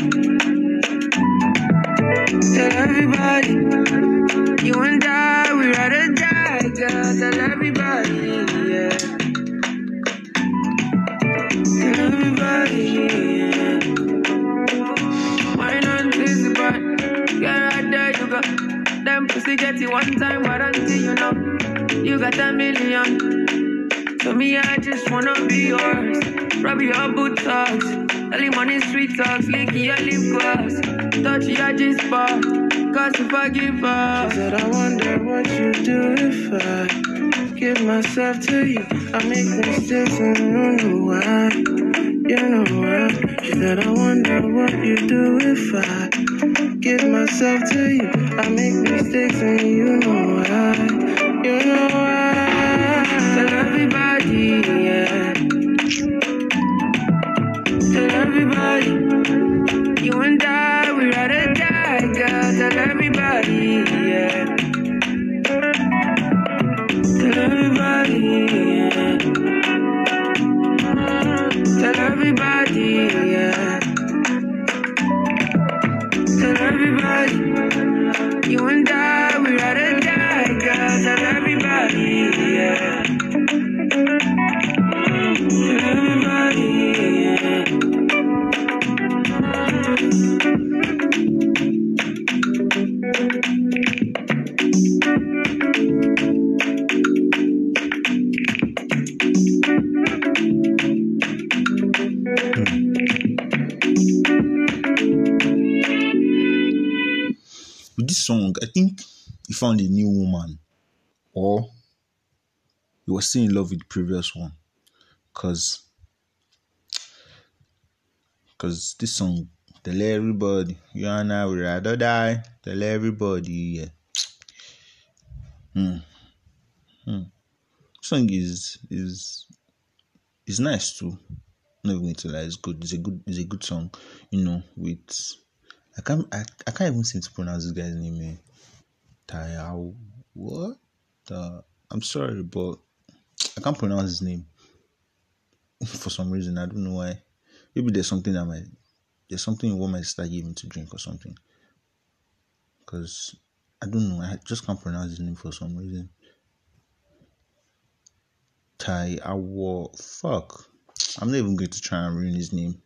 If 36.49 36.63
I 36.63 37.53
give 37.55 37.83
myself 37.83 38.41
to 38.47 38.67
you. 38.67 38.87
I 39.13 39.25
make 39.25 39.47
mistakes 39.67 40.19
and 40.19 40.39
you 40.39 40.89
know 40.89 41.07
why. 41.07 41.51
You 41.51 42.37
know 42.51 42.65
why. 42.81 43.09
She 43.43 43.53
said, 43.53 43.81
I 43.81 43.91
wonder 43.91 44.41
what 44.43 44.73
you 44.85 44.97
do 44.97 45.39
if 45.41 45.75
I 45.75 46.09
give 46.81 47.09
myself 47.09 47.63
to 47.73 47.91
you. 47.91 48.11
I 48.39 48.49
make 48.49 48.75
mistakes 48.75 49.41
and 49.43 49.61
you 49.61 49.97
know 49.99 50.37
why. 50.37 51.43
You 51.45 51.65
know 51.67 51.89
why. 51.93 52.26
Found 109.57 109.81
a 109.81 109.89
new 109.89 110.09
woman, 110.09 110.59
or 111.33 111.71
he 113.05 113.13
was 113.13 113.29
still 113.29 113.45
in 113.45 113.55
love 113.55 113.71
with 113.71 113.81
the 113.81 113.87
previous 113.87 114.35
one, 114.35 114.53
cause, 115.33 115.83
cause 118.59 118.95
this 118.99 119.15
song 119.15 119.49
tell 119.83 120.03
everybody 120.03 120.77
you 120.93 121.07
and 121.07 121.33
I 121.33 121.47
would 121.47 121.61
rather 121.61 121.97
die. 121.97 122.43
Tell 122.63 122.83
everybody, 122.83 123.53
yeah. 123.53 123.87
Hmm. 125.75 125.97
Hmm. 127.05 127.23
Song 128.01 128.29
is 128.31 128.79
is 128.91 129.47
is 130.47 130.59
nice 130.59 130.99
too. 130.99 131.17
Not 131.85 131.97
even 131.97 132.15
to 132.15 132.29
lie, 132.29 132.41
it's 132.41 132.57
good. 132.57 132.83
It's 132.83 132.95
a 132.95 132.99
good. 132.99 133.23
It's 133.27 133.39
a 133.39 133.45
good 133.45 133.63
song. 133.63 133.91
You 134.31 134.45
know, 134.45 134.63
with 134.77 135.37
I 135.97 136.01
can't. 136.01 136.27
I, 136.35 136.45
I 136.67 136.71
can't 136.73 136.93
even 136.93 137.05
seem 137.05 137.23
to 137.23 137.31
pronounce 137.31 137.65
this 137.65 137.73
guy's 137.73 137.95
name. 137.95 138.21
Eh? 138.23 138.37
Taya. 139.29 139.95
What? 140.35 140.77
The, 141.27 141.65
I'm 141.91 142.03
sorry, 142.03 142.43
but 142.43 142.77
I 143.57 143.61
can't 143.61 143.79
pronounce 143.79 144.11
his 144.11 144.23
name 144.23 144.47
for 145.87 146.11
some 146.11 146.31
reason. 146.31 146.59
I 146.59 146.67
don't 146.67 146.85
know 146.85 146.95
why. 146.95 147.21
Maybe 147.75 147.91
there's 147.91 148.09
something 148.09 148.33
that 148.33 148.45
might. 148.45 148.67
There's 149.29 149.43
something 149.43 149.71
in 149.71 149.79
what 149.79 149.91
my 149.91 149.99
sister 149.99 150.27
gave 150.27 150.47
me 150.47 150.55
to 150.55 150.67
drink 150.69 150.95
or 150.95 150.99
something. 150.99 151.37
Cause 152.87 153.35
I 153.83 153.87
don't 153.87 154.09
know. 154.09 154.21
I 154.21 154.39
just 154.47 154.65
can't 154.65 154.81
pronounce 154.81 155.11
his 155.11 155.21
name 155.21 155.35
for 155.35 155.53
some 155.53 155.77
reason. 155.77 156.09
Tai 158.79 159.19
Awo. 159.25 159.99
Fuck. 160.01 160.71
I'm 161.21 161.31
not 161.31 161.39
even 161.39 161.57
going 161.57 161.71
to 161.71 161.81
try 161.81 162.07
and 162.07 162.17
ruin 162.17 162.35
his 162.35 162.53
name. 162.53 162.81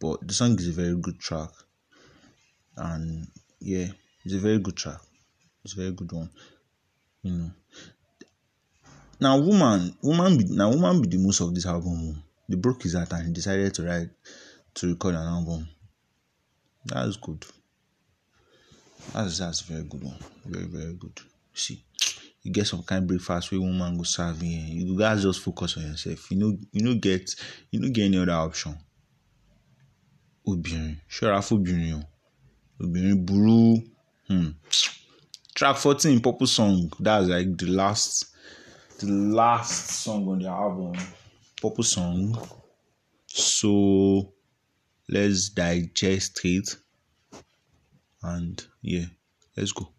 But 0.00 0.26
the 0.26 0.34
song 0.34 0.58
is 0.58 0.68
a 0.68 0.72
very 0.72 0.96
good 0.96 1.20
track. 1.20 1.50
And 2.76 3.28
yeah, 3.60 3.88
it's 4.24 4.34
a 4.34 4.38
very 4.38 4.58
good 4.58 4.76
track. 4.76 5.00
It's 5.64 5.74
a 5.74 5.76
very 5.76 5.92
good 5.92 6.12
one. 6.12 6.30
You 7.22 7.32
know. 7.32 7.50
Now 9.20 9.38
woman 9.38 9.96
woman 10.02 10.36
be 10.36 10.44
now 10.44 10.70
woman 10.70 11.00
be 11.02 11.08
the 11.08 11.18
most 11.18 11.40
of 11.40 11.54
this 11.54 11.66
album. 11.66 12.14
oh. 12.16 12.22
They 12.48 12.56
broke 12.56 12.82
his 12.82 12.94
heart 12.94 13.12
and 13.12 13.26
he 13.28 13.32
decided 13.32 13.72
to 13.74 13.84
write 13.84 14.10
to 14.74 14.88
record 14.88 15.14
an 15.14 15.26
album. 15.26 15.68
That's 16.84 17.16
good. 17.16 17.44
That's 19.14 19.38
that's 19.38 19.62
a 19.62 19.64
very 19.64 19.84
good 19.84 20.02
one. 20.04 20.18
Very, 20.44 20.66
very 20.66 20.92
good. 20.94 21.18
See, 21.54 21.82
you 22.42 22.52
get 22.52 22.66
some 22.66 22.82
kind 22.82 23.02
of 23.02 23.08
breakfast 23.08 23.50
where 23.50 23.60
woman 23.60 23.96
go 23.96 24.02
serve 24.02 24.42
you. 24.42 24.58
You 24.86 24.98
guys 24.98 25.22
just 25.22 25.40
focus 25.40 25.76
on 25.78 25.84
yourself. 25.84 26.30
You 26.30 26.36
know, 26.38 26.58
you 26.72 26.82
know 26.84 26.94
get 26.94 27.34
you 27.70 27.80
know 27.80 27.88
get 27.88 28.04
any 28.04 28.18
other 28.18 28.32
option. 28.32 28.76
Obìnrin, 30.46 30.96
ṣọ́ra 31.08 31.40
fóbìnrin 31.40 31.94
o. 31.94 32.02
Obìnrin 32.84 33.24
burú. 33.26 33.82
Hmm. 34.28 34.50
Track 35.54 35.76
14 35.76 36.20
purple 36.20 36.46
song. 36.46 36.92
That's 37.00 37.28
like 37.28 37.56
the 37.56 37.66
last 37.66 38.26
the 38.98 39.06
last 39.06 40.02
song 40.02 40.28
on 40.28 40.38
the 40.40 40.48
album. 40.48 40.94
Purple 41.60 41.84
song. 41.84 42.38
So 43.26 44.32
let's 45.08 45.48
digest 45.50 46.40
it. 46.44 46.76
And 48.22 48.64
yeah 48.82 49.06
let's 49.56 49.72
go 49.72 49.93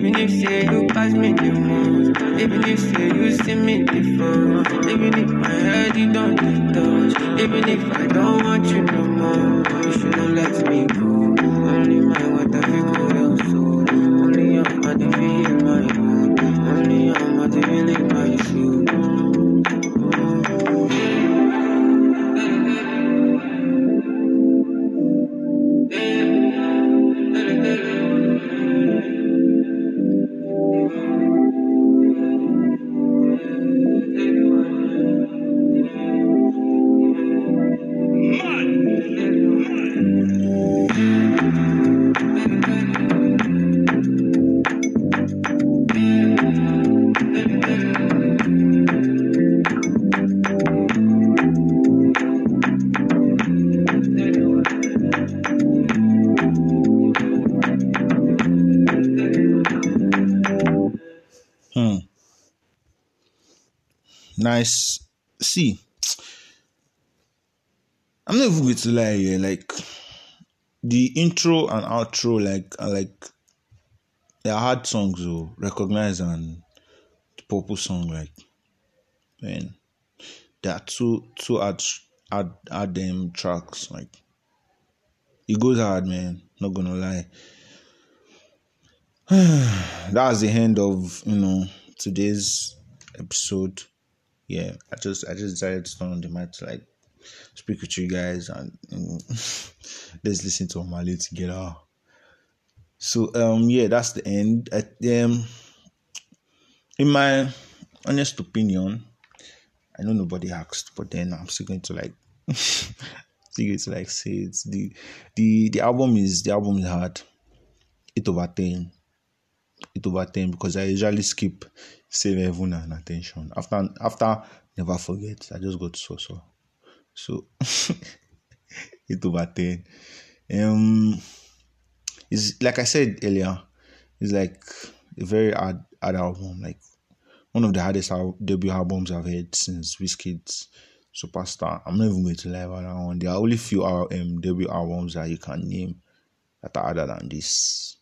Even 0.00 0.16
if 0.16 0.30
say 0.30 0.64
you 0.64 0.86
pass 0.86 1.12
me 1.12 1.34
the 1.34 1.52
most, 1.52 2.18
even 2.40 2.64
if 2.64 2.78
say 2.80 3.08
you 3.08 3.32
see 3.36 3.54
me 3.54 3.82
before, 3.82 4.62
even 4.88 5.12
if 5.12 5.28
my 5.28 5.50
head 5.50 5.94
you 5.94 6.10
don't 6.10 6.38
touch, 6.72 7.20
even 7.38 7.68
if 7.68 7.84
I 7.98 8.06
don't 8.06 8.42
want 8.42 8.64
you 8.68 8.80
no 8.80 9.04
more, 9.04 9.62
you 9.84 9.92
shouldn't 9.92 10.34
let 10.36 10.66
me 10.70 10.86
go. 10.86 11.09
Nice. 64.60 65.08
See, 65.40 65.80
I'm 68.26 68.36
not 68.36 68.48
even 68.48 68.62
going 68.62 68.74
to 68.74 68.90
lie 68.90 69.14
here. 69.14 69.38
Like 69.38 69.72
the 70.82 71.06
intro 71.16 71.66
and 71.68 71.86
outro, 71.86 72.44
like 72.44 72.74
are 72.78 72.90
like 72.90 73.24
they're 74.44 74.54
hard 74.58 74.86
songs 74.86 75.20
to 75.20 75.48
recognize 75.56 76.20
and 76.20 76.60
the 77.38 77.42
purple 77.48 77.76
song, 77.76 78.08
like 78.08 78.32
man, 79.40 79.74
there 80.60 80.74
are 80.74 80.80
two 80.80 81.24
two 81.36 81.56
hard 81.56 81.82
hard 82.30 82.50
hard 82.70 82.94
them 82.94 83.32
tracks. 83.32 83.90
Like 83.90 84.14
it 85.48 85.58
goes 85.58 85.78
hard, 85.78 86.04
man. 86.04 86.42
Not 86.60 86.74
gonna 86.74 86.96
lie. 86.96 87.26
that's 90.12 90.40
the 90.40 90.50
end 90.50 90.78
of 90.78 91.22
you 91.24 91.36
know 91.36 91.64
today's 91.98 92.76
episode 93.18 93.84
yeah 94.50 94.72
i 94.92 94.96
just 94.96 95.24
i 95.28 95.32
just 95.32 95.54
decided 95.54 95.84
to 95.84 95.96
turn 95.96 96.10
on 96.10 96.20
the 96.20 96.28
mic 96.28 96.50
to 96.50 96.66
like 96.66 96.82
speak 97.54 97.80
with 97.80 97.96
you 97.96 98.08
guys 98.08 98.48
and 98.48 98.76
know, 98.90 99.18
let's 100.24 100.42
listen 100.44 100.66
to 100.66 100.78
Omah 100.78 101.06
Lay 101.06 101.16
together. 101.16 101.76
So 102.98 103.30
um 103.34 103.70
yeah 103.70 103.86
that's 103.86 104.12
the 104.12 104.26
end. 104.26 104.68
I, 104.72 104.78
um 105.22 105.44
in 106.98 107.08
my 107.08 107.48
honest 108.06 108.40
opinion 108.40 109.04
i 109.98 110.02
know 110.02 110.12
nobody 110.14 110.50
asked 110.50 110.92
but 110.96 111.10
then 111.10 111.32
i'm 111.32 111.48
still 111.48 111.66
going 111.66 111.80
to 111.82 111.92
like 111.92 112.12
still 112.52 113.66
going 113.66 113.78
to 113.78 113.90
like 113.90 114.10
say 114.10 114.30
it's 114.30 114.64
the 114.64 114.92
the 115.36 115.68
the 115.70 115.80
album 115.80 116.16
is 116.16 116.42
the 116.42 116.50
album 116.50 116.78
is 116.78 116.88
hard. 116.88 117.20
8 118.16 118.28
over 118.28 118.52
10 118.56 118.90
8 120.00 120.06
over 120.06 120.24
10 120.24 120.50
because 120.52 120.76
I 120.76 120.84
usually 120.84 121.22
skip 121.22 121.64
safe 122.08 122.36
haven 122.38 122.72
and 122.72 122.92
attention. 122.92 123.52
After 123.56 123.88
after 124.00 124.42
never 124.76 124.98
forget, 124.98 125.48
I 125.54 125.58
just 125.58 125.78
got 125.78 125.96
so 125.96 126.16
so. 126.16 126.42
So 127.14 127.46
8 129.10 129.24
over 129.24 129.46
10. 129.54 129.84
Um 130.52 131.20
it's 132.30 132.62
like 132.62 132.78
I 132.78 132.84
said 132.84 133.18
earlier, 133.22 133.60
it's 134.20 134.32
like 134.32 134.62
a 135.20 135.24
very 135.24 135.52
hard 135.52 135.80
hard 136.02 136.16
album, 136.16 136.60
like 136.62 136.80
one 137.52 137.64
of 137.64 137.74
the 137.74 137.82
hardest 137.82 138.10
al- 138.12 138.36
debut 138.44 138.70
albums 138.70 139.10
I've 139.10 139.26
heard 139.26 139.54
since 139.54 139.96
Wizkid's 139.96 140.68
Superstar. 141.14 141.82
I'm 141.84 141.98
not 141.98 142.06
even 142.06 142.22
going 142.22 142.36
to 142.36 142.48
lie 142.48 142.60
about 142.60 142.82
that 142.82 142.94
one. 142.94 143.18
There 143.18 143.30
are 143.30 143.36
only 143.36 143.56
few 143.56 143.84
um, 143.84 144.40
debut 144.40 144.68
albums 144.68 145.14
that 145.14 145.28
you 145.28 145.38
can 145.38 145.68
name 145.68 146.00
that 146.62 146.76
are 146.76 146.84
harder 146.84 147.06
than 147.06 147.28
this. 147.28 147.96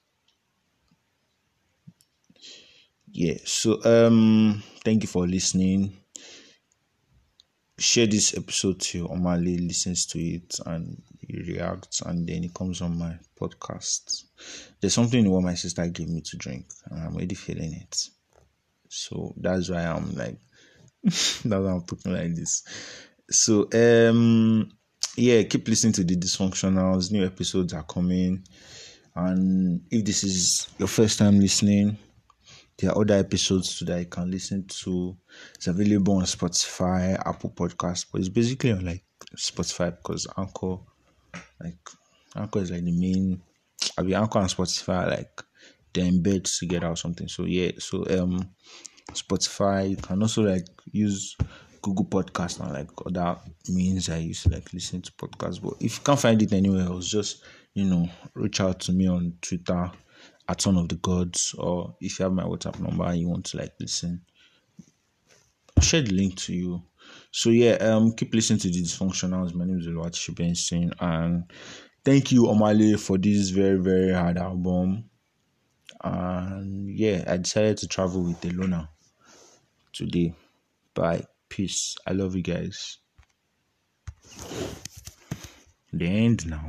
Yeah 3.13 3.39
so 3.45 3.83
um 3.85 4.63
thank 4.85 5.03
you 5.03 5.09
for 5.09 5.27
listening. 5.27 5.97
Share 7.79 8.07
this 8.07 8.37
episode 8.37 8.81
to 8.81 9.07
Omah 9.07 9.43
Lay 9.45 9.57
listens 9.57 10.05
to 10.07 10.19
it 10.19 10.59
and 10.67 11.01
he 11.21 11.39
reacts 11.53 12.03
and 12.03 12.29
then 12.29 12.45
it 12.45 12.53
comes 12.53 12.83
on 12.83 12.99
my 12.99 13.17
podcast. 13.41 14.25
There's 14.81 14.95
something 14.95 15.25
in 15.25 15.31
what 15.31 15.43
my 15.45 15.55
sister 15.55 15.87
gave 15.87 16.09
me 16.09 16.21
to 16.23 16.37
drink 16.37 16.67
and 16.91 17.01
i'm 17.01 17.15
already 17.15 17.35
feeling 17.37 17.73
it. 17.73 17.97
So 18.89 19.33
that's 19.37 19.71
why 19.71 19.85
i'm 19.85 20.15
like 20.15 20.39
that's 21.03 21.45
why 21.45 21.71
i'm 21.71 21.85
talking 21.85 22.13
like 22.13 22.35
this. 22.35 22.65
So 23.31 23.69
um 23.73 24.71
yeah 25.17 25.43
keep 25.45 25.69
listening 25.69 25.93
to 25.95 26.05
the 26.05 26.17
dysfunktionals. 26.17 27.13
New 27.13 27.25
episodes 27.25 27.73
are 27.75 27.85
coming. 27.85 28.45
And 29.15 29.83
if 29.91 30.05
this 30.05 30.25
is 30.25 30.69
your 30.79 30.89
first 30.89 31.19
time 31.19 31.39
listening 31.41 31.97
there 32.79 32.91
are 32.91 33.01
other 33.01 33.15
episodes 33.15 33.79
too 33.79 33.85
that 33.87 33.99
you 33.99 34.07
can 34.07 34.31
listen 34.31 34.65
to. 34.67 35.17
It's 35.55 35.67
available 35.67 36.15
on 36.15 36.25
Spotify, 36.25 37.19
Apple 37.27 37.51
Podcast, 37.51 38.07
but 38.13 38.21
it's 38.21 38.29
basically 38.29 38.73
on 38.73 38.85
like 38.85 39.05
Spotify 39.37 39.97
because 39.97 40.27
Anchor, 40.37 40.77
like 41.61 41.79
Anchor 42.37 42.61
is 42.61 42.71
like 42.71 42.85
the 42.85 42.93
main. 42.93 43.43
I 43.97 44.03
mean, 44.03 44.15
Anchor 44.15 44.39
and 44.39 44.49
Spotify 44.49 45.09
like 45.11 45.43
they 45.93 46.09
embed 46.09 46.57
together 46.59 46.89
or 46.89 46.97
something. 46.97 47.27
So 47.27 47.45
yeah, 47.45 47.73
so 47.79 48.05
um, 48.19 48.49
Spotify. 49.13 49.91
You 49.91 49.97
can 49.97 50.23
also 50.23 50.43
like 50.43 50.69
use 50.93 51.37
Google 51.83 52.07
Podcast 52.07 52.61
and 52.61 52.73
like 52.73 52.91
other 53.05 53.41
means 53.69 54.09
I 54.09 54.19
use 54.19 54.47
like 54.47 54.73
listen 54.73 55.03
to 55.03 55.13
podcasts. 55.13 55.61
But 55.61 55.75
if 55.81 55.99
you 55.99 56.05
can't 56.05 56.21
find 56.21 56.41
it 56.41 56.53
anywhere 56.53 56.87
else, 56.87 57.09
just 57.09 57.43
you 57.75 57.87
know, 57.87 58.09
reach 58.35 58.61
out 58.61 58.79
to 58.81 58.93
me 58.93 59.09
on 59.09 59.35
Twitter 59.41 59.91
at 60.49 60.63
Son 60.63 60.77
of 60.79 60.89
the 60.89 60.97
Gods, 60.97 61.55
or 61.59 61.95
if 62.01 62.19
you 62.19 62.25
have 62.25 62.33
my 62.33 62.45
WhatsApp 62.45 62.81
number 62.81 63.05
and 63.05 63.19
you 63.19 63.29
want 63.29 63.45
to 63.47 63.59
like 63.59 63.75
listen, 63.79 64.23
I'll 65.77 65.83
share 65.83 66.03
the 66.03 66.13
link 66.13 66.37
to 66.37 66.55
you. 66.55 66.83
So 67.31 67.51
yeah, 67.51 67.73
um, 67.75 68.13
keep 68.13 68.35
listening 68.35 68.61
to 68.61 68.69
the 68.69 68.83
dysfunktionals. 68.83 69.55
My 69.55 69.65
name 69.67 69.79
is 69.79 69.87
Oluwati 69.87 70.35
Benson, 70.35 70.93
and 71.01 71.45
thank 72.05 72.33
you 72.33 72.45
Omah 72.45 72.79
Lay 72.79 72.97
for 72.97 73.19
this 73.19 73.51
very 73.51 73.79
very 73.79 74.13
hard 74.13 74.39
album. 74.39 75.05
And 76.03 76.89
yeah, 76.91 77.25
I 77.27 77.37
decided 77.37 77.79
to 77.79 77.89
travel 77.89 78.23
with 78.23 78.41
the 78.41 78.51
Luna 78.51 78.89
today. 79.93 80.35
Bye, 80.95 81.25
peace. 81.49 81.97
I 82.07 82.13
love 82.13 82.35
you 82.35 82.43
guys. 82.43 82.99
The 85.93 86.07
end 86.07 86.47
now. 86.47 86.65